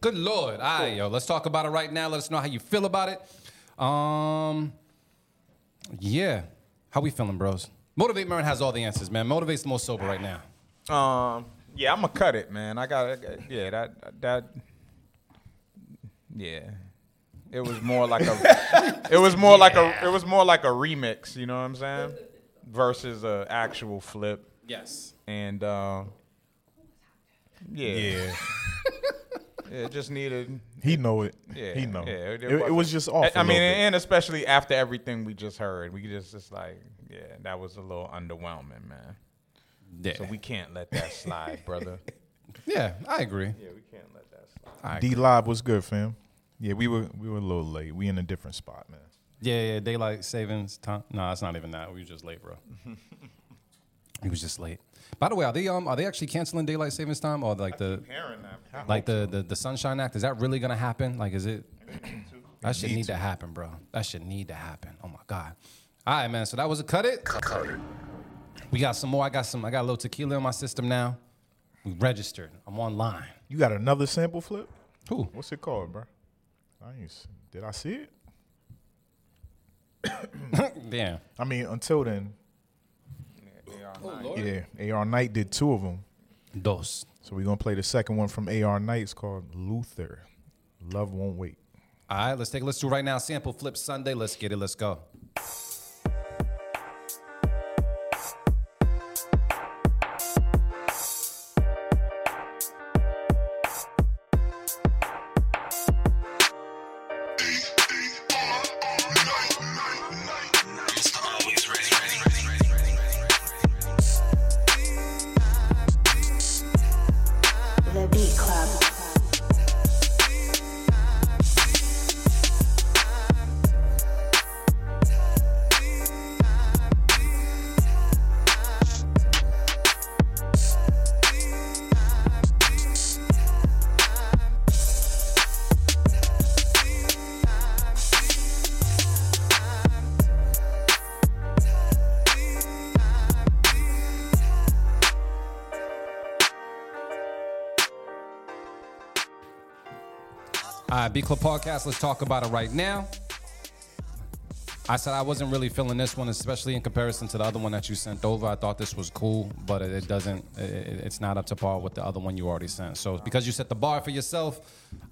Good 0.00 0.14
lord. 0.14 0.60
All 0.60 0.78
right, 0.80 0.96
yo. 0.96 1.08
Let's 1.08 1.26
talk 1.26 1.44
about 1.44 1.66
it 1.66 1.68
right 1.68 1.92
now. 1.92 2.08
Let 2.08 2.16
us 2.16 2.30
know 2.30 2.38
how 2.38 2.46
you 2.46 2.58
feel 2.58 2.86
about 2.86 3.10
it. 3.10 3.82
Um, 3.82 4.72
yeah. 6.00 6.44
How 6.88 7.02
we 7.02 7.10
feeling, 7.10 7.36
bros? 7.36 7.68
Motivate 7.96 8.28
Merren 8.28 8.44
has 8.44 8.62
all 8.62 8.72
the 8.72 8.82
answers, 8.82 9.10
man. 9.10 9.26
Motivate's 9.28 9.60
the 9.60 9.68
most 9.68 9.84
sober 9.84 10.06
right 10.06 10.22
now. 10.22 10.40
Um, 10.88 11.44
yeah, 11.76 11.92
I'm 11.92 12.00
gonna 12.00 12.14
cut 12.14 12.34
it, 12.34 12.50
man. 12.50 12.78
I 12.78 12.86
got, 12.86 13.18
yeah, 13.50 13.68
that 13.68 14.20
that, 14.22 14.44
yeah. 16.34 16.70
It 17.52 17.60
was 17.60 17.82
more 17.82 18.06
like 18.06 18.22
a, 18.22 19.02
it 19.10 19.18
was 19.18 19.36
more 19.36 19.58
like 19.58 19.74
a, 19.74 19.94
it 20.02 20.10
was 20.10 20.24
more 20.24 20.46
like 20.46 20.64
a 20.64 20.68
remix. 20.68 21.36
You 21.36 21.44
know 21.44 21.56
what 21.56 21.66
I'm 21.66 21.76
saying? 21.76 22.12
Versus 22.70 23.22
a 23.22 23.46
actual 23.50 24.00
flip. 24.00 24.50
Yes. 24.66 25.12
And 25.26 25.62
uh, 25.62 26.04
yeah, 27.72 27.88
Yeah. 29.70 29.78
it 29.86 29.92
just 29.92 30.10
needed. 30.10 30.60
He 30.82 30.96
know 30.96 31.22
it. 31.22 31.34
Yeah, 31.54 31.74
he 31.74 31.86
know. 31.86 32.04
Yeah, 32.06 32.12
it, 32.12 32.42
it, 32.44 32.52
wasn't- 32.52 32.74
was 32.74 32.92
just 32.92 33.08
off. 33.08 33.30
I 33.36 33.40
I 33.40 33.42
mean, 33.42 33.48
mean, 33.58 33.62
and 33.62 33.94
especially 33.94 34.46
after 34.46 34.74
everything 34.74 35.24
we 35.24 35.34
just 35.34 35.58
heard, 35.58 35.92
we 35.92 36.02
just 36.02 36.32
just 36.32 36.52
like, 36.52 36.80
yeah, 37.10 37.18
that 37.42 37.58
was 37.58 37.76
a 37.76 37.80
little 37.80 38.10
underwhelming, 38.12 38.88
man. 38.88 39.16
Yeah. 40.02 40.14
So 40.16 40.24
we 40.24 40.38
can't 40.38 40.74
let 40.74 40.90
that 40.90 41.12
slide, 41.12 41.64
brother. 41.64 41.98
Yeah, 42.66 42.94
I 43.08 43.20
agree. 43.20 43.46
Yeah, 43.60 43.68
we 43.74 43.82
can't 43.90 44.08
let 44.14 44.30
that 44.30 44.46
slide. 44.80 45.00
D 45.00 45.14
Live 45.14 45.46
was 45.46 45.60
good, 45.60 45.84
fam. 45.84 46.16
Yeah, 46.58 46.72
we 46.74 46.86
were 46.88 47.08
we 47.18 47.28
were 47.28 47.36
a 47.38 47.40
little 47.40 47.64
late. 47.64 47.94
We 47.94 48.08
in 48.08 48.16
a 48.16 48.22
different 48.22 48.54
spot, 48.54 48.86
man. 48.88 49.00
Yeah, 49.40 49.72
yeah, 49.74 49.80
daylight 49.80 50.24
savings 50.24 50.78
time. 50.78 51.02
No, 51.12 51.30
it's 51.30 51.42
not 51.42 51.56
even 51.56 51.72
that. 51.72 51.92
We 51.92 52.00
were 52.00 52.06
just 52.06 52.24
late, 52.24 52.40
bro. 52.40 52.54
he 54.22 54.28
was 54.30 54.40
just 54.40 54.58
late. 54.58 54.78
By 55.18 55.28
the 55.28 55.34
way, 55.34 55.44
are 55.44 55.52
they 55.52 55.68
um 55.68 55.86
are 55.88 55.96
they 55.96 56.06
actually 56.06 56.26
canceling 56.28 56.66
daylight 56.66 56.92
savings 56.92 57.20
time 57.20 57.42
or 57.42 57.54
like 57.54 57.78
the 57.78 58.02
Hearing 58.08 58.40
like 58.88 59.06
the, 59.06 59.28
the 59.30 59.42
the 59.42 59.56
Sunshine 59.56 60.00
Act? 60.00 60.16
Is 60.16 60.22
that 60.22 60.38
really 60.40 60.58
gonna 60.58 60.76
happen? 60.76 61.18
Like, 61.18 61.32
is 61.32 61.46
it? 61.46 61.64
That 62.62 62.74
should 62.76 62.90
need 62.90 62.96
need 62.96 63.06
to 63.06 63.14
happen, 63.16 63.52
bro. 63.52 63.70
That 63.92 64.06
should 64.06 64.22
need 64.24 64.48
to 64.48 64.54
happen. 64.54 64.96
Oh 65.02 65.08
my 65.08 65.18
god. 65.26 65.54
All 66.06 66.16
right, 66.16 66.28
man. 66.28 66.46
So 66.46 66.56
that 66.56 66.68
was 66.68 66.80
a 66.80 66.84
cut 66.84 67.04
it. 67.06 67.24
Cut 67.24 67.66
it. 67.66 67.78
We 68.70 68.78
got 68.78 68.92
some 68.96 69.10
more. 69.10 69.24
I 69.24 69.28
got 69.28 69.46
some. 69.46 69.64
I 69.64 69.70
got 69.70 69.80
a 69.80 69.82
little 69.86 69.96
tequila 69.96 70.36
in 70.36 70.42
my 70.42 70.50
system 70.50 70.88
now. 70.88 71.18
We 71.84 71.92
registered. 71.92 72.50
I'm 72.66 72.78
online. 72.78 73.24
You 73.48 73.58
got 73.58 73.72
another 73.72 74.06
sample 74.06 74.40
flip? 74.40 74.68
Who? 75.10 75.24
What's 75.34 75.52
it 75.52 75.60
called, 75.60 75.92
bro? 75.92 76.04
I 76.82 76.92
ain't, 77.00 77.04
s- 77.10 77.26
did 77.50 77.62
I 77.64 77.70
see 77.72 78.06
it? 78.06 78.10
Damn. 80.90 81.18
I 81.38 81.44
mean, 81.44 81.66
until 81.66 82.04
then, 82.04 82.32
Oh, 84.02 84.36
yeah. 84.36 84.94
AR 84.94 85.04
Knight 85.04 85.32
did 85.32 85.50
two 85.50 85.72
of 85.72 85.82
them. 85.82 86.04
Dos. 86.60 87.06
So 87.22 87.34
we're 87.34 87.44
gonna 87.44 87.56
play 87.56 87.74
the 87.74 87.82
second 87.82 88.16
one 88.16 88.28
from 88.28 88.48
AR 88.48 88.78
Knight. 88.78 89.02
It's 89.02 89.14
called 89.14 89.54
Luther. 89.54 90.26
Love 90.92 91.12
won't 91.12 91.36
wait. 91.36 91.56
All 92.08 92.18
right, 92.18 92.38
let's 92.38 92.50
take 92.50 92.62
a 92.62 92.66
listen 92.66 92.82
to 92.82 92.86
it 92.88 92.96
right 92.96 93.04
now. 93.04 93.18
Sample 93.18 93.52
Flip 93.52 93.76
Sunday. 93.76 94.14
Let's 94.14 94.36
get 94.36 94.52
it. 94.52 94.56
Let's 94.56 94.74
go. 94.74 94.98
All 150.90 150.98
right, 150.98 151.08
B 151.08 151.22
Club 151.22 151.38
Podcast, 151.38 151.86
let's 151.86 151.98
talk 151.98 152.22
about 152.22 152.44
it 152.44 152.48
right 152.48 152.72
now. 152.72 153.08
I 154.86 154.96
said 154.96 155.14
I 155.14 155.22
wasn't 155.22 155.50
really 155.50 155.70
feeling 155.70 155.96
this 155.96 156.14
one, 156.14 156.28
especially 156.28 156.74
in 156.74 156.82
comparison 156.82 157.26
to 157.28 157.38
the 157.38 157.44
other 157.44 157.58
one 157.58 157.72
that 157.72 157.88
you 157.88 157.94
sent 157.94 158.22
over. 158.22 158.46
I 158.46 158.54
thought 158.54 158.76
this 158.76 158.94
was 158.94 159.08
cool, 159.08 159.50
but 159.64 159.80
it, 159.80 159.90
it 159.90 160.06
doesn't, 160.06 160.44
it, 160.58 161.00
it's 161.06 161.22
not 161.22 161.38
up 161.38 161.46
to 161.46 161.56
par 161.56 161.78
with 161.78 161.94
the 161.94 162.04
other 162.04 162.20
one 162.20 162.36
you 162.36 162.46
already 162.46 162.68
sent. 162.68 162.98
So 162.98 163.16
because 163.16 163.46
you 163.46 163.52
set 163.52 163.70
the 163.70 163.74
bar 163.74 164.02
for 164.02 164.10
yourself, 164.10 164.60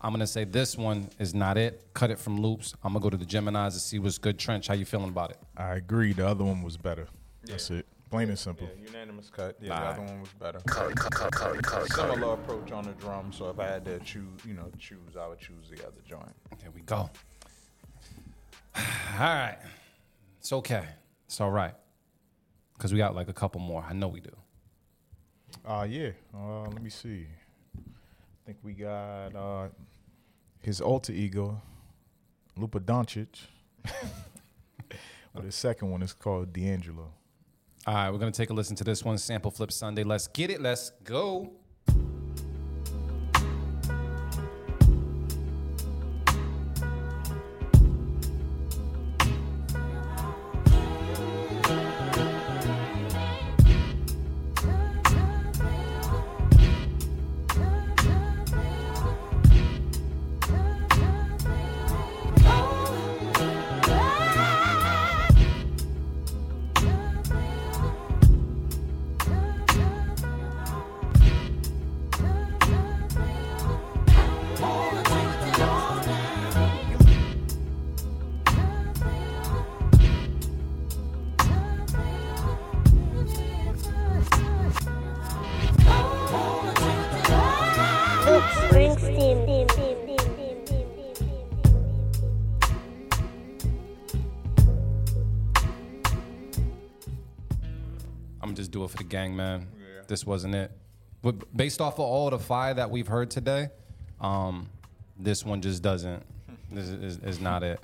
I'm 0.03 0.13
gonna 0.13 0.27
say 0.27 0.45
this 0.45 0.77
one 0.77 1.09
is 1.19 1.35
not 1.35 1.57
it. 1.57 1.87
Cut 1.95 2.11
it 2.11 2.19
from 2.19 2.39
loops. 2.39 2.75
I'm 2.85 2.93
gonna 2.93 3.03
go 3.03 3.09
to 3.09 3.17
the 3.17 3.25
Gemini's 3.25 3.73
to 3.73 3.81
see 3.81 3.99
what's 3.99 4.19
good. 4.19 4.39
Trench, 4.39 4.69
how 4.69 4.75
you 4.75 4.85
feeling 4.85 5.09
about 5.09 5.31
it? 5.31 5.39
I 5.57 5.77
agree. 5.77 6.13
The 6.13 6.29
other 6.29 6.45
one 6.45 6.63
was 6.63 6.77
better. 6.77 7.09
That's 7.45 7.71
it. 7.71 7.87
Plain 8.13 8.29
and 8.29 8.39
simple. 8.39 8.69
Yeah, 8.77 8.89
unanimous 8.89 9.31
cut. 9.31 9.57
Yeah, 9.59 9.73
Alright. 9.73 9.97
the 9.97 10.03
other 10.03 10.13
one 10.13 10.21
was 10.21 10.29
better. 10.39 11.87
Similar 11.95 12.35
approach 12.35 12.71
on 12.71 12.85
the 12.85 12.93
drum. 12.93 13.33
So 13.33 13.49
if 13.49 13.59
I 13.59 13.67
had 13.67 13.87
to 13.87 13.99
choose, 14.01 14.45
you 14.45 14.53
know, 14.53 14.71
choose, 14.79 15.17
I 15.19 15.27
would 15.29 15.39
choose 15.39 15.71
the 15.71 15.83
other 15.87 15.97
joint. 16.07 16.29
Here 16.61 16.71
we 16.75 16.83
go. 16.83 16.97
All 18.77 18.81
right. 19.19 19.57
It's 20.41 20.53
okay. 20.53 20.85
It's 21.25 21.41
all 21.41 21.51
right. 21.51 21.73
Because 22.75 22.93
we 22.93 22.99
got 22.99 23.15
like 23.15 23.31
a 23.31 23.33
couple 23.33 23.63
more. 23.63 23.83
I 23.89 23.95
know 23.95 24.09
we 24.09 24.21
do. 24.21 24.37
Uh 25.67 25.87
yeah. 25.89 26.11
Uh 26.35 26.65
let 26.65 26.83
me 26.83 26.91
see. 26.91 27.27
I 27.79 27.81
think 28.45 28.59
we 28.63 28.75
got 28.75 29.35
uh 29.35 29.69
his 30.61 30.83
alter 30.83 31.15
ego, 31.15 31.63
Lupa 32.59 32.79
Doncic. 32.79 33.47
but 35.35 35.45
his 35.45 35.55
second 35.55 35.91
one 35.91 36.03
is 36.03 36.13
called 36.13 36.53
D'Angelo. 36.53 37.15
All 37.85 37.95
right, 37.95 38.11
we're 38.11 38.19
going 38.19 38.31
to 38.31 38.37
take 38.37 38.51
a 38.51 38.53
listen 38.53 38.77
to 38.77 38.85
this 38.85 39.05
one, 39.05 39.19
Sample 39.19 39.51
Flip 39.51 39.73
Sunday. 39.73 40.05
Let's 40.05 40.29
get 40.29 40.51
it. 40.51 40.61
Let's 40.61 40.91
go. 41.03 41.51
This 100.13 100.27
wasn't 100.27 100.55
it. 100.55 100.71
But 101.23 101.57
based 101.57 101.81
off 101.81 101.95
of 101.95 102.01
all 102.01 102.29
the 102.29 102.39
fire 102.39 102.75
that 102.75 102.91
we've 102.91 103.07
heard 103.07 103.31
today, 103.31 103.71
um, 104.21 104.69
this 105.19 105.43
one 105.43 105.63
just 105.63 105.83
doesn't. 105.83 106.23
This 106.71 106.91
is, 106.91 107.17
is 107.21 107.41
not 107.41 107.63
it. 107.63 107.81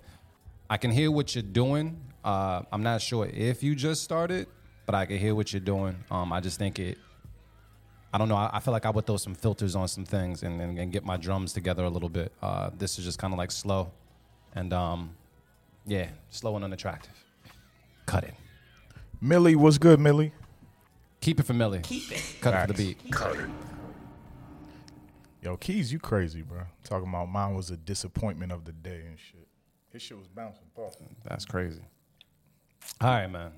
I 0.69 0.77
can 0.77 0.91
hear 0.91 1.11
what 1.11 1.35
you're 1.35 1.41
doing. 1.41 1.99
Uh, 2.23 2.65
I'm 2.71 2.83
not 2.83 3.01
sure 3.01 3.25
if 3.25 3.63
you 3.63 3.75
just 3.75 4.03
started, 4.03 4.47
but 4.85 4.95
I 4.95 5.07
can 5.07 5.17
hear 5.17 5.35
what 5.35 5.55
you're 5.55 5.61
doing. 5.61 5.97
Um, 6.11 6.31
I 6.35 6.41
just 6.41 6.59
think 6.59 6.79
it. 6.79 6.99
I 8.13 8.19
don't 8.19 8.29
know. 8.29 8.37
I, 8.37 8.51
I 8.53 8.61
feel 8.61 8.73
like 8.73 8.85
I 8.85 8.91
would 8.91 9.07
throw 9.07 9.17
some 9.17 9.35
filters 9.35 9.75
on 9.75 9.89
some 9.89 10.05
things 10.05 10.43
and, 10.43 10.61
and, 10.61 10.79
and 10.79 10.93
get 10.93 11.07
my 11.07 11.17
drums 11.17 11.55
together 11.55 11.85
a 11.85 11.89
little 11.89 12.11
bit. 12.11 12.31
Uh, 12.43 12.69
this 12.77 12.99
is 12.99 13.07
just 13.07 13.19
kind 13.19 13.33
of 13.33 13.39
like 13.39 13.51
slow, 13.51 13.91
and 14.55 14.75
um, 14.75 15.17
yeah, 15.87 16.09
slow 16.29 16.57
and 16.57 16.65
unattractive. 16.67 17.25
Cut 18.05 18.25
it. 18.25 18.35
Millie, 19.19 19.57
what's 19.57 19.79
good, 19.79 19.99
Millie? 19.99 20.35
Keep 21.29 21.41
it 21.41 21.43
for 21.47 21.53
Millie. 21.53 21.81
Keep 21.83 22.11
it. 22.11 22.37
Cut 22.41 22.55
it 22.55 22.61
for 22.69 22.73
the 22.73 22.95
beat. 22.97 23.47
Yo, 25.43 25.59
Keys, 25.59 25.93
you 25.93 25.99
crazy, 25.99 26.41
bro. 26.41 26.63
Talking 26.85 27.07
about 27.11 27.29
mine 27.29 27.55
was 27.55 27.71
a 27.71 27.77
disappointment 27.77 28.51
of 28.51 28.65
the 28.65 28.73
day 28.73 29.03
and 29.07 29.19
shit. 29.19 29.47
His 29.93 30.01
shit 30.01 30.17
was 30.17 30.27
bouncing. 30.27 30.65
Pause. 30.75 30.97
That's 31.27 31.45
crazy. 31.45 31.83
All 33.03 33.11
right, 33.11 33.27
man. 33.27 33.53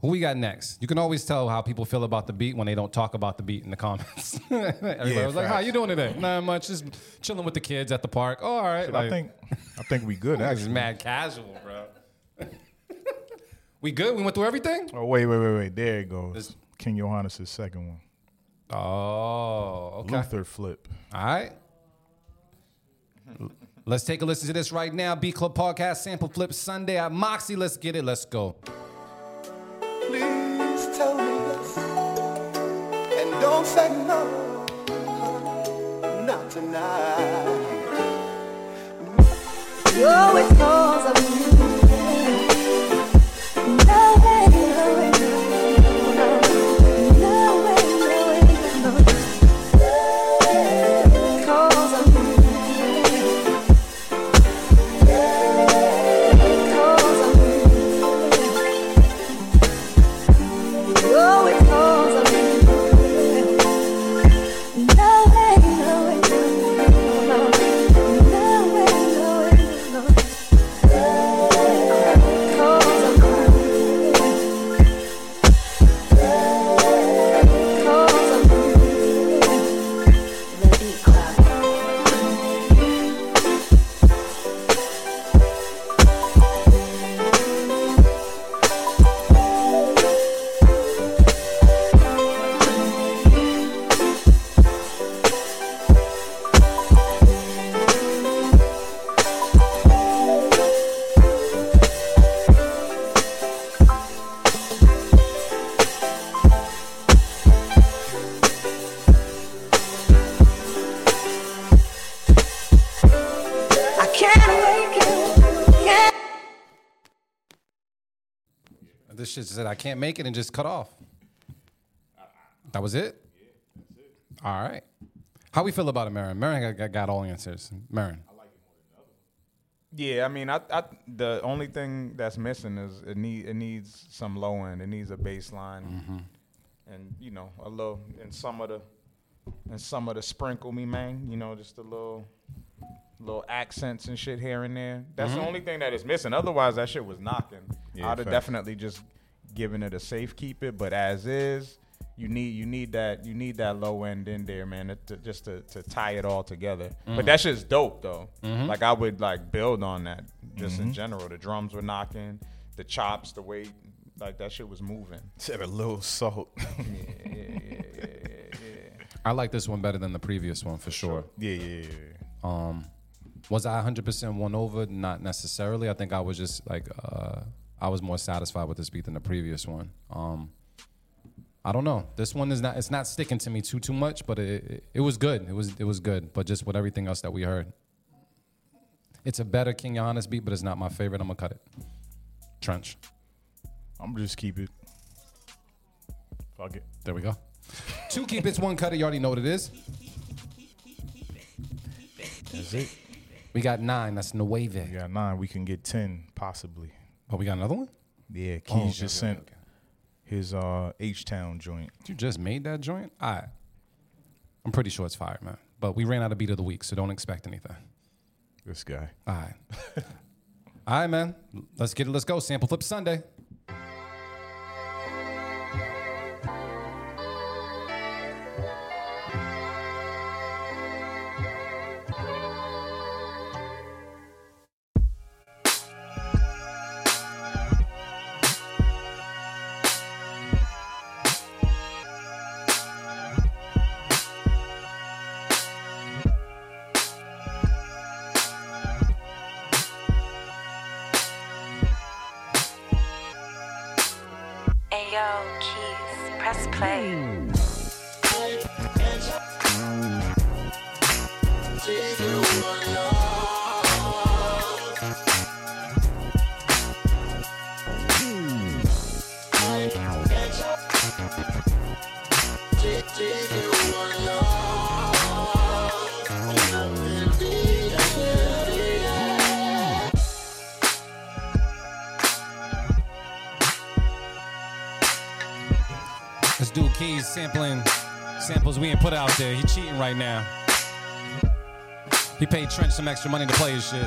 Who 0.00 0.08
we 0.08 0.18
got 0.18 0.36
next? 0.36 0.82
You 0.82 0.88
can 0.88 0.98
always 0.98 1.24
tell 1.24 1.48
how 1.48 1.62
people 1.62 1.84
feel 1.84 2.02
about 2.02 2.26
the 2.26 2.32
beat 2.32 2.56
when 2.56 2.66
they 2.66 2.74
don't 2.74 2.92
talk 2.92 3.14
about 3.14 3.36
the 3.36 3.44
beat 3.44 3.62
in 3.62 3.70
the 3.70 3.76
comments. 3.76 4.40
Everybody 4.50 5.12
Yeah, 5.14 5.26
was 5.26 5.36
like, 5.36 5.46
"How 5.46 5.54
facts. 5.54 5.66
you 5.66 5.72
doing 5.72 5.90
today?" 5.90 6.12
Not 6.18 6.40
much. 6.42 6.66
Just 6.66 6.86
chilling 7.22 7.44
with 7.44 7.54
the 7.54 7.60
kids 7.60 7.92
at 7.92 8.02
the 8.02 8.08
park. 8.08 8.40
Oh, 8.42 8.56
all 8.56 8.62
right. 8.64 8.86
Shit, 8.86 8.96
I 8.96 9.08
think 9.08 9.30
I 9.78 9.82
think 9.84 10.04
we 10.04 10.16
good 10.16 10.38
this 10.40 10.50
is 10.58 10.58
actually. 10.62 10.72
mad 10.74 10.98
casual, 10.98 11.56
bro. 11.62 11.84
we 13.82 13.92
good? 13.92 14.16
We 14.16 14.22
went 14.22 14.34
through 14.34 14.46
everything. 14.46 14.88
Oh 14.94 15.04
wait, 15.04 15.26
wait, 15.26 15.38
wait, 15.38 15.54
wait. 15.54 15.76
There 15.76 16.00
it 16.00 16.08
goes. 16.08 16.34
This- 16.34 16.56
King 16.78 16.96
Johannes' 16.98 17.48
second 17.48 17.86
one. 17.88 18.00
Oh, 18.70 19.98
okay. 20.00 20.16
Luther 20.16 20.44
flip. 20.44 20.88
All 21.14 21.24
right. 21.24 21.52
Let's 23.84 24.04
take 24.04 24.22
a 24.22 24.24
listen 24.24 24.46
to 24.46 24.52
this 24.52 24.72
right 24.72 24.92
now. 24.94 25.14
B 25.16 25.30
Club 25.32 25.54
Podcast 25.56 25.98
Sample 25.98 26.28
Flip 26.28 26.52
Sunday 26.52 26.96
at 26.98 27.10
Moxy. 27.12 27.56
Let's 27.56 27.76
get 27.76 27.96
it. 27.96 28.04
Let's 28.04 28.24
go. 28.24 28.56
Please 30.06 30.86
tell 30.96 31.16
me 31.16 31.24
yes. 31.24 31.78
And 31.78 33.30
don't 33.40 33.66
say 33.66 33.88
no. 34.06 34.66
Not 36.24 36.48
tonight. 36.50 37.68
You 39.96 40.06
always 40.06 40.48
cause 40.56 41.41
This 119.34 119.48
shit 119.48 119.54
said 119.56 119.66
I 119.66 119.74
can't 119.74 119.98
make 119.98 120.18
it 120.18 120.26
and 120.26 120.34
just 120.34 120.52
cut 120.52 120.66
off. 120.66 120.92
That 122.72 122.82
was 122.82 122.94
it? 122.94 123.22
Yeah, 123.40 123.46
that's 123.74 123.98
it. 123.98 124.44
All 124.44 124.62
right. 124.62 124.82
How 125.52 125.62
we 125.62 125.72
feel 125.72 125.88
about 125.88 126.06
it, 126.06 126.12
Merren? 126.12 126.38
Merren 126.38 126.60
got, 126.60 126.76
got, 126.78 126.92
got 126.92 127.08
all 127.08 127.24
answers. 127.24 127.70
Merren. 127.92 128.18
I 128.28 128.36
like 128.36 128.48
it 128.48 128.60
more 128.62 128.74
than 128.76 128.84
the 128.90 128.98
other 128.98 129.06
one. 129.08 129.94
Yeah, 129.94 130.24
I 130.24 130.28
mean, 130.28 130.50
I, 130.50 130.60
I 130.70 130.84
the 131.08 131.40
only 131.42 131.66
thing 131.66 132.12
that's 132.14 132.36
missing 132.36 132.76
is 132.76 133.00
it 133.06 133.16
need 133.16 133.46
it 133.46 133.54
needs 133.54 134.06
some 134.10 134.36
low 134.36 134.64
end. 134.64 134.82
It 134.82 134.88
needs 134.88 135.10
a 135.10 135.16
bass 135.16 135.50
line, 135.52 136.26
and 136.86 137.14
you 137.18 137.30
know 137.30 137.50
a 137.62 137.68
little 137.70 138.00
and 138.22 138.34
some 138.34 138.60
of 138.60 138.68
the 138.68 138.80
and 139.70 139.80
some 139.80 140.08
of 140.10 140.14
the 140.16 140.22
sprinkle 140.22 140.72
me 140.72 140.84
man. 140.84 141.26
You 141.30 141.36
know, 141.38 141.54
just 141.54 141.78
a 141.78 141.82
little 141.82 142.26
little 143.18 143.44
accents 143.48 144.08
and 144.08 144.18
shit 144.18 144.40
here 144.40 144.64
and 144.64 144.76
there. 144.76 145.04
That's 145.16 145.32
Mhm. 145.32 145.36
the 145.36 145.46
only 145.46 145.60
thing 145.60 145.78
that 145.78 145.92
is 145.94 146.04
missing. 146.04 146.32
Otherwise, 146.34 146.74
that 146.76 146.88
shit 146.88 147.04
was 147.04 147.18
knocking. 147.18 147.60
Yeah, 147.94 148.10
I'd 148.10 148.18
have 148.18 148.30
definitely 148.30 148.74
just 148.74 149.00
given 149.54 149.82
it 149.82 149.94
a 149.94 150.00
safe 150.00 150.36
keep 150.36 150.62
it, 150.62 150.76
but 150.78 150.92
as 150.92 151.26
is, 151.26 151.78
you 152.16 152.28
need 152.28 152.54
you 152.54 152.66
need 152.66 152.92
that 152.92 153.24
you 153.24 153.34
need 153.34 153.56
that 153.56 153.78
low 153.80 154.04
end 154.04 154.28
in 154.28 154.44
there, 154.44 154.66
man, 154.66 154.96
to, 155.06 155.16
just 155.16 155.44
to, 155.46 155.62
to 155.62 155.82
tie 155.82 156.12
it 156.12 156.24
all 156.24 156.42
together. 156.42 156.90
Mm. 157.08 157.16
But 157.16 157.26
that's 157.26 157.42
just 157.44 157.68
dope 157.68 158.02
though. 158.02 158.28
Mhm. 158.42 158.66
Like 158.68 158.82
I 158.82 158.92
would 158.92 159.20
like 159.20 159.50
build 159.50 159.82
on 159.82 160.04
that 160.04 160.24
just 160.54 160.78
in 160.80 160.90
Mhm. 160.90 160.94
general. 160.94 161.28
The 161.28 161.38
drums 161.38 161.72
were 161.74 161.82
knocking, 161.82 162.38
the 162.76 162.84
chops, 162.84 163.32
the 163.32 163.42
way 163.42 163.64
like 164.20 164.38
that 164.38 164.52
shit 164.52 164.68
was 164.68 164.82
moving. 164.82 165.20
Said 165.38 165.60
a 165.62 165.66
little 165.66 166.00
salt. 166.02 166.50
I 169.24 169.30
like 169.32 169.52
this 169.52 169.68
one 169.68 169.80
better 169.80 169.98
than 169.98 170.12
the 170.12 170.18
previous 170.18 170.64
one 170.64 170.78
for 170.78 170.90
sure. 170.90 171.24
Yeah, 171.38 171.52
yeah, 171.52 171.82
yeah. 171.82 171.86
Um, 172.42 172.84
was 173.48 173.66
I 173.66 173.80
100% 173.80 174.34
won 174.34 174.54
over? 174.54 174.86
Not 174.86 175.22
necessarily. 175.22 175.88
I 175.88 175.94
think 175.94 176.12
I 176.12 176.20
was 176.20 176.36
just 176.36 176.68
like, 176.68 176.88
uh, 177.04 177.42
I 177.82 177.88
was 177.88 178.00
more 178.00 178.16
satisfied 178.16 178.68
with 178.68 178.78
this 178.78 178.90
beat 178.90 179.06
than 179.06 179.14
the 179.14 179.20
previous 179.20 179.66
one. 179.66 179.90
Um, 180.08 180.52
I 181.64 181.72
don't 181.72 181.82
know. 181.82 182.06
This 182.14 182.32
one 182.32 182.52
is 182.52 182.60
not. 182.60 182.76
It's 182.76 182.92
not 182.92 183.08
sticking 183.08 183.38
to 183.38 183.50
me 183.50 183.60
too 183.60 183.80
too 183.80 183.92
much, 183.92 184.24
but 184.24 184.38
it, 184.38 184.64
it 184.64 184.84
it 184.94 185.00
was 185.00 185.16
good. 185.16 185.48
It 185.48 185.52
was 185.52 185.74
it 185.80 185.84
was 185.84 185.98
good. 185.98 186.32
But 186.32 186.46
just 186.46 186.64
with 186.64 186.76
everything 186.76 187.08
else 187.08 187.22
that 187.22 187.32
we 187.32 187.42
heard, 187.42 187.72
it's 189.24 189.40
a 189.40 189.44
better 189.44 189.72
King 189.72 189.96
Giannis 189.96 190.30
beat, 190.30 190.44
but 190.44 190.52
it's 190.52 190.62
not 190.62 190.78
my 190.78 190.88
favorite. 190.90 191.20
I'm 191.20 191.26
gonna 191.26 191.34
cut 191.34 191.50
it. 191.50 191.60
Trench. 192.60 192.96
I'm 193.98 194.16
just 194.16 194.36
keep 194.36 194.60
it. 194.60 194.70
Fuck 196.56 196.76
it. 196.76 196.84
There 197.04 197.14
we 197.14 197.20
go. 197.20 197.36
Two 198.10 198.26
keep 198.26 198.46
it's 198.46 198.60
one 198.60 198.76
cut 198.76 198.92
it. 198.92 198.98
You 198.98 199.02
already 199.02 199.18
know 199.18 199.30
what 199.30 199.38
it 199.38 199.46
is. 199.46 199.72
That's 202.52 202.74
it. 202.74 202.96
We 203.52 203.60
got 203.60 203.80
nine. 203.80 204.14
That's 204.14 204.34
Nueve. 204.34 204.74
We 204.88 204.96
got 204.96 205.10
nine. 205.10 205.36
We 205.36 205.48
can 205.48 205.64
get 205.64 205.82
ten, 205.82 206.28
possibly. 206.36 206.92
Oh, 207.32 207.36
we 207.36 207.46
got 207.46 207.56
another 207.56 207.74
one. 207.74 207.88
Yeah, 208.30 208.58
Keys 208.58 208.74
Oh, 208.76 208.80
okay, 208.80 208.90
just 208.90 209.22
okay, 209.22 209.34
sent 209.34 209.48
his 210.24 210.52
uh 210.54 210.92
H 211.00 211.24
Town 211.24 211.58
joint. 211.58 211.90
You 212.06 212.14
just 212.14 212.38
made 212.38 212.64
that 212.64 212.80
joint? 212.80 213.12
All 213.20 213.32
right. 213.32 213.48
I'm 214.64 214.72
pretty 214.72 214.90
sure 214.90 215.06
it's 215.06 215.14
fire, 215.14 215.38
man. 215.42 215.56
But 215.80 215.96
we 215.96 216.04
ran 216.04 216.22
out 216.22 216.30
of 216.30 216.38
beat 216.38 216.50
of 216.50 216.56
the 216.56 216.62
week, 216.62 216.84
so 216.84 216.94
don't 216.94 217.10
expect 217.10 217.46
anything. 217.46 217.74
This 218.64 218.84
guy. 218.84 219.10
All 219.26 219.34
right. 219.34 219.54
All 220.86 221.00
right, 221.00 221.06
man. 221.08 221.34
Let's 221.78 221.94
get 221.94 222.06
it. 222.06 222.10
Let's 222.10 222.24
go. 222.24 222.38
Sample 222.38 222.68
Flip 222.68 222.82
Sunday. 222.82 223.22
This 286.58 286.70
dude 286.70 286.94
Keys 286.94 287.26
sampling 287.26 287.82
samples 288.40 288.78
we 288.78 288.88
ain't 288.88 289.00
put 289.00 289.12
out 289.12 289.30
there. 289.36 289.54
He 289.54 289.62
cheating 289.64 289.98
right 289.98 290.16
now. 290.16 290.46
He 292.38 292.46
paid 292.46 292.70
Trench 292.70 292.92
some 292.92 293.08
extra 293.08 293.30
money 293.30 293.46
to 293.46 293.54
play 293.54 293.72
his 293.72 293.88
shit. 293.88 294.06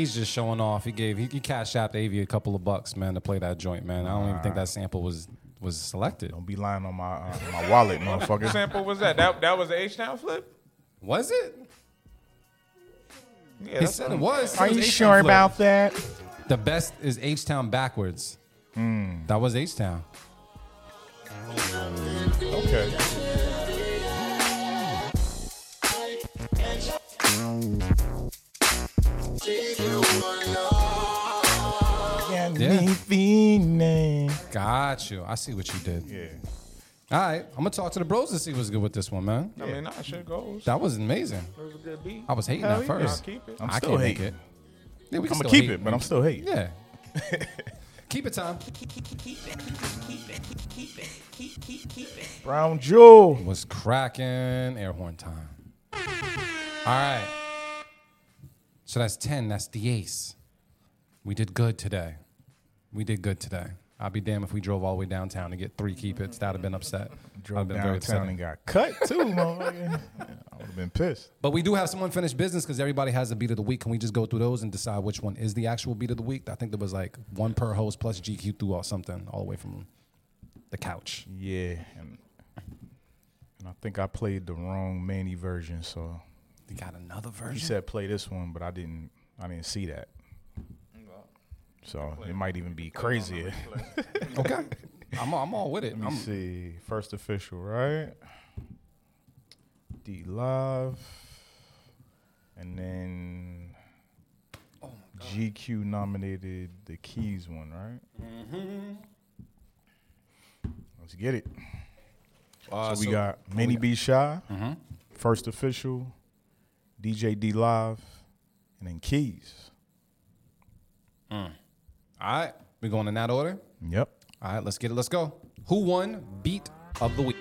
Keys 0.00 0.14
just 0.14 0.32
showing 0.32 0.60
off. 0.60 0.84
He 0.84 0.92
gave 0.92 1.18
he, 1.18 1.26
he 1.26 1.40
cashed 1.40 1.76
out 1.76 1.94
Avy 1.94 2.20
a 2.20 2.26
couple 2.26 2.54
of 2.54 2.64
bucks, 2.64 2.96
man, 2.96 3.14
to 3.14 3.20
play 3.20 3.38
that 3.38 3.58
joint, 3.58 3.84
man. 3.84 4.06
I 4.06 4.10
don't 4.10 4.28
even 4.30 4.40
think 4.42 4.54
that 4.54 4.68
sample 4.68 5.02
was 5.02 5.28
was 5.60 5.76
selected. 5.76 6.30
Don't 6.30 6.46
be 6.46 6.56
lying 6.56 6.86
on 6.86 6.94
my 6.94 7.16
uh, 7.16 7.36
my 7.52 7.68
wallet, 7.68 8.00
What 8.04 8.20
motherfucker. 8.20 8.50
sample 8.50 8.82
was 8.84 8.98
that? 9.00 9.16
That 9.18 9.40
that 9.42 9.58
was 9.58 9.68
the 9.68 9.78
H 9.78 9.96
Town 9.96 10.16
flip. 10.16 10.50
Was 11.02 11.30
it? 11.30 11.54
Yeah, 13.62 13.66
he 13.66 13.72
that's- 13.74 13.94
said 13.94 14.10
it 14.12 14.18
was. 14.18 14.56
Are 14.58 14.66
It 14.66 14.70
was 14.70 14.76
you 14.78 14.82
H-Town 14.84 14.92
sure 14.92 15.14
flip. 15.20 15.24
about 15.26 15.58
that? 15.58 15.94
The 16.48 16.56
best 16.56 16.94
is 17.02 17.18
H 17.20 17.44
Town 17.44 17.68
backwards. 17.68 18.38
That 18.74 19.38
was 19.40 19.54
H 19.54 19.76
Town. 19.76 20.02
Okay. 22.42 22.94
Got 29.40 29.79
Yeah. 32.60 32.80
me 32.80 32.88
feeling. 32.88 34.30
Got 34.52 35.10
you. 35.10 35.24
I 35.26 35.34
see 35.34 35.54
what 35.54 35.72
you 35.72 35.80
did. 35.80 36.04
Yeah. 36.06 36.26
All 37.12 37.18
right, 37.20 37.44
I'm 37.50 37.56
gonna 37.56 37.70
talk 37.70 37.90
to 37.92 37.98
the 37.98 38.04
bros 38.04 38.30
to 38.30 38.38
see 38.38 38.52
what's 38.52 38.70
good 38.70 38.80
with 38.80 38.92
this 38.92 39.10
one, 39.10 39.24
man. 39.24 39.52
I 39.60 39.66
mean, 39.66 39.82
nah, 39.84 39.90
shit 40.00 40.24
goes. 40.24 40.64
That 40.64 40.80
was 40.80 40.96
amazing. 40.96 41.44
It 41.58 41.64
was 41.64 41.74
a 41.74 41.78
good 41.78 42.04
beat. 42.04 42.22
I 42.28 42.32
was 42.34 42.46
hating 42.46 42.62
Hell 42.62 42.72
at 42.74 42.80
yeah. 42.82 42.86
first. 42.86 43.18
I'll 43.18 43.24
keep 43.26 43.48
it. 43.48 43.56
I'm 43.60 43.70
I 43.70 43.78
still 43.78 43.88
can't 43.90 44.00
make 44.02 44.18
hating. 44.18 44.34
it. 44.34 44.40
Yeah, 45.10 45.18
we 45.18 45.26
can 45.28 45.34
I'ma 45.34 45.48
still 45.48 45.50
keep 45.50 45.64
hate. 45.64 45.70
it, 45.72 45.84
but 45.84 45.92
I'm 45.92 46.00
still 46.00 46.22
hating. 46.22 46.46
Yeah. 46.46 46.68
keep 48.08 48.26
it 48.26 48.32
time. 48.32 48.58
Brown 52.44 52.78
Jewel. 52.78 53.34
Was 53.44 53.64
cracking 53.64 54.24
air 54.24 54.92
horn 54.92 55.16
time. 55.16 55.48
All 55.92 56.00
right. 56.86 57.26
So 58.84 59.00
that's 59.00 59.16
ten. 59.16 59.48
That's 59.48 59.66
the 59.66 59.88
ace. 59.90 60.36
We 61.24 61.34
did 61.34 61.54
good 61.54 61.76
today. 61.76 62.14
We 62.92 63.04
did 63.04 63.22
good 63.22 63.38
today. 63.40 63.66
I'd 64.02 64.12
be 64.14 64.20
damned 64.20 64.44
if 64.44 64.52
we 64.52 64.60
drove 64.62 64.82
all 64.82 64.94
the 64.94 65.00
way 65.00 65.04
downtown 65.06 65.50
to 65.50 65.56
get 65.56 65.76
three 65.76 65.94
keep 65.94 66.20
its. 66.20 66.38
That'd 66.38 66.56
have 66.56 66.62
been 66.62 66.74
upset. 66.74 67.10
Drove 67.42 67.68
been 67.68 67.82
very 67.82 67.98
downtown 67.98 68.28
and 68.30 68.38
got 68.38 68.64
cut 68.64 68.92
too, 69.06 69.18
motherfucker. 69.18 70.00
I 70.20 70.56
would 70.56 70.66
have 70.66 70.76
been 70.76 70.88
pissed. 70.90 71.30
But 71.42 71.50
we 71.50 71.60
do 71.60 71.74
have 71.74 71.90
some 71.90 72.02
unfinished 72.02 72.36
business 72.38 72.64
because 72.64 72.80
everybody 72.80 73.12
has 73.12 73.30
a 73.30 73.36
beat 73.36 73.50
of 73.50 73.56
the 73.56 73.62
week. 73.62 73.80
Can 73.80 73.90
we 73.92 73.98
just 73.98 74.14
go 74.14 74.24
through 74.24 74.38
those 74.38 74.62
and 74.62 74.72
decide 74.72 75.00
which 75.00 75.20
one 75.20 75.36
is 75.36 75.52
the 75.52 75.66
actual 75.66 75.94
beat 75.94 76.10
of 76.10 76.16
the 76.16 76.22
week? 76.22 76.48
I 76.48 76.54
think 76.54 76.72
there 76.72 76.78
was 76.78 76.94
like 76.94 77.18
one 77.34 77.52
per 77.52 77.74
host 77.74 78.00
plus 78.00 78.20
GQ 78.20 78.58
through 78.58 78.72
or 78.72 78.84
something 78.84 79.28
all 79.30 79.40
the 79.40 79.46
way 79.50 79.56
from 79.56 79.86
the 80.70 80.78
couch. 80.78 81.26
Yeah, 81.36 81.74
and, 81.98 82.16
and 82.56 83.68
I 83.68 83.72
think 83.82 83.98
I 83.98 84.06
played 84.06 84.46
the 84.46 84.54
wrong 84.54 85.04
Manny 85.04 85.34
version, 85.34 85.82
so 85.82 86.20
You 86.70 86.76
got 86.76 86.94
another 86.94 87.30
he 87.30 87.38
version? 87.38 87.66
said 87.68 87.86
play 87.86 88.06
this 88.06 88.30
one, 88.30 88.52
but 88.52 88.62
I 88.62 88.70
didn't. 88.70 89.10
I 89.38 89.48
didn't 89.48 89.66
see 89.66 89.86
that. 89.86 90.08
So 91.84 92.16
it 92.28 92.34
might 92.34 92.56
even 92.56 92.74
be 92.74 92.90
crazier. 92.90 93.52
okay. 94.38 94.64
I'm, 95.18 95.32
I'm 95.34 95.54
all 95.54 95.70
with 95.70 95.84
it. 95.84 95.92
Let 95.92 95.98
me 96.00 96.06
I'm, 96.06 96.14
see. 96.14 96.74
First 96.86 97.12
official, 97.12 97.58
right? 97.60 98.12
D 100.04 100.22
Live. 100.26 100.98
And 102.56 102.78
then 102.78 103.74
GQ 105.20 105.84
nominated 105.84 106.70
the 106.84 106.96
Keys 106.98 107.48
one, 107.48 107.70
right? 107.72 108.00
Mm-hmm. 108.22 108.94
Let's 111.00 111.14
get 111.14 111.34
it. 111.34 111.46
Uh, 112.70 112.94
so 112.94 113.00
we 113.00 113.06
so- 113.06 113.10
got 113.12 113.38
what 113.48 113.56
Manny 113.56 113.68
we 113.68 113.74
got? 113.74 113.80
B. 113.80 113.94
Shy, 113.94 114.40
Mhm. 114.50 114.76
First 115.12 115.48
Official, 115.48 116.06
DJ 117.02 117.34
D 117.38 117.52
Live, 117.52 118.00
and 118.78 118.88
then 118.88 119.00
Keys. 119.00 119.70
Mm. 121.30 121.52
All 122.20 122.40
right. 122.40 122.52
we 122.82 122.88
going 122.90 123.08
in 123.08 123.14
that 123.14 123.30
order? 123.30 123.58
Yep. 123.88 124.10
All 124.42 124.52
right, 124.54 124.64
let's 124.64 124.76
get 124.76 124.90
it. 124.90 124.94
Let's 124.94 125.08
go. 125.08 125.34
Who 125.68 125.84
won 125.84 126.24
beat 126.42 126.68
of 127.00 127.16
the 127.16 127.22
week? 127.22 127.36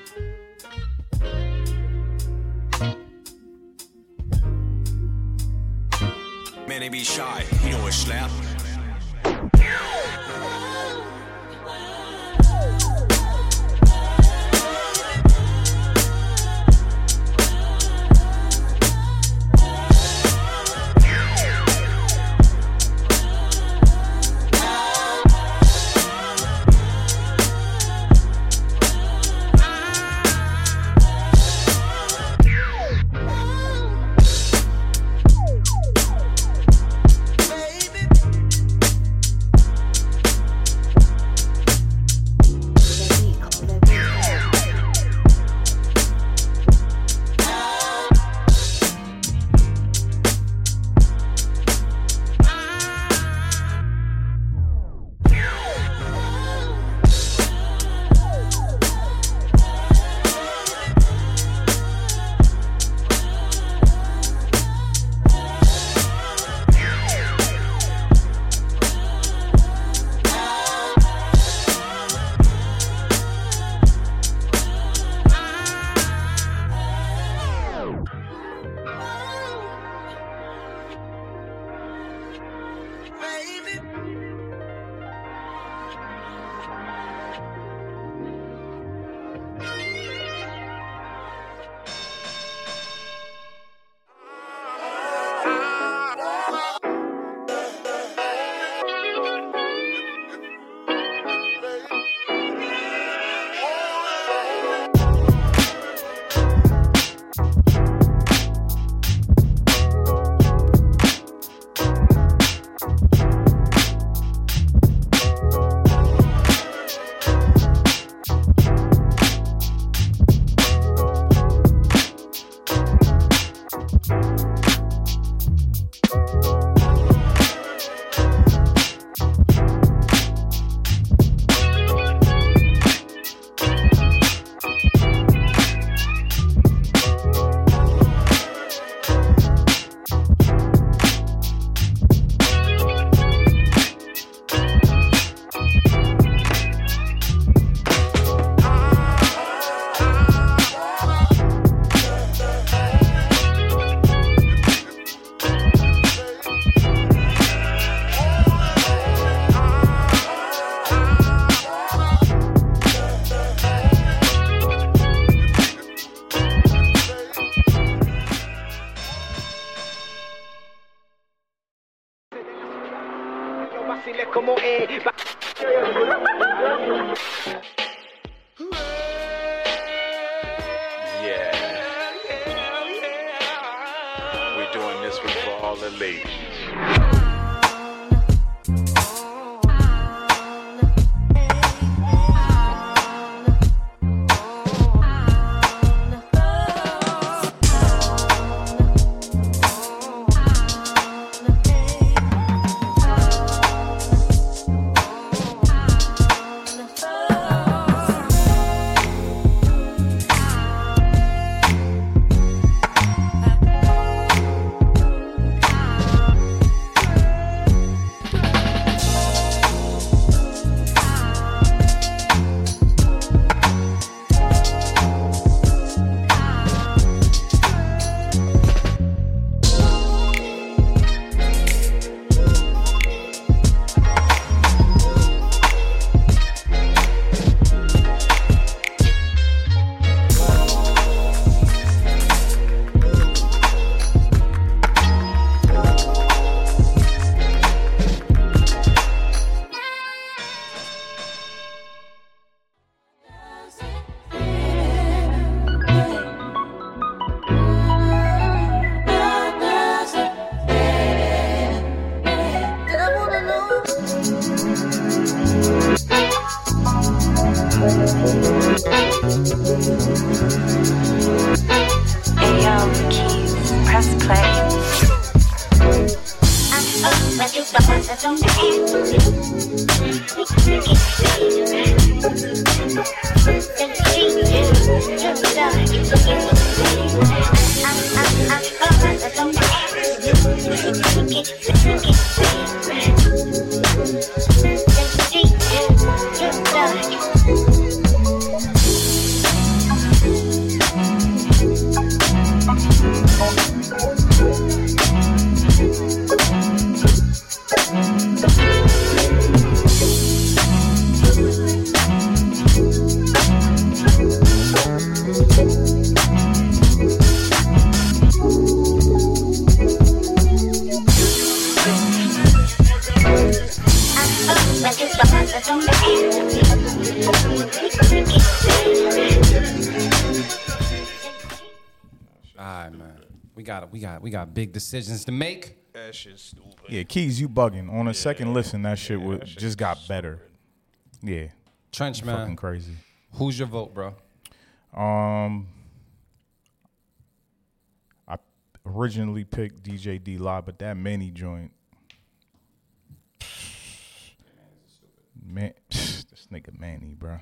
Man, 6.67 6.79
they 6.81 6.89
be 6.89 7.03
shy. 7.03 7.43
You 7.63 7.71
know 7.71 7.87
it's 7.87 7.97
slap. 7.97 8.29
All 277.39 277.47
decisions 334.79 335.25
to 335.25 335.31
make. 335.31 335.75
That 335.93 336.15
shit's 336.15 336.41
stupid. 336.41 336.73
Yeah, 336.87 337.03
Keys, 337.03 337.41
you 337.41 337.49
bugging. 337.49 337.91
On 337.91 338.07
a 338.07 338.13
second 338.13 338.53
listen, 338.53 338.81
that 338.83 338.97
shit 338.97 339.21
was 339.21 339.41
just 339.41 339.77
got 339.77 339.97
better. 340.07 340.39
Yeah. 341.21 341.47
Trench 341.91 342.23
man. 342.23 342.37
Fucking 342.37 342.55
crazy. 342.55 342.93
Who's 343.33 343.59
your 343.59 343.67
vote, 343.67 343.93
bro? 343.93 344.15
Um, 344.93 345.67
I 348.27 348.37
originally 348.85 349.43
picked 349.43 349.83
DJ 349.83 350.23
D 350.23 350.37
Live, 350.37 350.65
but 350.65 350.79
that 350.79 350.95
Manny 350.95 351.31
joint, 351.31 351.71
man, 355.43 355.73
this 355.89 356.47
nigga 356.51 356.79
Manny, 356.79 357.15
bro. 357.17 357.39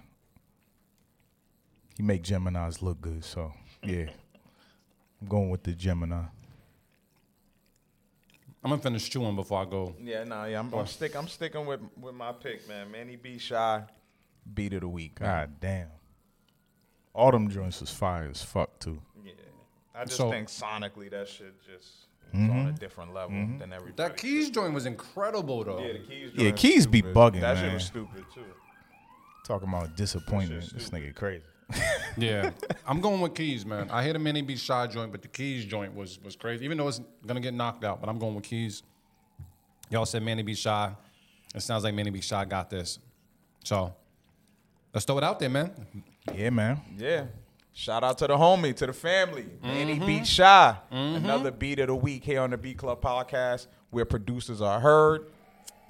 He 1.95 2.03
make 2.03 2.21
Gemini's 2.23 2.81
look 2.81 3.01
good, 3.01 3.23
so 3.23 3.53
yeah, 3.83 4.07
I'm 5.21 5.27
going 5.27 5.49
with 5.49 5.63
the 5.63 5.73
Gemini. 5.73 6.23
I'm 8.68 8.72
gonna 8.72 8.82
finish 8.82 9.09
chewing 9.09 9.38
before 9.38 9.61
I 9.61 9.65
go. 9.65 9.95
Yeah, 10.03 10.26
nah, 10.26 10.43
yeah, 10.43 10.59
I'm, 10.59 10.74
I'm 10.74 10.88
stick. 10.88 11.15
I'm 11.15 11.30
sticking 11.30 11.65
with 11.65 11.80
with 11.97 12.13
my 12.13 12.34
pick, 12.34 12.68
man. 12.68 12.91
Manny 12.91 13.15
B. 13.15 13.38
Shy, 13.38 13.82
beat 14.53 14.74
of 14.74 14.82
the 14.82 14.89
week. 14.89 15.20
God 15.20 15.51
damn, 15.61 15.88
all 17.13 17.32
them 17.32 17.49
joints 17.49 17.82
is 17.82 17.89
fire 17.89 18.28
as 18.30 18.43
fuck 18.43 18.78
too. 18.80 19.01
Yeah, 19.24 19.32
I 19.95 20.03
just 20.03 20.18
So- 20.18 20.30
think 20.30 20.49
sonically 20.49 21.09
that 21.11 21.30
shit 21.30 21.53
just 21.61 22.07
is 22.34 22.34
on 22.34 22.39
mm-hmm. 22.49 22.68
a 22.68 22.72
different 22.74 23.13
level 23.13 23.38
mm-hmm. 23.38 23.59
than 23.59 23.72
everybody. 23.72 23.95
That 23.95 24.18
keys 24.18 24.49
joint 24.49 24.74
was 24.74 24.86
incredible 24.86 25.63
though. 25.63 25.80
yeah, 25.80 25.93
the 25.93 25.99
keys. 25.99 26.32
Yeah, 26.34 26.43
joint 26.43 26.51
was 26.53 26.61
Keys 26.61 26.88
be 26.88 26.99
stupid. 26.99 27.15
bugging, 27.15 27.39
That 27.41 27.55
shit 27.55 27.65
man. 27.68 27.74
was 27.76 27.86
stupid 27.86 28.26
too. 28.34 28.41
Talking 29.45 29.70
about 29.70 29.95
disappointment, 29.95 30.74
this 30.74 30.89
nigga 30.89 31.15
crazy. 31.15 31.43
Yeah, 32.20 32.49
I'm 32.88 32.99
going 32.99 33.22
with 33.22 33.36
keys, 33.36 33.63
man. 33.63 33.91
I 33.91 34.01
hit 34.01 34.15
a 34.15 34.20
Manny 34.20 34.41
B 34.41 34.55
shy 34.55 34.88
joint, 34.88 35.11
but 35.11 35.22
the 35.22 35.28
keys 35.28 35.65
joint 35.65 35.95
was 35.95 36.18
was 36.24 36.36
crazy. 36.36 36.65
Even 36.65 36.80
though 36.80 36.88
it's 36.88 36.99
gonna 37.28 37.39
get 37.39 37.53
knocked 37.53 37.84
out, 37.84 38.01
but 38.01 38.09
I'm 38.09 38.18
going 38.18 38.34
with 38.34 38.43
keys. 38.43 38.82
Y'all 39.91 40.05
said 40.05 40.24
Manny 40.24 40.41
B 40.41 40.55
shy. 40.55 40.91
It 41.53 41.61
sounds 41.61 41.84
like 41.84 41.93
Manny 41.93 42.09
B 42.09 42.20
shy 42.20 42.43
got 42.45 42.72
this. 42.72 42.97
So 43.63 43.93
let's 44.93 45.05
throw 45.05 45.20
it 45.20 45.24
out 45.24 45.39
there, 45.39 45.49
man. 45.49 45.72
Yeah, 46.34 46.49
man. 46.49 46.82
Yeah. 46.97 47.26
Shout 47.74 48.03
out 48.03 48.18
to 48.18 48.28
the 48.28 48.36
homie, 48.36 48.76
to 48.76 48.88
the 48.88 48.93
family. 48.93 49.45
Manny 49.61 49.97
mm-hmm. 49.97 50.05
Beat 50.07 50.26
Shy. 50.26 50.76
Mm-hmm. 50.91 51.24
Another 51.24 51.51
beat 51.51 51.80
of 51.80 51.88
the 51.88 51.95
week 51.95 52.24
here 52.24 52.41
on 52.41 52.49
the 52.49 52.57
Beat 52.57 52.80
Club 52.80 52.99
podcast 53.01 53.68
where 53.91 54.03
producers 54.03 54.61
are 54.63 54.80
heard. 54.80 55.28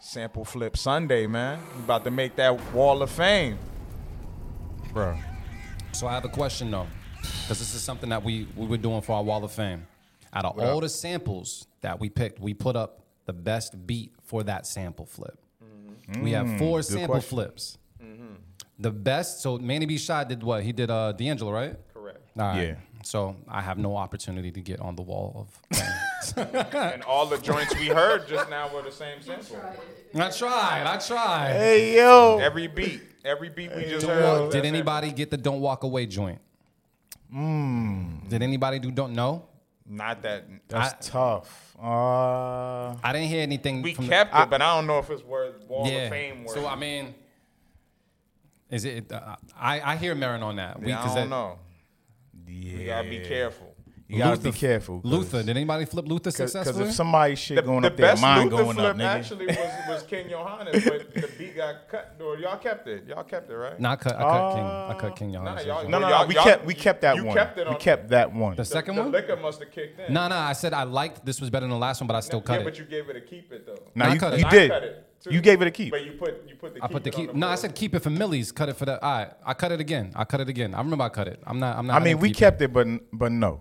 Sample 0.01 0.43
Flip 0.43 0.75
Sunday, 0.75 1.27
man. 1.27 1.59
We 1.77 1.83
about 1.83 2.03
to 2.03 2.11
make 2.11 2.35
that 2.35 2.73
wall 2.73 3.01
of 3.01 3.09
fame. 3.09 3.57
Bro. 4.91 5.17
So 5.91 6.07
I 6.07 6.13
have 6.13 6.25
a 6.25 6.29
question 6.29 6.69
though, 6.71 6.87
because 7.21 7.59
this 7.59 7.73
is 7.73 7.81
something 7.81 8.09
that 8.09 8.23
we 8.23 8.47
we 8.55 8.67
were 8.67 8.77
doing 8.77 9.01
for 9.01 9.15
our 9.15 9.23
Wall 9.23 9.43
of 9.43 9.51
Fame. 9.51 9.87
Out 10.33 10.45
of 10.45 10.59
all 10.59 10.79
the 10.81 10.89
samples 10.89 11.67
that 11.81 11.99
we 11.99 12.09
picked, 12.09 12.39
we 12.39 12.53
put 12.53 12.75
up 12.75 13.01
the 13.25 13.33
best 13.33 13.87
beat 13.87 14.13
for 14.23 14.43
that 14.43 14.67
sample 14.67 15.05
flip. 15.05 15.37
Mm-hmm. 15.63 16.21
We 16.21 16.31
have 16.31 16.47
four 16.57 16.79
mm, 16.79 16.81
good 16.81 16.85
sample 16.85 17.07
question. 17.15 17.29
flips. 17.29 17.77
Mm-hmm. 18.03 18.33
The 18.79 18.91
best. 18.91 19.41
So 19.41 19.57
Manny 19.57 19.85
B. 19.85 19.97
Shot 19.97 20.29
did 20.29 20.43
what? 20.43 20.63
He 20.63 20.71
did 20.71 20.91
uh, 20.91 21.13
D'Angelo, 21.13 21.51
right? 21.51 21.75
Correct. 21.93 22.19
All 22.37 22.45
right. 22.45 22.67
Yeah. 22.67 22.75
So 23.03 23.35
I 23.47 23.61
have 23.61 23.77
no 23.77 23.95
opportunity 23.95 24.51
to 24.51 24.61
get 24.61 24.79
on 24.79 24.95
the 24.95 25.01
wall 25.01 25.47
of. 25.71 25.77
Fame. 25.77 25.87
And 26.37 27.03
all 27.03 27.25
the 27.25 27.37
joints 27.37 27.75
we 27.75 27.87
heard 27.87 28.27
just 28.27 28.49
now 28.49 28.73
were 28.73 28.81
the 28.81 28.91
same 28.91 29.21
sample. 29.21 29.57
I 30.15 30.29
tried. 30.31 30.83
I 30.85 30.97
tried. 30.97 31.53
Hey 31.53 31.95
yo. 31.97 32.39
Every 32.39 32.67
beat, 32.67 33.01
every 33.25 33.49
beat 33.49 33.75
we 33.75 33.83
just 33.83 34.05
Did 34.05 34.09
heard. 34.15 34.51
Did 34.51 34.65
anybody 34.65 35.11
get 35.11 35.29
the 35.31 35.37
"Don't 35.37 35.59
Walk 35.61 35.83
Away" 35.83 36.05
joint? 36.05 36.39
Did 37.31 38.41
anybody 38.41 38.79
do 38.79 38.91
"Don't 38.91 39.13
Know"? 39.13 39.45
Not 39.89 40.21
that. 40.23 40.45
That's 40.67 41.07
tough. 41.09 41.75
Uh, 41.81 42.95
I 43.03 43.11
didn't 43.13 43.27
hear 43.27 43.41
anything. 43.41 43.81
We 43.81 43.93
from 43.93 44.05
the- 44.05 44.09
kept 44.11 44.35
it, 44.35 44.49
but 44.49 44.61
I 44.61 44.75
don't 44.75 44.87
know 44.87 44.97
if 44.99 45.09
it's 45.09 45.23
worth 45.23 45.63
Wall 45.67 45.87
yeah. 45.87 45.97
of 45.99 46.09
Fame 46.09 46.43
worth. 46.43 46.55
So 46.55 46.67
I 46.67 46.75
mean, 46.75 47.13
is 48.69 48.83
it? 48.85 49.11
Uh, 49.11 49.35
I 49.57 49.93
I 49.93 49.95
hear 49.97 50.15
Merren 50.15 50.41
on 50.41 50.55
that. 50.57 50.81
We- 50.81 50.89
Yeah, 50.89 50.99
I 50.99 51.03
'cause 51.03 51.15
don't 51.15 51.29
that- 51.29 51.35
know. 51.35 51.59
yeah. 52.47 52.77
We 52.77 52.85
gotta 52.85 53.09
be 53.09 53.19
careful. 53.19 53.66
You 54.09 54.19
gotta 54.19 54.29
Luther- 54.37 54.51
be 54.53 54.57
careful. 54.57 55.01
'cause- 55.01 55.11
Luther. 55.11 55.39
Did 55.43 55.49
anybody 55.49 55.83
flip 55.83 56.07
Luther 56.07 56.31
successfully? 56.31 56.73
Because 56.77 56.89
if 56.91 56.95
somebody's 56.95 57.39
shit 57.39 57.57
The, 57.57 57.61
going 57.61 57.81
the 57.81 57.87
up 57.89 57.97
there, 57.97 58.07
best 58.07 58.21
mine 58.21 58.43
Luther 58.49 58.63
going 58.63 58.75
flip 58.77 58.89
up, 58.91 58.95
nigga. 58.95 59.03
actually 59.03 59.45
was, 59.47 59.57
was 59.89 60.03
King 60.03 60.29
Johannes, 60.29 60.85
but 60.85 61.13
the 61.13 61.29
beat 61.37 61.55
got 61.57 61.89
cut. 61.89 62.15
Or 62.23 62.37
y'all 62.37 62.57
kept 62.57 62.87
it. 62.87 63.03
Y'all 63.05 63.23
kept 63.25 63.49
it, 63.49 63.53
right? 63.55 63.77
Nah, 63.77 63.91
I 63.91 63.95
cut, 63.97 64.15
I 64.15 64.19
cut 64.21 64.53
King. 64.55 64.63
I 64.65 64.93
cut 64.97 65.15
King 65.17 65.31
Nah, 65.33 65.39
Johannes. 65.43 65.65
y'all- 65.65 65.89
no, 65.89 65.99
no, 65.99 66.07
y'all- 66.07 66.21
no. 66.21 66.27
We 66.27 66.35
y'all- 66.35 66.43
kept 66.45 66.65
we 66.65 66.73
kept 66.73 67.01
that 67.01 67.15
you 67.17 67.25
one. 67.25 67.35
kept 67.35 67.57
it 67.57 67.67
we 67.67 67.73
on- 67.73 67.79
kept 67.81 68.09
that 68.09 68.33
one. 68.33 68.55
The 68.55 68.63
second 68.63 68.95
the 68.95 69.01
one? 69.01 69.11
liquor 69.11 69.35
must 69.35 69.59
have 69.59 69.71
kicked 69.71 69.99
in. 69.99 70.13
No, 70.13 70.29
no. 70.29 70.37
I 70.37 70.53
said 70.53 70.73
I 70.73 70.83
liked 70.83 71.25
this 71.25 71.41
was 71.41 71.49
better 71.49 71.65
than 71.65 71.71
the 71.71 71.75
last 71.77 71.99
one, 71.99 72.07
but 72.07 72.15
I 72.15 72.21
still 72.21 72.39
cut 72.39 72.53
yeah, 72.53 72.59
it. 72.59 72.59
Yeah, 72.61 72.69
but 72.69 72.79
you 72.79 72.85
gave 72.85 73.09
it 73.09 73.15
a 73.17 73.21
keep 73.21 73.51
it 73.51 73.65
though. 73.65 73.75
No, 73.93 74.05
I 74.05 74.13
you, 74.13 74.19
cut 74.21 74.33
it. 74.35 74.39
you 74.39 74.49
did. 74.49 74.71
cut 74.71 74.83
it, 74.83 75.05
too. 75.21 75.31
You 75.33 75.41
gave 75.41 75.61
it 75.61 75.67
a 75.67 75.71
keep. 75.71 75.91
But 75.91 76.05
you 76.05 76.13
put 76.13 76.47
you 76.47 76.55
put 76.55 76.75
the 76.75 76.81
I 76.81 76.87
put 76.87 77.03
the 77.03 77.09
it 77.09 77.15
keep. 77.15 77.33
No, 77.33 77.49
I 77.49 77.55
said 77.55 77.75
keep 77.75 77.93
it 77.93 77.99
for 77.99 78.09
Millie's. 78.09 78.53
Cut 78.53 78.69
it 78.69 78.77
for 78.77 78.85
the. 78.85 79.03
All 79.03 79.17
right, 79.17 79.31
I 79.45 79.53
cut 79.53 79.73
it 79.73 79.81
again. 79.81 80.13
I 80.15 80.23
cut 80.23 80.39
it 80.39 80.47
again. 80.47 80.73
I 80.73 80.77
remember 80.77 81.03
I 81.03 81.09
cut 81.09 81.27
it. 81.27 81.41
I'm 81.45 81.59
not. 81.59 81.77
I'm 81.77 81.87
not. 81.87 82.01
I 82.01 82.03
mean, 82.05 82.19
we 82.19 82.31
kept 82.31 82.61
it, 82.61 82.71
but 82.71 82.87
but 83.11 83.33
no. 83.33 83.59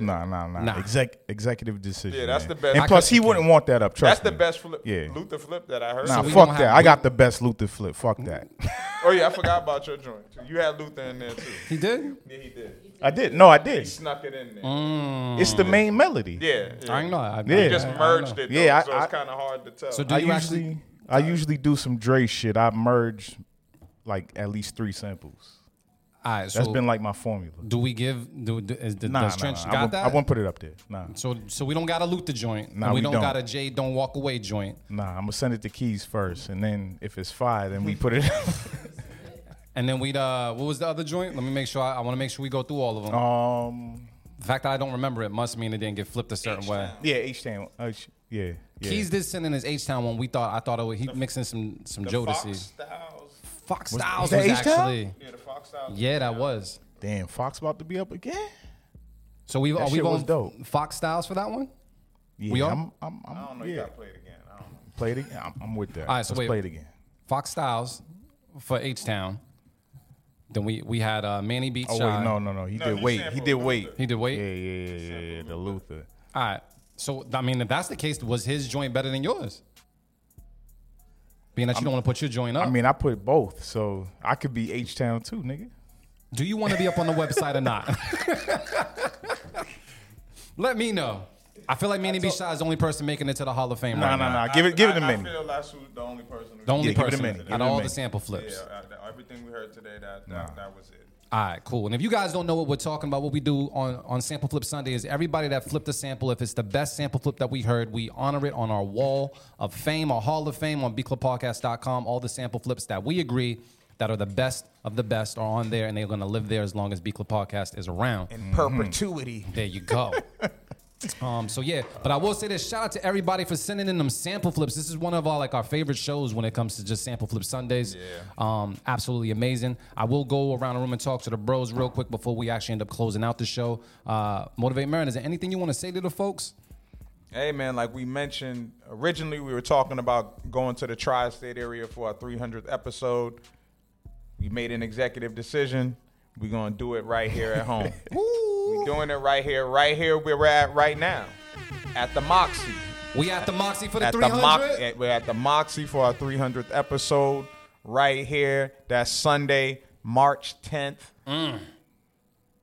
Nah, 0.00 0.24
nah, 0.24 0.46
nah. 0.46 0.60
Nah. 0.62 0.78
Exec, 0.78 1.18
executive 1.28 1.80
decision. 1.82 2.18
Yeah, 2.20 2.26
that's 2.26 2.44
man. 2.44 2.48
the 2.48 2.54
best. 2.56 2.74
And 2.74 2.84
I 2.84 2.86
plus, 2.86 3.08
he 3.08 3.20
wouldn't 3.20 3.46
want 3.46 3.66
that 3.66 3.82
up. 3.82 3.94
Trust 3.94 4.22
That's 4.22 4.24
the 4.24 4.32
me. 4.32 4.38
best 4.38 4.58
flip, 4.60 4.82
Yeah. 4.84 5.08
Luther 5.14 5.38
flip 5.38 5.66
that 5.68 5.82
I 5.82 5.94
heard. 5.94 6.08
Nah, 6.08 6.16
So 6.16 6.22
we 6.22 6.30
fuck 6.32 6.48
don't 6.48 6.58
that. 6.58 6.68
have- 6.68 6.76
I 6.76 6.82
got 6.82 7.02
the 7.02 7.10
best 7.10 7.42
Luther 7.42 7.66
flip. 7.66 7.94
Fuck 7.94 8.18
that. 8.24 8.48
oh 9.04 9.10
yeah, 9.10 9.26
I 9.26 9.30
forgot 9.30 9.62
about 9.62 9.86
your 9.86 9.96
joint. 9.96 10.24
You 10.46 10.58
had 10.58 10.78
Luther 10.80 11.02
in 11.02 11.18
there 11.18 11.30
too. 11.30 11.42
He 11.68 11.76
did. 11.76 12.16
Yeah, 12.28 12.36
he 12.36 12.48
did. 12.50 12.76
I 13.00 13.10
did. 13.10 13.34
No, 13.34 13.48
I 13.48 13.58
He 13.58 13.64
did. 13.64 13.86
snuck 13.88 14.24
it 14.24 14.34
in 14.34 14.54
there. 14.56 14.64
Mm. 14.64 15.40
It's 15.40 15.52
the 15.52 15.64
main 15.64 15.96
melody. 15.96 16.38
Yeah, 16.40 16.72
yeah. 16.82 16.92
I 16.92 17.02
ain't 17.02 17.10
know. 17.10 17.18
I, 17.18 17.42
Yeah. 17.46 17.62
He 17.64 17.68
just 17.68 17.86
I- 17.86 17.92
I 17.92 17.98
merged 17.98 18.36
know. 18.36 18.42
it. 18.44 18.50
Though, 18.52 18.60
Yeah, 18.60 18.76
I- 18.78 18.82
so 18.82 18.92
I- 18.92 19.02
it's 19.04 19.12
kind 19.12 19.28
of 19.28 19.38
hard 19.38 19.64
to 19.64 19.70
tell. 19.72 19.92
So 19.92 20.02
do 20.04 20.14
I 20.14 20.18
you 20.18 20.32
usually 20.32 20.60
actually? 20.60 20.82
I 21.08 21.18
usually 21.20 21.56
do 21.56 21.74
some 21.76 21.96
Dre 21.96 22.26
shit. 22.26 22.56
I 22.56 22.70
merge 22.70 23.36
like 24.04 24.32
at 24.36 24.48
least 24.50 24.76
three 24.76 24.92
samples. 24.92 25.57
All 26.28 26.40
right. 26.40 26.50
So 26.50 26.58
That's 26.58 26.72
been 26.72 26.86
like 26.86 27.00
my 27.00 27.12
formula. 27.12 27.52
do 27.66 27.78
we 27.78 27.92
give? 27.94 28.18
Do, 28.44 28.60
do 28.60 28.74
is, 28.74 28.94
Nah, 29.02 29.22
does 29.22 29.36
nah, 29.36 29.40
Trench 29.40 29.64
nah. 29.64 29.68
I 29.68 29.72
got 29.72 29.80
won't, 29.80 29.92
that? 29.92 30.04
I 30.04 30.08
won't 30.08 30.26
put 30.26 30.38
it 30.38 30.46
up 30.46 30.58
there. 30.58 30.72
Nah, 30.88 31.06
So 31.14 31.36
so 31.46 31.64
we 31.64 31.74
don't 31.74 31.86
got 31.86 32.02
a 32.02 32.04
Luther 32.04 32.32
joint. 32.32 32.76
Nah, 32.76 32.88
we, 32.88 32.94
we 32.96 33.00
don't, 33.00 33.12
don't. 33.12 33.22
got 33.22 33.36
a 33.36 33.42
Jay 33.42 33.70
don't 33.70 33.94
walk 33.94 34.16
away 34.16 34.38
joint. 34.38 34.76
nah. 34.88 35.08
I'm 35.16 35.22
gonna 35.22 35.32
send 35.32 35.54
it 35.54 35.62
to 35.62 35.68
Keys 35.68 36.04
first, 36.04 36.48
and 36.50 36.62
then 36.62 36.98
if 37.00 37.16
it's 37.18 37.30
fire, 37.32 37.68
then 37.70 37.84
we 37.84 37.94
put 37.94 38.12
it. 38.12 38.24
And 39.74 39.88
then 39.88 40.00
we'd 40.00 40.16
uh, 40.16 40.54
what 40.54 40.64
was 40.66 40.80
the 40.80 40.88
other 40.88 41.04
joint? 41.04 41.36
Let 41.36 41.44
me 41.44 41.50
make 41.52 41.68
sure. 41.68 41.80
I, 41.82 41.94
I 41.94 42.00
want 42.00 42.14
to 42.14 42.18
make 42.18 42.30
sure 42.32 42.42
we 42.42 42.48
go 42.48 42.64
through 42.64 42.80
all 42.80 42.98
of 42.98 43.04
them. 43.04 43.14
um, 43.14 44.08
the 44.40 44.44
fact 44.44 44.64
that 44.64 44.70
I 44.70 44.76
don't 44.76 44.90
remember 44.92 45.22
it 45.22 45.30
must 45.30 45.56
mean 45.56 45.72
it 45.72 45.78
didn't 45.78 45.94
get 45.94 46.08
flipped 46.08 46.32
a 46.32 46.36
certain 46.36 46.66
way. 46.66 46.90
yeah, 47.02 47.14
H 47.14 47.44
Town. 47.44 47.68
Uh, 47.78 47.92
yeah, 48.28 48.52
yeah. 48.80 48.90
Keys 48.90 49.08
did 49.08 49.24
send 49.24 49.46
in 49.46 49.52
his 49.52 49.64
H 49.64 49.86
Town 49.86 50.02
one. 50.04 50.16
We 50.16 50.26
thought 50.26 50.52
I 50.52 50.58
thought 50.58 50.80
it 50.80 50.82
was, 50.82 50.98
he 50.98 51.08
mixing 51.14 51.44
some 51.44 51.80
some 51.84 52.04
Jodeci. 52.04 52.26
Fox 52.26 52.58
Styles. 52.58 53.17
Fox 53.68 53.92
Was- 53.92 54.00
Styles 54.02 54.32
was 54.32 54.38
was, 54.38 54.46
that 54.46 54.58
H-Town? 54.66 54.78
actually. 54.80 55.14
Yeah, 55.20 55.30
the 55.30 55.36
Fox 55.38 55.68
Styles. 55.68 55.98
Yeah, 55.98 56.18
that 56.20 56.34
was. 56.34 56.80
Damn, 57.00 57.26
Fox 57.28 57.58
about 57.58 57.78
to 57.78 57.84
be 57.84 57.98
up 58.00 58.10
again. 58.10 58.48
So 59.46 59.60
we 59.60 59.72
That 59.72 59.80
are 59.82 59.84
we 59.84 59.96
shit 59.96 60.04
was 60.04 60.22
going 60.24 60.52
dope. 60.56 60.66
Fox 60.66 60.96
Styles 60.96 61.26
for 61.26 61.34
that 61.34 61.48
one? 61.50 61.68
Yeah, 62.38 62.52
We 62.52 62.60
are? 62.62 62.72
I'm, 62.72 62.92
I'm, 63.00 63.20
I'm, 63.26 63.36
I 63.36 63.46
don't 63.46 63.58
know. 63.60 63.64
yeah. 63.64 63.70
You 63.70 63.76
gotta 63.80 63.92
play 63.92 64.06
it 64.08 64.16
again. 64.16 64.34
I 64.46 64.50
don't 64.60 64.72
know. 64.72 64.78
Play 64.96 65.10
it 65.12 65.18
again. 65.18 65.38
I'm, 65.44 65.54
I'm 65.62 65.76
with 65.76 65.92
that. 65.94 66.08
All 66.08 66.16
right, 66.16 66.26
so 66.26 66.32
Let's 66.34 66.38
wait. 66.40 66.46
play 66.48 66.58
it 66.60 66.64
again. 66.64 66.86
Fox 67.28 67.50
Styles 67.50 68.02
for 68.60 68.78
H 68.78 69.04
Town. 69.04 69.38
Then 70.50 70.64
we 70.64 70.82
we 70.84 70.98
had 71.00 71.24
uh, 71.26 71.42
Manny 71.42 71.68
Beat 71.70 71.86
Oh 71.90 71.98
Shy. 71.98 72.04
wait, 72.18 72.24
no, 72.24 72.38
no, 72.38 72.52
no. 72.52 72.64
He 72.64 72.78
No, 72.78 72.86
did 72.86 72.98
you 72.98 73.04
wait. 73.04 73.12
He 73.16 73.22
sampled 73.22 73.44
did 73.44 73.54
Luther. 73.54 73.66
wait. 73.66 73.90
He 73.98 74.06
did 74.06 74.14
wait. 74.14 74.38
Yeah, 74.38 74.44
yeah, 74.44 74.86
yeah, 74.86 74.96
yeah, 75.20 75.36
yeah. 75.36 75.42
The 75.42 75.56
Luther. 75.56 76.06
All 76.34 76.42
right. 76.42 76.60
So 76.96 77.26
I 77.34 77.42
mean, 77.42 77.60
if 77.60 77.68
that's 77.68 77.88
the 77.88 77.96
case, 77.96 78.22
was 78.22 78.44
his 78.44 78.66
joint 78.66 78.92
better 78.94 79.10
than 79.10 79.22
yours? 79.22 79.62
Being 81.58 81.66
that 81.66 81.78
you 81.80 81.84
don't 81.84 81.92
want 81.92 82.04
to 82.04 82.08
put 82.08 82.22
your 82.22 82.28
joint 82.28 82.56
up. 82.56 82.64
I 82.68 82.70
mean, 82.70 82.84
I 82.86 82.92
put 82.92 83.24
both, 83.24 83.64
so 83.64 84.06
I 84.22 84.36
could 84.36 84.54
be 84.54 84.72
H 84.72 84.94
Town 84.94 85.22
too, 85.22 85.42
nigga. 85.42 85.68
Do 86.32 86.44
you 86.44 86.56
want 86.56 86.72
to 86.72 86.78
be 86.78 86.86
up 86.86 86.98
on 86.98 87.08
the 87.08 87.12
website 87.12 87.56
or 87.56 87.60
not? 87.60 87.88
Let 90.56 90.76
me 90.76 90.92
know. 90.92 91.24
I 91.68 91.74
feel 91.74 91.88
like 91.88 92.00
Manny 92.00 92.20
B. 92.20 92.30
Shot 92.30 92.52
is 92.52 92.60
the 92.60 92.64
only 92.64 92.76
person 92.76 93.06
making 93.06 93.28
it 93.28 93.34
to 93.38 93.44
the 93.44 93.52
Hall 93.52 93.72
of 93.72 93.80
Fame 93.80 93.98
Nah, 93.98 94.10
right 94.10 94.16
nah, 94.16 94.28
now. 94.28 94.46
nah. 94.46 94.52
Give 94.52 94.66
it, 94.66 94.76
give 94.76 94.90
it 94.90 94.98
a 94.98 95.00
I, 95.04 95.08
I 95.08 95.16
minute. 95.16 95.32
feel 95.32 95.44
that's 95.48 95.70
who, 95.72 95.80
the 95.92 96.00
only 96.00 96.22
person. 96.22 96.58
Who 96.60 96.64
The 96.64 96.72
only 96.72 96.86
Yeah, 96.86 96.92
give 96.92 96.98
it 97.00 97.06
a 97.08 97.10
person 97.10 97.22
minute, 97.22 97.50
out 97.50 97.60
of 97.60 97.66
all 97.66 97.80
the 97.80 97.88
sample 97.88 98.20
flips. 98.20 98.54
Yeah, 98.54 98.76
uh, 98.96 99.08
everything 99.08 99.44
we 99.44 99.50
heard 99.50 99.72
today, 99.72 99.96
that 100.00 100.28
that, 100.28 100.54
that 100.54 100.76
was 100.76 100.90
it. 100.90 101.07
All 101.30 101.40
right, 101.40 101.62
cool. 101.62 101.84
And 101.84 101.94
if 101.94 102.00
you 102.00 102.08
guys 102.08 102.32
don't 102.32 102.46
know 102.46 102.54
what 102.54 102.68
we're 102.68 102.76
talking 102.76 103.08
about, 103.08 103.22
what 103.22 103.32
we 103.32 103.40
do 103.40 103.68
on, 103.74 104.02
on 104.06 104.22
Sample 104.22 104.48
Flip 104.48 104.64
Sunday 104.64 104.94
is 104.94 105.04
everybody 105.04 105.48
that 105.48 105.68
flipped 105.68 105.86
a 105.88 105.92
sample, 105.92 106.30
if 106.30 106.40
it's 106.40 106.54
the 106.54 106.62
best 106.62 106.96
sample 106.96 107.20
flip 107.20 107.36
that 107.36 107.50
we 107.50 107.60
heard, 107.60 107.92
we 107.92 108.08
honor 108.14 108.46
it 108.46 108.54
on 108.54 108.70
our 108.70 108.82
wall 108.82 109.36
of 109.58 109.74
fame, 109.74 110.10
our 110.10 110.22
hall 110.22 110.48
of 110.48 110.56
fame 110.56 110.82
on 110.82 110.96
beatclubpodcast.com. 110.96 112.06
All 112.06 112.18
the 112.18 112.30
sample 112.30 112.60
flips 112.60 112.86
that 112.86 113.04
we 113.04 113.20
agree 113.20 113.58
that 113.98 114.10
are 114.10 114.16
the 114.16 114.26
best 114.26 114.66
of 114.84 114.96
the 114.96 115.02
best 115.02 115.36
are 115.36 115.46
on 115.46 115.70
there, 115.70 115.86
and 115.86 115.96
they're 115.96 116.06
going 116.06 116.20
to 116.20 116.26
live 116.26 116.48
there 116.48 116.62
as 116.62 116.74
long 116.74 116.92
as 116.92 117.00
Beat 117.00 117.14
Club 117.14 117.28
Podcast 117.28 117.76
is 117.76 117.88
around. 117.88 118.32
In 118.32 118.40
mm-hmm. 118.40 118.54
perpetuity. 118.54 119.44
There 119.54 119.66
you 119.66 119.80
go. 119.80 120.14
Um, 121.22 121.48
so 121.48 121.60
yeah, 121.60 121.82
but 122.02 122.10
I 122.10 122.16
will 122.16 122.34
say 122.34 122.48
this: 122.48 122.68
shout 122.68 122.84
out 122.84 122.92
to 122.92 123.04
everybody 123.04 123.44
for 123.44 123.56
sending 123.56 123.88
in 123.88 123.98
them 123.98 124.10
sample 124.10 124.50
flips. 124.50 124.74
This 124.74 124.88
is 124.88 124.98
one 124.98 125.14
of 125.14 125.26
our 125.26 125.38
like 125.38 125.54
our 125.54 125.62
favorite 125.62 125.96
shows 125.96 126.34
when 126.34 126.44
it 126.44 126.54
comes 126.54 126.76
to 126.76 126.84
just 126.84 127.04
sample 127.04 127.28
flip 127.28 127.44
Sundays. 127.44 127.94
Yeah. 127.94 128.02
Um, 128.36 128.76
absolutely 128.86 129.30
amazing. 129.30 129.76
I 129.96 130.04
will 130.04 130.24
go 130.24 130.54
around 130.54 130.74
the 130.74 130.80
room 130.80 130.92
and 130.92 131.00
talk 131.00 131.22
to 131.22 131.30
the 131.30 131.36
bros 131.36 131.72
real 131.72 131.88
quick 131.88 132.10
before 132.10 132.34
we 132.34 132.50
actually 132.50 132.72
end 132.72 132.82
up 132.82 132.88
closing 132.88 133.22
out 133.22 133.38
the 133.38 133.46
show. 133.46 133.80
Uh, 134.06 134.46
Motivate 134.56 134.88
Merren, 134.88 135.06
is 135.06 135.14
there 135.14 135.24
anything 135.24 135.52
you 135.52 135.58
want 135.58 135.70
to 135.70 135.74
say 135.74 135.92
to 135.92 136.00
the 136.00 136.10
folks? 136.10 136.54
Hey 137.30 137.52
man, 137.52 137.76
like 137.76 137.94
we 137.94 138.04
mentioned 138.04 138.72
originally, 138.88 139.38
we 139.38 139.52
were 139.52 139.60
talking 139.60 139.98
about 139.98 140.50
going 140.50 140.74
to 140.76 140.86
the 140.86 140.96
tri-state 140.96 141.58
area 141.58 141.86
for 141.86 142.08
our 142.08 142.14
300th 142.14 142.64
episode. 142.72 143.40
We 144.40 144.48
made 144.48 144.72
an 144.72 144.82
executive 144.82 145.34
decision. 145.34 145.96
We're 146.38 146.50
gonna 146.50 146.74
do 146.74 146.94
it 146.94 147.04
right 147.04 147.30
here 147.30 147.52
at 147.52 147.66
home. 147.66 147.92
We're 148.12 148.84
doing 148.84 149.10
it 149.10 149.14
right 149.14 149.44
here, 149.44 149.66
right 149.66 149.96
here 149.96 150.18
where 150.18 150.36
we're 150.36 150.46
at 150.46 150.74
right 150.74 150.98
now, 150.98 151.24
at 151.94 152.12
the 152.14 152.20
Moxy. 152.20 152.72
We 153.16 153.30
at 153.30 153.46
the 153.46 153.52
Moxy 153.52 153.88
for 153.88 153.98
the 153.98 154.06
at 154.06 154.12
the 154.12 154.18
300. 154.18 154.42
Mox, 154.42 154.64
at- 154.78 154.98
we're 154.98 155.10
at 155.10 155.26
the 155.26 155.34
Moxy 155.34 155.86
for 155.86 156.04
our 156.04 156.14
300th 156.14 156.66
episode 156.70 157.46
right 157.82 158.26
here. 158.26 158.74
That's 158.88 159.10
Sunday, 159.10 159.82
March 160.02 160.60
10th. 160.62 160.98
Mm. 161.26 161.58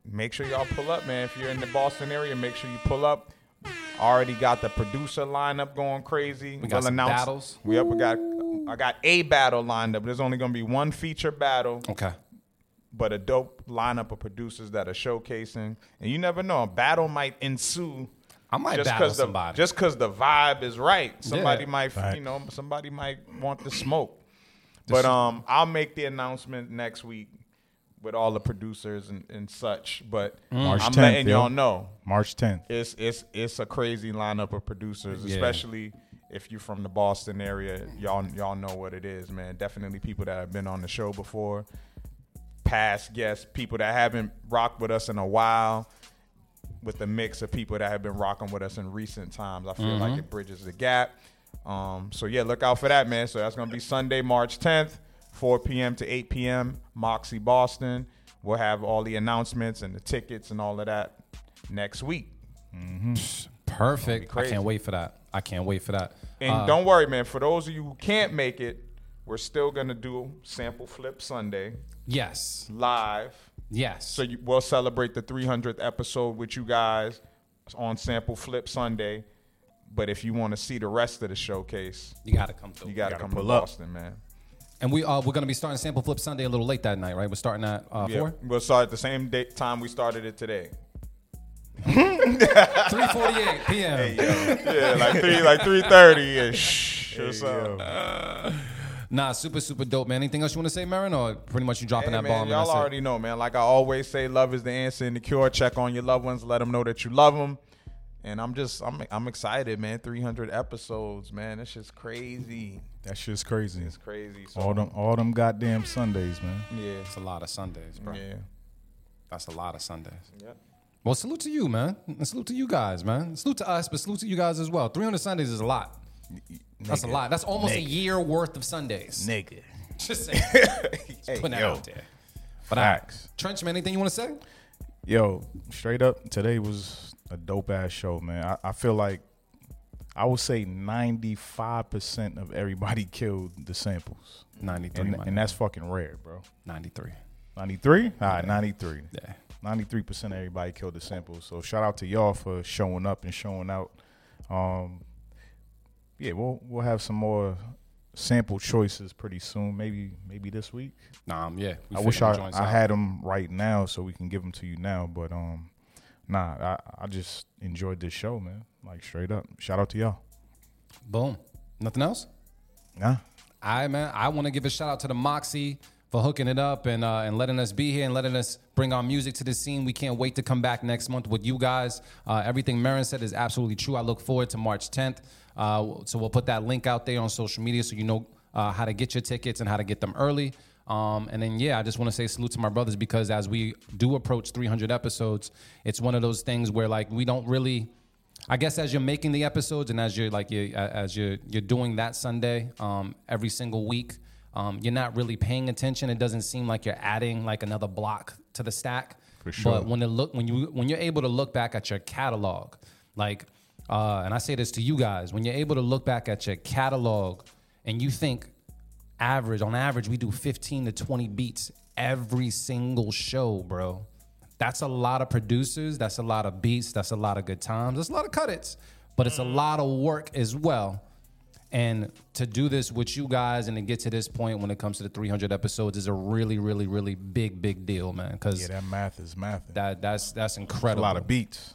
Make 0.09 0.33
sure 0.33 0.45
y'all 0.45 0.65
pull 0.65 0.91
up, 0.91 1.05
man. 1.07 1.25
If 1.25 1.35
you're 1.37 1.49
in 1.49 1.59
the 1.59 1.67
Boston 1.67 2.11
area, 2.11 2.35
make 2.35 2.55
sure 2.55 2.69
you 2.69 2.77
pull 2.85 3.05
up. 3.05 3.33
Already 3.99 4.33
got 4.33 4.61
the 4.61 4.69
producer 4.69 5.23
lineup 5.25 5.75
going 5.75 6.03
crazy. 6.03 6.57
We 6.57 6.67
got 6.67 6.83
some 6.83 6.95
battles. 6.95 7.57
We 7.63 7.79
up. 7.79 7.87
We 7.87 7.97
got. 7.97 8.19
I 8.67 8.75
got 8.75 8.95
a 9.03 9.21
battle 9.23 9.63
lined 9.63 9.95
up. 9.95 10.03
There's 10.03 10.19
only 10.19 10.37
gonna 10.37 10.53
be 10.53 10.63
one 10.63 10.91
feature 10.91 11.31
battle 11.31 11.81
okay. 11.89 12.11
But 12.97 13.11
a 13.11 13.17
dope 13.17 13.63
lineup 13.67 14.11
of 14.11 14.19
producers 14.19 14.71
that 14.71 14.87
are 14.87 14.93
showcasing. 14.93 15.75
And 15.99 16.11
you 16.11 16.17
never 16.17 16.41
know, 16.43 16.63
a 16.63 16.67
battle 16.67 17.07
might 17.07 17.35
ensue. 17.41 18.07
I 18.49 18.57
might 18.57 18.75
just 18.77 18.89
battle 18.89 19.09
the, 19.09 19.13
somebody. 19.15 19.57
Just 19.57 19.75
because 19.75 19.97
the 19.97 20.09
vibe 20.09 20.63
is 20.63 20.77
right, 20.79 21.13
somebody 21.23 21.63
Yeah. 21.63 21.69
might, 21.69 21.95
Right. 21.95 22.15
you 22.15 22.21
know, 22.21 22.41
somebody 22.49 22.89
might 22.89 23.17
want 23.41 23.63
the 23.63 23.71
smoke. 23.71 24.17
But 24.87 25.03
um, 25.03 25.43
I'll 25.47 25.65
make 25.65 25.95
the 25.95 26.05
announcement 26.05 26.69
next 26.69 27.03
week 27.03 27.27
with 28.01 28.13
all 28.13 28.31
the 28.31 28.39
producers 28.39 29.09
and, 29.09 29.23
and 29.29 29.49
such. 29.49 30.03
But 30.09 30.37
March 30.51 30.81
I'm 30.83 30.91
10th, 30.91 30.95
letting 30.97 31.27
y'all 31.27 31.49
know 31.49 31.89
March 32.05 32.35
10th. 32.35 32.61
it's 32.69 32.93
it's 32.99 33.23
it's 33.33 33.57
a 33.59 33.65
crazy 33.65 34.11
lineup 34.11 34.53
of 34.53 34.63
producers, 34.65 35.25
Yeah. 35.25 35.33
especially 35.35 35.91
if 36.29 36.51
you're 36.51 36.59
from 36.59 36.83
the 36.83 36.89
Boston 36.89 37.41
area. 37.41 37.87
Y'all 37.99 38.25
y'all 38.35 38.55
know 38.55 38.75
what 38.75 38.93
it 38.93 39.05
is, 39.05 39.31
man. 39.31 39.55
Definitely 39.55 39.97
people 39.99 40.23
that 40.25 40.35
have 40.35 40.51
been 40.51 40.67
on 40.67 40.81
the 40.83 40.87
show 40.87 41.11
before, 41.11 41.65
past 42.65 43.13
guests, 43.13 43.45
people 43.53 43.77
that 43.77 43.93
haven't 43.93 44.31
rocked 44.49 44.81
with 44.81 44.91
us 44.91 45.07
in 45.07 45.17
a 45.17 45.25
while, 45.25 45.89
with 46.83 46.97
the 46.99 47.07
mix 47.07 47.41
of 47.41 47.51
people 47.51 47.77
that 47.79 47.89
have 47.89 48.03
been 48.03 48.13
rocking 48.15 48.51
with 48.51 48.61
us 48.61 48.77
in 48.77 48.91
recent 48.91 49.31
times. 49.31 49.67
I 49.67 49.73
feel 49.73 49.97
like 49.97 50.19
it 50.19 50.29
bridges 50.29 50.65
the 50.65 50.71
gap. 50.73 51.11
Um, 51.65 52.09
so 52.11 52.25
yeah, 52.27 52.43
look 52.43 52.61
out 52.61 52.77
for 52.79 52.89
that, 52.89 53.07
man. 53.07 53.27
So 53.27 53.39
that's 53.39 53.55
gonna 53.55 53.71
be 53.71 53.79
Sunday, 53.79 54.21
March 54.21 54.59
10th, 54.59 54.97
4 55.31 55.59
p.m. 55.59 55.95
to 55.95 56.05
8 56.07 56.29
p.m. 56.29 56.79
Moxy 56.93 57.39
Boston. 57.39 58.05
We'll 58.43 58.57
have 58.57 58.83
all 58.83 59.01
the 59.03 59.15
announcements 59.15 59.81
and 59.81 59.95
the 59.95 59.99
tickets 59.99 60.51
and 60.51 60.61
all 60.61 60.79
of 60.79 60.85
that 60.85 61.15
next 61.71 62.03
week. 62.03 62.29
Perfect. 63.65 64.35
I 64.37 64.47
can't 64.47 64.63
wait 64.63 64.81
for 64.83 64.91
that. 64.91 65.21
I 65.33 65.41
can't 65.41 65.65
wait 65.65 65.81
for 65.81 65.91
that. 65.93 66.13
And 66.39 66.51
Uh, 66.51 66.65
don't 66.65 66.85
worry, 66.85 67.07
man. 67.07 67.25
For 67.25 67.39
those 67.39 67.67
of 67.67 67.73
you 67.73 67.83
who 67.83 67.95
can't 67.95 68.33
make 68.33 68.59
it, 68.61 68.83
we're 69.25 69.37
still 69.37 69.71
gonna 69.71 69.95
do 69.95 70.31
Sample 70.43 70.85
Flip 70.85 71.21
Sunday 71.21 71.73
yes. 72.07 72.67
live. 72.71 73.35
Yes. 73.69 74.07
So 74.09 74.21
you, 74.21 74.37
we'll 74.43 74.61
celebrate 74.61 75.13
the 75.13 75.21
300th 75.21 75.83
episode 75.83 76.37
with 76.37 76.55
you 76.55 76.63
guys 76.63 77.21
on 77.75 77.97
Sample 77.97 78.35
Flip 78.35 78.69
Sunday. 78.69 79.23
But 79.93 80.09
if 80.09 80.23
you 80.23 80.33
want 80.33 80.51
to 80.51 80.57
see 80.57 80.77
the 80.77 80.87
rest 80.87 81.23
of 81.23 81.29
the 81.29 81.35
showcase, 81.35 82.13
you 82.25 82.33
got 82.33 82.47
to 82.47 82.53
come 82.53 82.73
through. 82.73 82.89
you 82.89 82.95
got 82.95 83.09
to 83.09 83.11
gotta 83.11 83.23
come 83.23 83.31
to 83.31 83.35
pull 83.37 83.51
up. 83.51 83.63
Boston, 83.63 83.93
man. 83.93 84.15
And 84.81 84.91
we 84.91 85.05
uh, 85.05 85.21
we're 85.21 85.31
gonna 85.31 85.45
be 85.45 85.53
starting 85.53 85.77
Sample 85.77 86.01
Flip 86.01 86.19
Sunday 86.19 86.43
a 86.43 86.49
little 86.49 86.65
late 86.65 86.83
that 86.83 86.99
night, 86.99 87.15
right? 87.15 87.29
We're 87.29 87.35
starting 87.35 87.63
at 87.63 87.85
uh, 87.89 88.07
Yeah, 88.09 88.19
four, 88.19 88.35
we'll 88.43 88.59
start 88.59 88.83
at 88.83 88.89
the 88.91 88.97
same 88.97 89.29
date, 89.29 89.55
time 89.55 89.79
we 89.79 89.87
started 89.87 90.25
it 90.25 90.35
today. 90.35 90.69
three 91.83 93.07
forty 93.07 93.39
eight 93.39 93.61
p.m. 93.67 94.15
Yeah, 94.17 94.95
like 94.99 95.21
three, 95.21 95.41
like 95.41 95.61
3:30 95.61 96.49
ish 96.49 97.19
or 97.19 97.31
so. 97.31 98.53
Nah, 99.09 99.31
super, 99.33 99.59
super 99.61 99.85
dope, 99.85 100.07
man. 100.07 100.17
Anything 100.17 100.41
else 100.41 100.53
you 100.55 100.59
want 100.59 100.67
to 100.67 100.73
say, 100.73 100.83
Merren, 100.85 101.17
or 101.17 101.35
pretty 101.35 101.65
much 101.65 101.81
you 101.81 101.87
dropping 101.87 102.09
Hey, 102.11 102.17
that 102.17 102.23
man, 102.23 102.31
bomb? 102.31 102.41
and 102.43 102.49
y'all 102.49 102.65
that's 102.65 102.75
it? 102.75 102.79
already 102.79 103.01
know, 103.01 103.19
man. 103.19 103.37
Like 103.37 103.55
I 103.55 103.59
always 103.59 104.07
say, 104.07 104.27
love 104.27 104.53
is 104.53 104.63
the 104.63 104.71
answer 104.71 105.05
and 105.05 105.15
the 105.15 105.19
cure. 105.19 105.49
Check 105.49 105.77
on 105.77 105.93
your 105.93 106.03
loved 106.03 106.25
ones, 106.25 106.43
let 106.43 106.57
them 106.59 106.71
know 106.71 106.83
that 106.83 107.03
you 107.03 107.11
love 107.11 107.35
them. 107.35 107.57
And 108.23 108.41
I'm 108.41 108.55
just, 108.55 108.81
I'm, 108.81 109.03
I'm 109.11 109.27
excited, 109.27 109.79
man. 109.79 109.99
300 109.99 110.49
episodes, 110.49 111.31
man. 111.31 111.59
That's 111.59 111.71
just 111.73 111.93
crazy. 111.93 112.81
That 113.03 113.15
shit's 113.17 113.43
crazy. 113.43 113.83
It's 113.83 113.97
crazy. 113.97 114.47
So, 114.49 114.61
All 114.61 114.73
them, 114.73 114.89
all 114.95 115.15
them 115.15 115.31
goddamn 115.31 115.85
Sundays, 115.85 116.41
man. 116.41 116.59
yeah, 116.75 116.93
It's 117.01 117.15
a 117.17 117.19
lot 117.19 117.43
of 117.43 117.49
Sundays, 117.51 117.99
bro. 117.99 118.15
yeah, 118.15 118.33
That's 119.29 119.45
a 119.45 119.51
lot 119.51 119.75
of 119.75 119.81
Sundays. 119.83 120.13
yeah. 120.41 120.53
Well, 121.03 121.13
salute 121.13 121.41
to 121.41 121.51
you, 121.51 121.67
man. 121.69 121.95
And 122.07 122.27
salute 122.27 122.47
to 122.47 122.55
you 122.55 122.67
guys, 122.67 123.05
man. 123.05 123.35
Salute 123.35 123.57
to 123.57 123.69
us, 123.69 123.87
but 123.87 123.99
salute 123.99 124.21
to 124.21 124.27
you 124.27 124.35
guys 124.35 124.59
as 124.59 124.71
well. 124.71 124.89
300 124.89 125.19
Sundays 125.19 125.51
is 125.51 125.59
a 125.59 125.65
lot. 125.65 125.95
That's 126.87 127.03
a 127.03 127.07
lot. 127.07 127.29
That's 127.29 127.43
almost 127.43 127.75
a 127.75 127.81
year 127.81 128.19
worth 128.19 128.55
of 128.55 128.63
Sundays. 128.63 129.27
Nigga. 129.27 129.61
Just 129.97 130.25
saying. 130.25 130.41
Just 131.25 131.41
putting 131.41 131.51
that 131.51 131.59
yo. 131.59 131.71
out 131.73 131.83
there. 131.83 132.01
But 132.69 132.77
I, 132.77 132.81
Facts. 132.81 133.29
Trench, 133.37 133.63
man, 133.63 133.75
anything 133.75 133.93
you 133.93 133.99
want 133.99 134.09
to 134.09 134.15
say? 134.15 134.33
Yo, 135.05 135.43
straight 135.69 136.01
up, 136.01 136.29
today 136.29 136.59
was 136.59 137.13
a 137.29 137.37
dope 137.37 137.69
ass 137.69 137.91
show, 137.91 138.19
man. 138.19 138.43
I, 138.43 138.57
I 138.63 138.71
feel 138.71 138.95
like 138.95 139.21
I 140.15 140.25
would 140.25 140.39
say 140.39 140.65
95% 140.65 142.41
of 142.41 142.53
everybody 142.53 143.05
killed 143.11 143.51
the 143.65 143.73
samples. 143.73 144.45
93, 144.61 145.05
And, 145.05 145.15
and 145.27 145.37
that's 145.37 145.51
fucking 145.51 145.89
rare, 145.89 146.17
bro. 146.23 146.41
93. 146.65 147.11
93? 147.57 148.05
All 148.05 148.27
right, 148.27 148.45
93. 148.45 149.01
Yeah. 149.11 149.33
93% 149.63 150.25
of 150.25 150.33
everybody 150.33 150.71
killed 150.71 150.93
the 150.93 151.01
samples. 151.01 151.45
So 151.45 151.61
shout 151.61 151.83
out 151.83 151.97
to 151.97 152.05
y'all 152.05 152.33
for 152.33 152.63
showing 152.63 153.05
up 153.05 153.23
and 153.25 153.33
showing 153.33 153.69
out. 153.69 153.91
Um, 154.49 155.01
yeah, 156.17 156.31
we'll 156.33 156.59
we'll 156.63 156.83
have 156.83 157.01
some 157.01 157.15
more 157.15 157.57
sample 158.13 158.59
choices 158.59 159.13
pretty 159.13 159.39
soon. 159.39 159.75
Maybe 159.75 160.11
maybe 160.27 160.49
this 160.49 160.71
week. 160.71 160.91
Nah, 161.27 161.47
um, 161.47 161.57
yeah. 161.57 161.75
I 161.93 161.99
wish 161.99 162.21
I, 162.21 162.33
I 162.33 162.47
out. 162.47 162.69
had 162.69 162.89
them 162.89 163.21
right 163.23 163.49
now 163.49 163.85
so 163.85 164.01
we 164.01 164.13
can 164.13 164.29
give 164.29 164.41
them 164.41 164.51
to 164.53 164.65
you 164.65 164.77
now. 164.77 165.09
But 165.11 165.31
um, 165.31 165.69
nah, 166.27 166.55
I, 166.59 166.77
I 166.99 167.07
just 167.07 167.45
enjoyed 167.61 167.99
this 167.99 168.13
show, 168.13 168.39
man. 168.39 168.63
Like 168.85 169.03
straight 169.03 169.31
up. 169.31 169.45
Shout 169.59 169.79
out 169.79 169.89
to 169.89 169.97
y'all. 169.97 170.19
Boom. 171.05 171.37
Nothing 171.79 172.03
else? 172.03 172.27
Nah. 172.95 173.17
I 173.61 173.87
man, 173.87 174.11
I 174.13 174.29
want 174.29 174.45
to 174.45 174.51
give 174.51 174.65
a 174.65 174.69
shout 174.69 174.89
out 174.89 174.99
to 175.01 175.07
the 175.07 175.13
Moxy 175.13 175.79
for 176.11 176.21
hooking 176.21 176.47
it 176.47 176.59
up 176.59 176.85
and 176.85 177.03
uh, 177.03 177.23
and 177.25 177.37
letting 177.37 177.59
us 177.59 177.71
be 177.71 177.91
here 177.91 178.05
and 178.05 178.13
letting 178.13 178.35
us 178.35 178.59
bring 178.75 178.93
our 178.93 179.03
music 179.03 179.33
to 179.35 179.43
the 179.43 179.53
scene. 179.53 179.85
We 179.85 179.93
can't 179.93 180.17
wait 180.17 180.35
to 180.35 180.43
come 180.43 180.61
back 180.61 180.83
next 180.83 181.09
month 181.09 181.27
with 181.27 181.45
you 181.45 181.57
guys. 181.57 182.01
Uh, 182.25 182.43
everything 182.45 182.77
Merren 182.77 183.05
said 183.05 183.21
is 183.23 183.33
absolutely 183.33 183.75
true. 183.75 183.95
I 183.95 184.01
look 184.01 184.21
forward 184.21 184.49
to 184.51 184.57
March 184.57 184.91
10th. 184.91 185.17
Uh, 185.55 185.95
so 186.05 186.17
we'll 186.19 186.29
put 186.29 186.45
that 186.47 186.63
link 186.63 186.87
out 186.87 187.05
there 187.05 187.19
on 187.21 187.29
social 187.29 187.63
media 187.63 187.83
so 187.83 187.95
you 187.95 188.03
know 188.03 188.25
uh, 188.53 188.71
how 188.71 188.85
to 188.85 188.93
get 188.93 189.13
your 189.13 189.21
tickets 189.21 189.59
and 189.59 189.69
how 189.69 189.77
to 189.77 189.83
get 189.83 190.01
them 190.01 190.13
early. 190.17 190.53
Um, 190.87 191.29
and 191.31 191.41
then 191.41 191.59
yeah, 191.59 191.79
I 191.79 191.83
just 191.83 191.97
want 191.97 192.09
to 192.09 192.15
say 192.15 192.27
salute 192.27 192.51
to 192.51 192.59
my 192.59 192.69
brothers 192.69 192.95
because 192.95 193.31
as 193.31 193.49
we 193.49 193.73
do 193.97 194.15
approach 194.15 194.51
300 194.51 194.91
episodes, 194.91 195.51
it's 195.83 195.99
one 195.99 196.13
of 196.13 196.21
those 196.21 196.41
things 196.41 196.71
where 196.71 196.87
like 196.87 197.09
we 197.11 197.25
don't 197.25 197.47
really. 197.47 197.87
I 198.47 198.57
guess 198.57 198.77
as 198.77 198.93
you're 198.93 199.01
making 199.01 199.31
the 199.31 199.43
episodes 199.43 199.89
and 199.89 199.99
as 199.99 200.15
you're 200.15 200.29
like 200.29 200.51
you 200.51 200.71
as 200.75 201.17
you're 201.17 201.37
you're 201.49 201.61
doing 201.61 201.95
that 201.95 202.15
Sunday 202.15 202.69
um, 202.79 203.15
every 203.27 203.49
single 203.49 203.87
week, 203.87 204.17
um, 204.53 204.77
you're 204.83 204.93
not 204.93 205.15
really 205.15 205.35
paying 205.35 205.69
attention. 205.69 206.11
It 206.11 206.19
doesn't 206.19 206.43
seem 206.43 206.67
like 206.67 206.85
you're 206.85 206.99
adding 206.99 207.43
like 207.43 207.63
another 207.63 207.87
block 207.87 208.35
to 208.53 208.61
the 208.61 208.71
stack. 208.71 209.17
For 209.41 209.51
sure. 209.51 209.71
But 209.71 209.85
when 209.87 210.03
it 210.03 210.07
look 210.07 210.35
when 210.35 210.47
you 210.47 210.65
when 210.67 210.89
you're 210.89 210.99
able 210.99 211.23
to 211.23 211.27
look 211.27 211.53
back 211.53 211.73
at 211.73 211.89
your 211.89 211.99
catalog, 211.99 212.75
like, 213.15 213.45
uh, 213.89 214.23
and 214.25 214.33
I 214.33 214.37
say 214.39 214.55
this 214.55 214.71
to 214.71 214.81
you 214.81 214.97
guys, 214.97 215.33
when 215.33 215.43
you're 215.43 215.55
able 215.55 215.75
to 215.75 215.81
look 215.81 216.05
back 216.05 216.27
at 216.29 216.47
your 216.47 216.55
catalog 216.57 217.43
and 217.85 218.01
you 218.01 218.09
think 218.09 218.47
average 219.19 219.61
on 219.61 219.73
average 219.75 220.09
we 220.09 220.17
do 220.17 220.29
15 220.31 220.85
to 220.85 220.91
20 220.91 221.27
beats 221.29 221.71
every 221.95 222.49
single 222.49 223.11
show, 223.11 223.63
bro. 223.63 224.05
That's 224.57 224.81
a 224.81 224.87
lot 224.87 225.21
of 225.21 225.29
producers. 225.29 225.97
That's 225.97 226.17
a 226.17 226.23
lot 226.23 226.45
of 226.45 226.61
beats. 226.61 226.91
That's 226.93 227.11
a 227.11 227.15
lot 227.15 227.37
of 227.37 227.45
good 227.45 227.61
times. 227.61 227.97
That's 227.97 228.09
a 228.09 228.13
lot 228.13 228.25
of 228.25 228.31
cut 228.31 228.49
its, 228.49 228.77
but 229.15 229.27
it's 229.27 229.37
a 229.37 229.43
lot 229.43 229.79
of 229.79 229.89
work 229.99 230.31
as 230.33 230.55
well. 230.55 231.01
And 231.71 232.11
to 232.35 232.47
do 232.47 232.69
this 232.69 232.89
with 232.89 233.17
you 233.17 233.27
guys 233.27 233.67
and 233.67 233.75
to 233.75 233.81
get 233.81 233.99
to 234.01 234.09
this 234.09 234.29
point 234.29 234.59
when 234.59 234.71
it 234.71 234.79
comes 234.79 234.97
to 234.97 235.03
the 235.03 235.09
300 235.09 235.51
episodes 235.51 235.97
is 235.97 236.07
a 236.07 236.13
really, 236.13 236.57
really, 236.57 236.87
really 236.87 237.15
big, 237.15 237.61
big 237.61 237.85
deal, 237.85 238.13
man. 238.13 238.31
Because 238.31 238.61
Yeah, 238.61 238.79
that 238.79 238.85
math 238.85 239.19
is 239.19 239.35
math. 239.35 239.63
that 239.73 240.01
that's 240.01 240.31
that's 240.31 240.55
incredible. 240.55 241.01
a 241.01 241.07
lot 241.07 241.17
of 241.17 241.27
beats. 241.27 241.73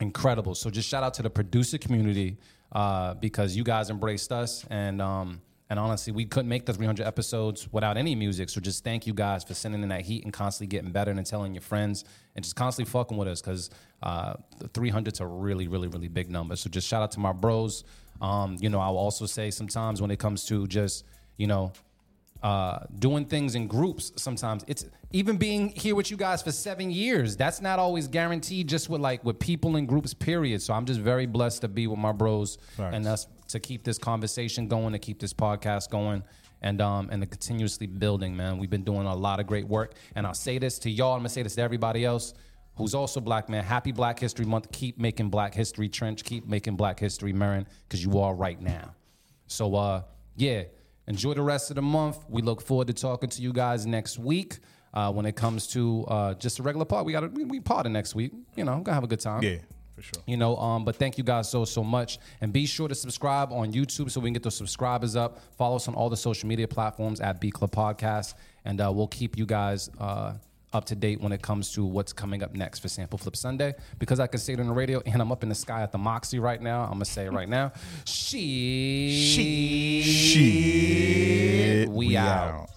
Incredible. 0.00 0.54
So 0.54 0.70
just 0.70 0.88
shout 0.88 1.02
out 1.02 1.14
to 1.14 1.22
the 1.22 1.30
producer 1.30 1.78
community 1.78 2.38
uh, 2.72 3.14
because 3.14 3.56
you 3.56 3.64
guys 3.64 3.90
embraced 3.90 4.32
us 4.32 4.64
and 4.70 5.00
um, 5.00 5.40
and 5.70 5.78
honestly, 5.78 6.12
we 6.12 6.24
couldn't 6.24 6.48
make 6.48 6.66
the 6.66 6.72
300 6.72 7.06
episodes 7.06 7.72
without 7.72 7.96
any 7.96 8.16
music. 8.16 8.50
So 8.50 8.60
just 8.60 8.82
thank 8.82 9.06
you 9.06 9.14
guys 9.14 9.44
for 9.44 9.54
sending 9.54 9.84
in 9.84 9.88
that 9.90 10.00
heat 10.00 10.24
and 10.24 10.32
constantly 10.32 10.66
getting 10.66 10.90
better 10.90 11.12
and 11.12 11.24
telling 11.24 11.54
your 11.54 11.62
friends 11.62 12.04
and 12.34 12.44
just 12.44 12.56
constantly 12.56 12.90
fucking 12.90 13.16
with 13.16 13.28
us 13.28 13.40
because 13.40 13.70
uh, 14.02 14.34
the 14.58 14.68
300's 14.70 15.20
a 15.20 15.26
really, 15.26 15.68
really, 15.68 15.86
really 15.86 16.08
big 16.08 16.28
number. 16.28 16.56
So 16.56 16.68
just 16.68 16.88
shout 16.88 17.04
out 17.04 17.12
to 17.12 17.20
my 17.20 17.32
bros. 17.32 17.84
Um, 18.20 18.56
you 18.60 18.68
know, 18.68 18.80
I'll 18.80 18.96
also 18.96 19.26
say 19.26 19.52
sometimes 19.52 20.02
when 20.02 20.10
it 20.10 20.18
comes 20.18 20.44
to 20.46 20.66
just 20.66 21.04
you 21.36 21.46
know 21.46 21.72
uh, 22.42 22.80
doing 22.98 23.26
things 23.26 23.54
in 23.54 23.66
groups 23.66 24.12
sometimes. 24.16 24.64
It's 24.66 24.86
even 25.12 25.36
being 25.36 25.68
here 25.70 25.94
with 25.94 26.10
you 26.10 26.16
guys 26.16 26.40
for 26.42 26.52
seven 26.52 26.90
years 26.90 27.36
that's 27.36 27.60
not 27.60 27.78
always 27.78 28.06
guaranteed 28.06 28.68
just 28.68 28.88
with 28.88 29.00
like 29.00 29.24
with 29.24 29.38
people 29.38 29.76
in 29.76 29.84
groups 29.86 30.14
period. 30.14 30.62
So 30.62 30.72
i'm 30.72 30.86
just 30.86 31.00
very 31.00 31.26
blessed 31.26 31.62
to 31.62 31.68
be 31.68 31.86
with 31.86 31.98
my 31.98 32.12
bros 32.12 32.58
Facts. 32.76 32.94
and 32.94 33.06
us 33.06 33.26
to 33.48 33.58
keep 33.58 33.82
this 33.82 33.98
conversation 33.98 34.68
going 34.68 34.92
to 34.92 34.98
keep 34.98 35.18
this 35.18 35.34
podcast 35.34 35.90
going 35.90 36.22
and 36.62 36.80
um 36.80 37.08
and 37.10 37.22
to 37.22 37.26
continuously 37.26 37.86
building 37.86 38.36
man. 38.36 38.58
We've 38.58 38.70
been 38.70 38.84
doing 38.84 39.06
a 39.06 39.14
lot 39.14 39.40
of 39.40 39.46
great 39.46 39.66
work. 39.66 39.94
And 40.14 40.26
i'll 40.26 40.34
say 40.34 40.58
this 40.58 40.78
to 40.80 40.90
y'all 40.90 41.14
i'm 41.14 41.20
gonna 41.20 41.28
say 41.28 41.42
this 41.42 41.56
to 41.56 41.62
everybody 41.62 42.04
else 42.04 42.34
who's 42.76 42.94
also 42.94 43.20
black 43.20 43.48
man. 43.50 43.62
Happy 43.64 43.92
black 43.92 44.18
history 44.18 44.46
month. 44.46 44.70
Keep 44.72 44.98
making 44.98 45.28
black 45.28 45.52
history 45.52 45.88
trench. 45.88 46.24
Keep 46.24 46.46
making 46.46 46.76
black 46.76 46.98
history 46.98 47.32
Merren 47.32 47.66
because 47.86 48.02
you 48.02 48.18
are 48.20 48.34
right 48.34 48.60
now. 48.62 48.94
So 49.48 49.74
uh 49.74 50.02
yeah, 50.36 50.62
enjoy 51.06 51.34
the 51.34 51.42
rest 51.42 51.70
of 51.70 51.76
the 51.76 51.82
month. 51.82 52.18
We 52.28 52.42
look 52.42 52.60
forward 52.62 52.86
to 52.88 52.92
talking 52.92 53.30
to 53.30 53.42
you 53.42 53.52
guys 53.52 53.86
next 53.86 54.18
week. 54.18 54.58
Uh, 54.92 55.12
when 55.12 55.24
it 55.24 55.36
comes 55.36 55.68
to 55.68 56.04
uh, 56.08 56.34
just 56.34 56.58
a 56.58 56.62
regular 56.64 56.84
part, 56.84 57.04
we 57.04 57.12
got 57.12 57.20
to 57.20 57.28
we, 57.28 57.44
we 57.44 57.60
party 57.60 57.88
next 57.88 58.14
week. 58.14 58.32
You 58.56 58.64
know, 58.64 58.80
gonna 58.80 58.94
have 58.94 59.04
a 59.04 59.06
good 59.06 59.20
time. 59.20 59.42
Yeah, 59.42 59.58
for 59.94 60.02
sure. 60.02 60.22
You 60.26 60.36
know, 60.36 60.56
um, 60.56 60.84
but 60.84 60.96
thank 60.96 61.16
you 61.16 61.22
guys 61.22 61.48
so 61.48 61.64
so 61.64 61.84
much, 61.84 62.18
and 62.40 62.52
be 62.52 62.66
sure 62.66 62.88
to 62.88 62.94
subscribe 62.94 63.52
on 63.52 63.72
YouTube 63.72 64.10
so 64.10 64.20
we 64.20 64.26
can 64.26 64.32
get 64.32 64.42
those 64.42 64.56
subscribers 64.56 65.14
up. 65.14 65.38
Follow 65.56 65.76
us 65.76 65.86
on 65.86 65.94
all 65.94 66.10
the 66.10 66.16
social 66.16 66.48
media 66.48 66.66
platforms 66.66 67.20
at 67.20 67.40
Beat 67.40 67.54
Club 67.54 67.70
Podcast, 67.70 68.34
and 68.64 68.80
uh, 68.80 68.90
we'll 68.92 69.06
keep 69.06 69.38
you 69.38 69.46
guys 69.46 69.90
uh, 70.00 70.32
up 70.72 70.84
to 70.86 70.94
date 70.94 71.20
when 71.20 71.32
it 71.32 71.42
comes 71.42 71.72
to 71.72 71.84
what's 71.84 72.12
coming 72.12 72.42
up 72.42 72.54
next 72.54 72.78
for 72.78 72.88
Sample 72.88 73.18
Flip 73.18 73.36
Sunday. 73.36 73.74
Because 73.98 74.20
I 74.20 74.26
can 74.26 74.40
say 74.40 74.52
it 74.54 74.60
on 74.60 74.66
the 74.66 74.72
radio, 74.72 75.02
and 75.04 75.20
I'm 75.20 75.32
up 75.32 75.42
in 75.42 75.48
the 75.48 75.54
sky 75.54 75.82
at 75.82 75.92
the 75.92 75.98
Moxy 75.98 76.38
right 76.38 76.60
now. 76.60 76.82
I'm 76.84 76.92
gonna 76.92 77.04
say 77.04 77.26
it 77.26 77.32
right 77.32 77.48
now. 77.48 77.72
She, 78.04 80.02
Shit. 80.02 81.88
we, 81.88 82.16
out. 82.16 82.68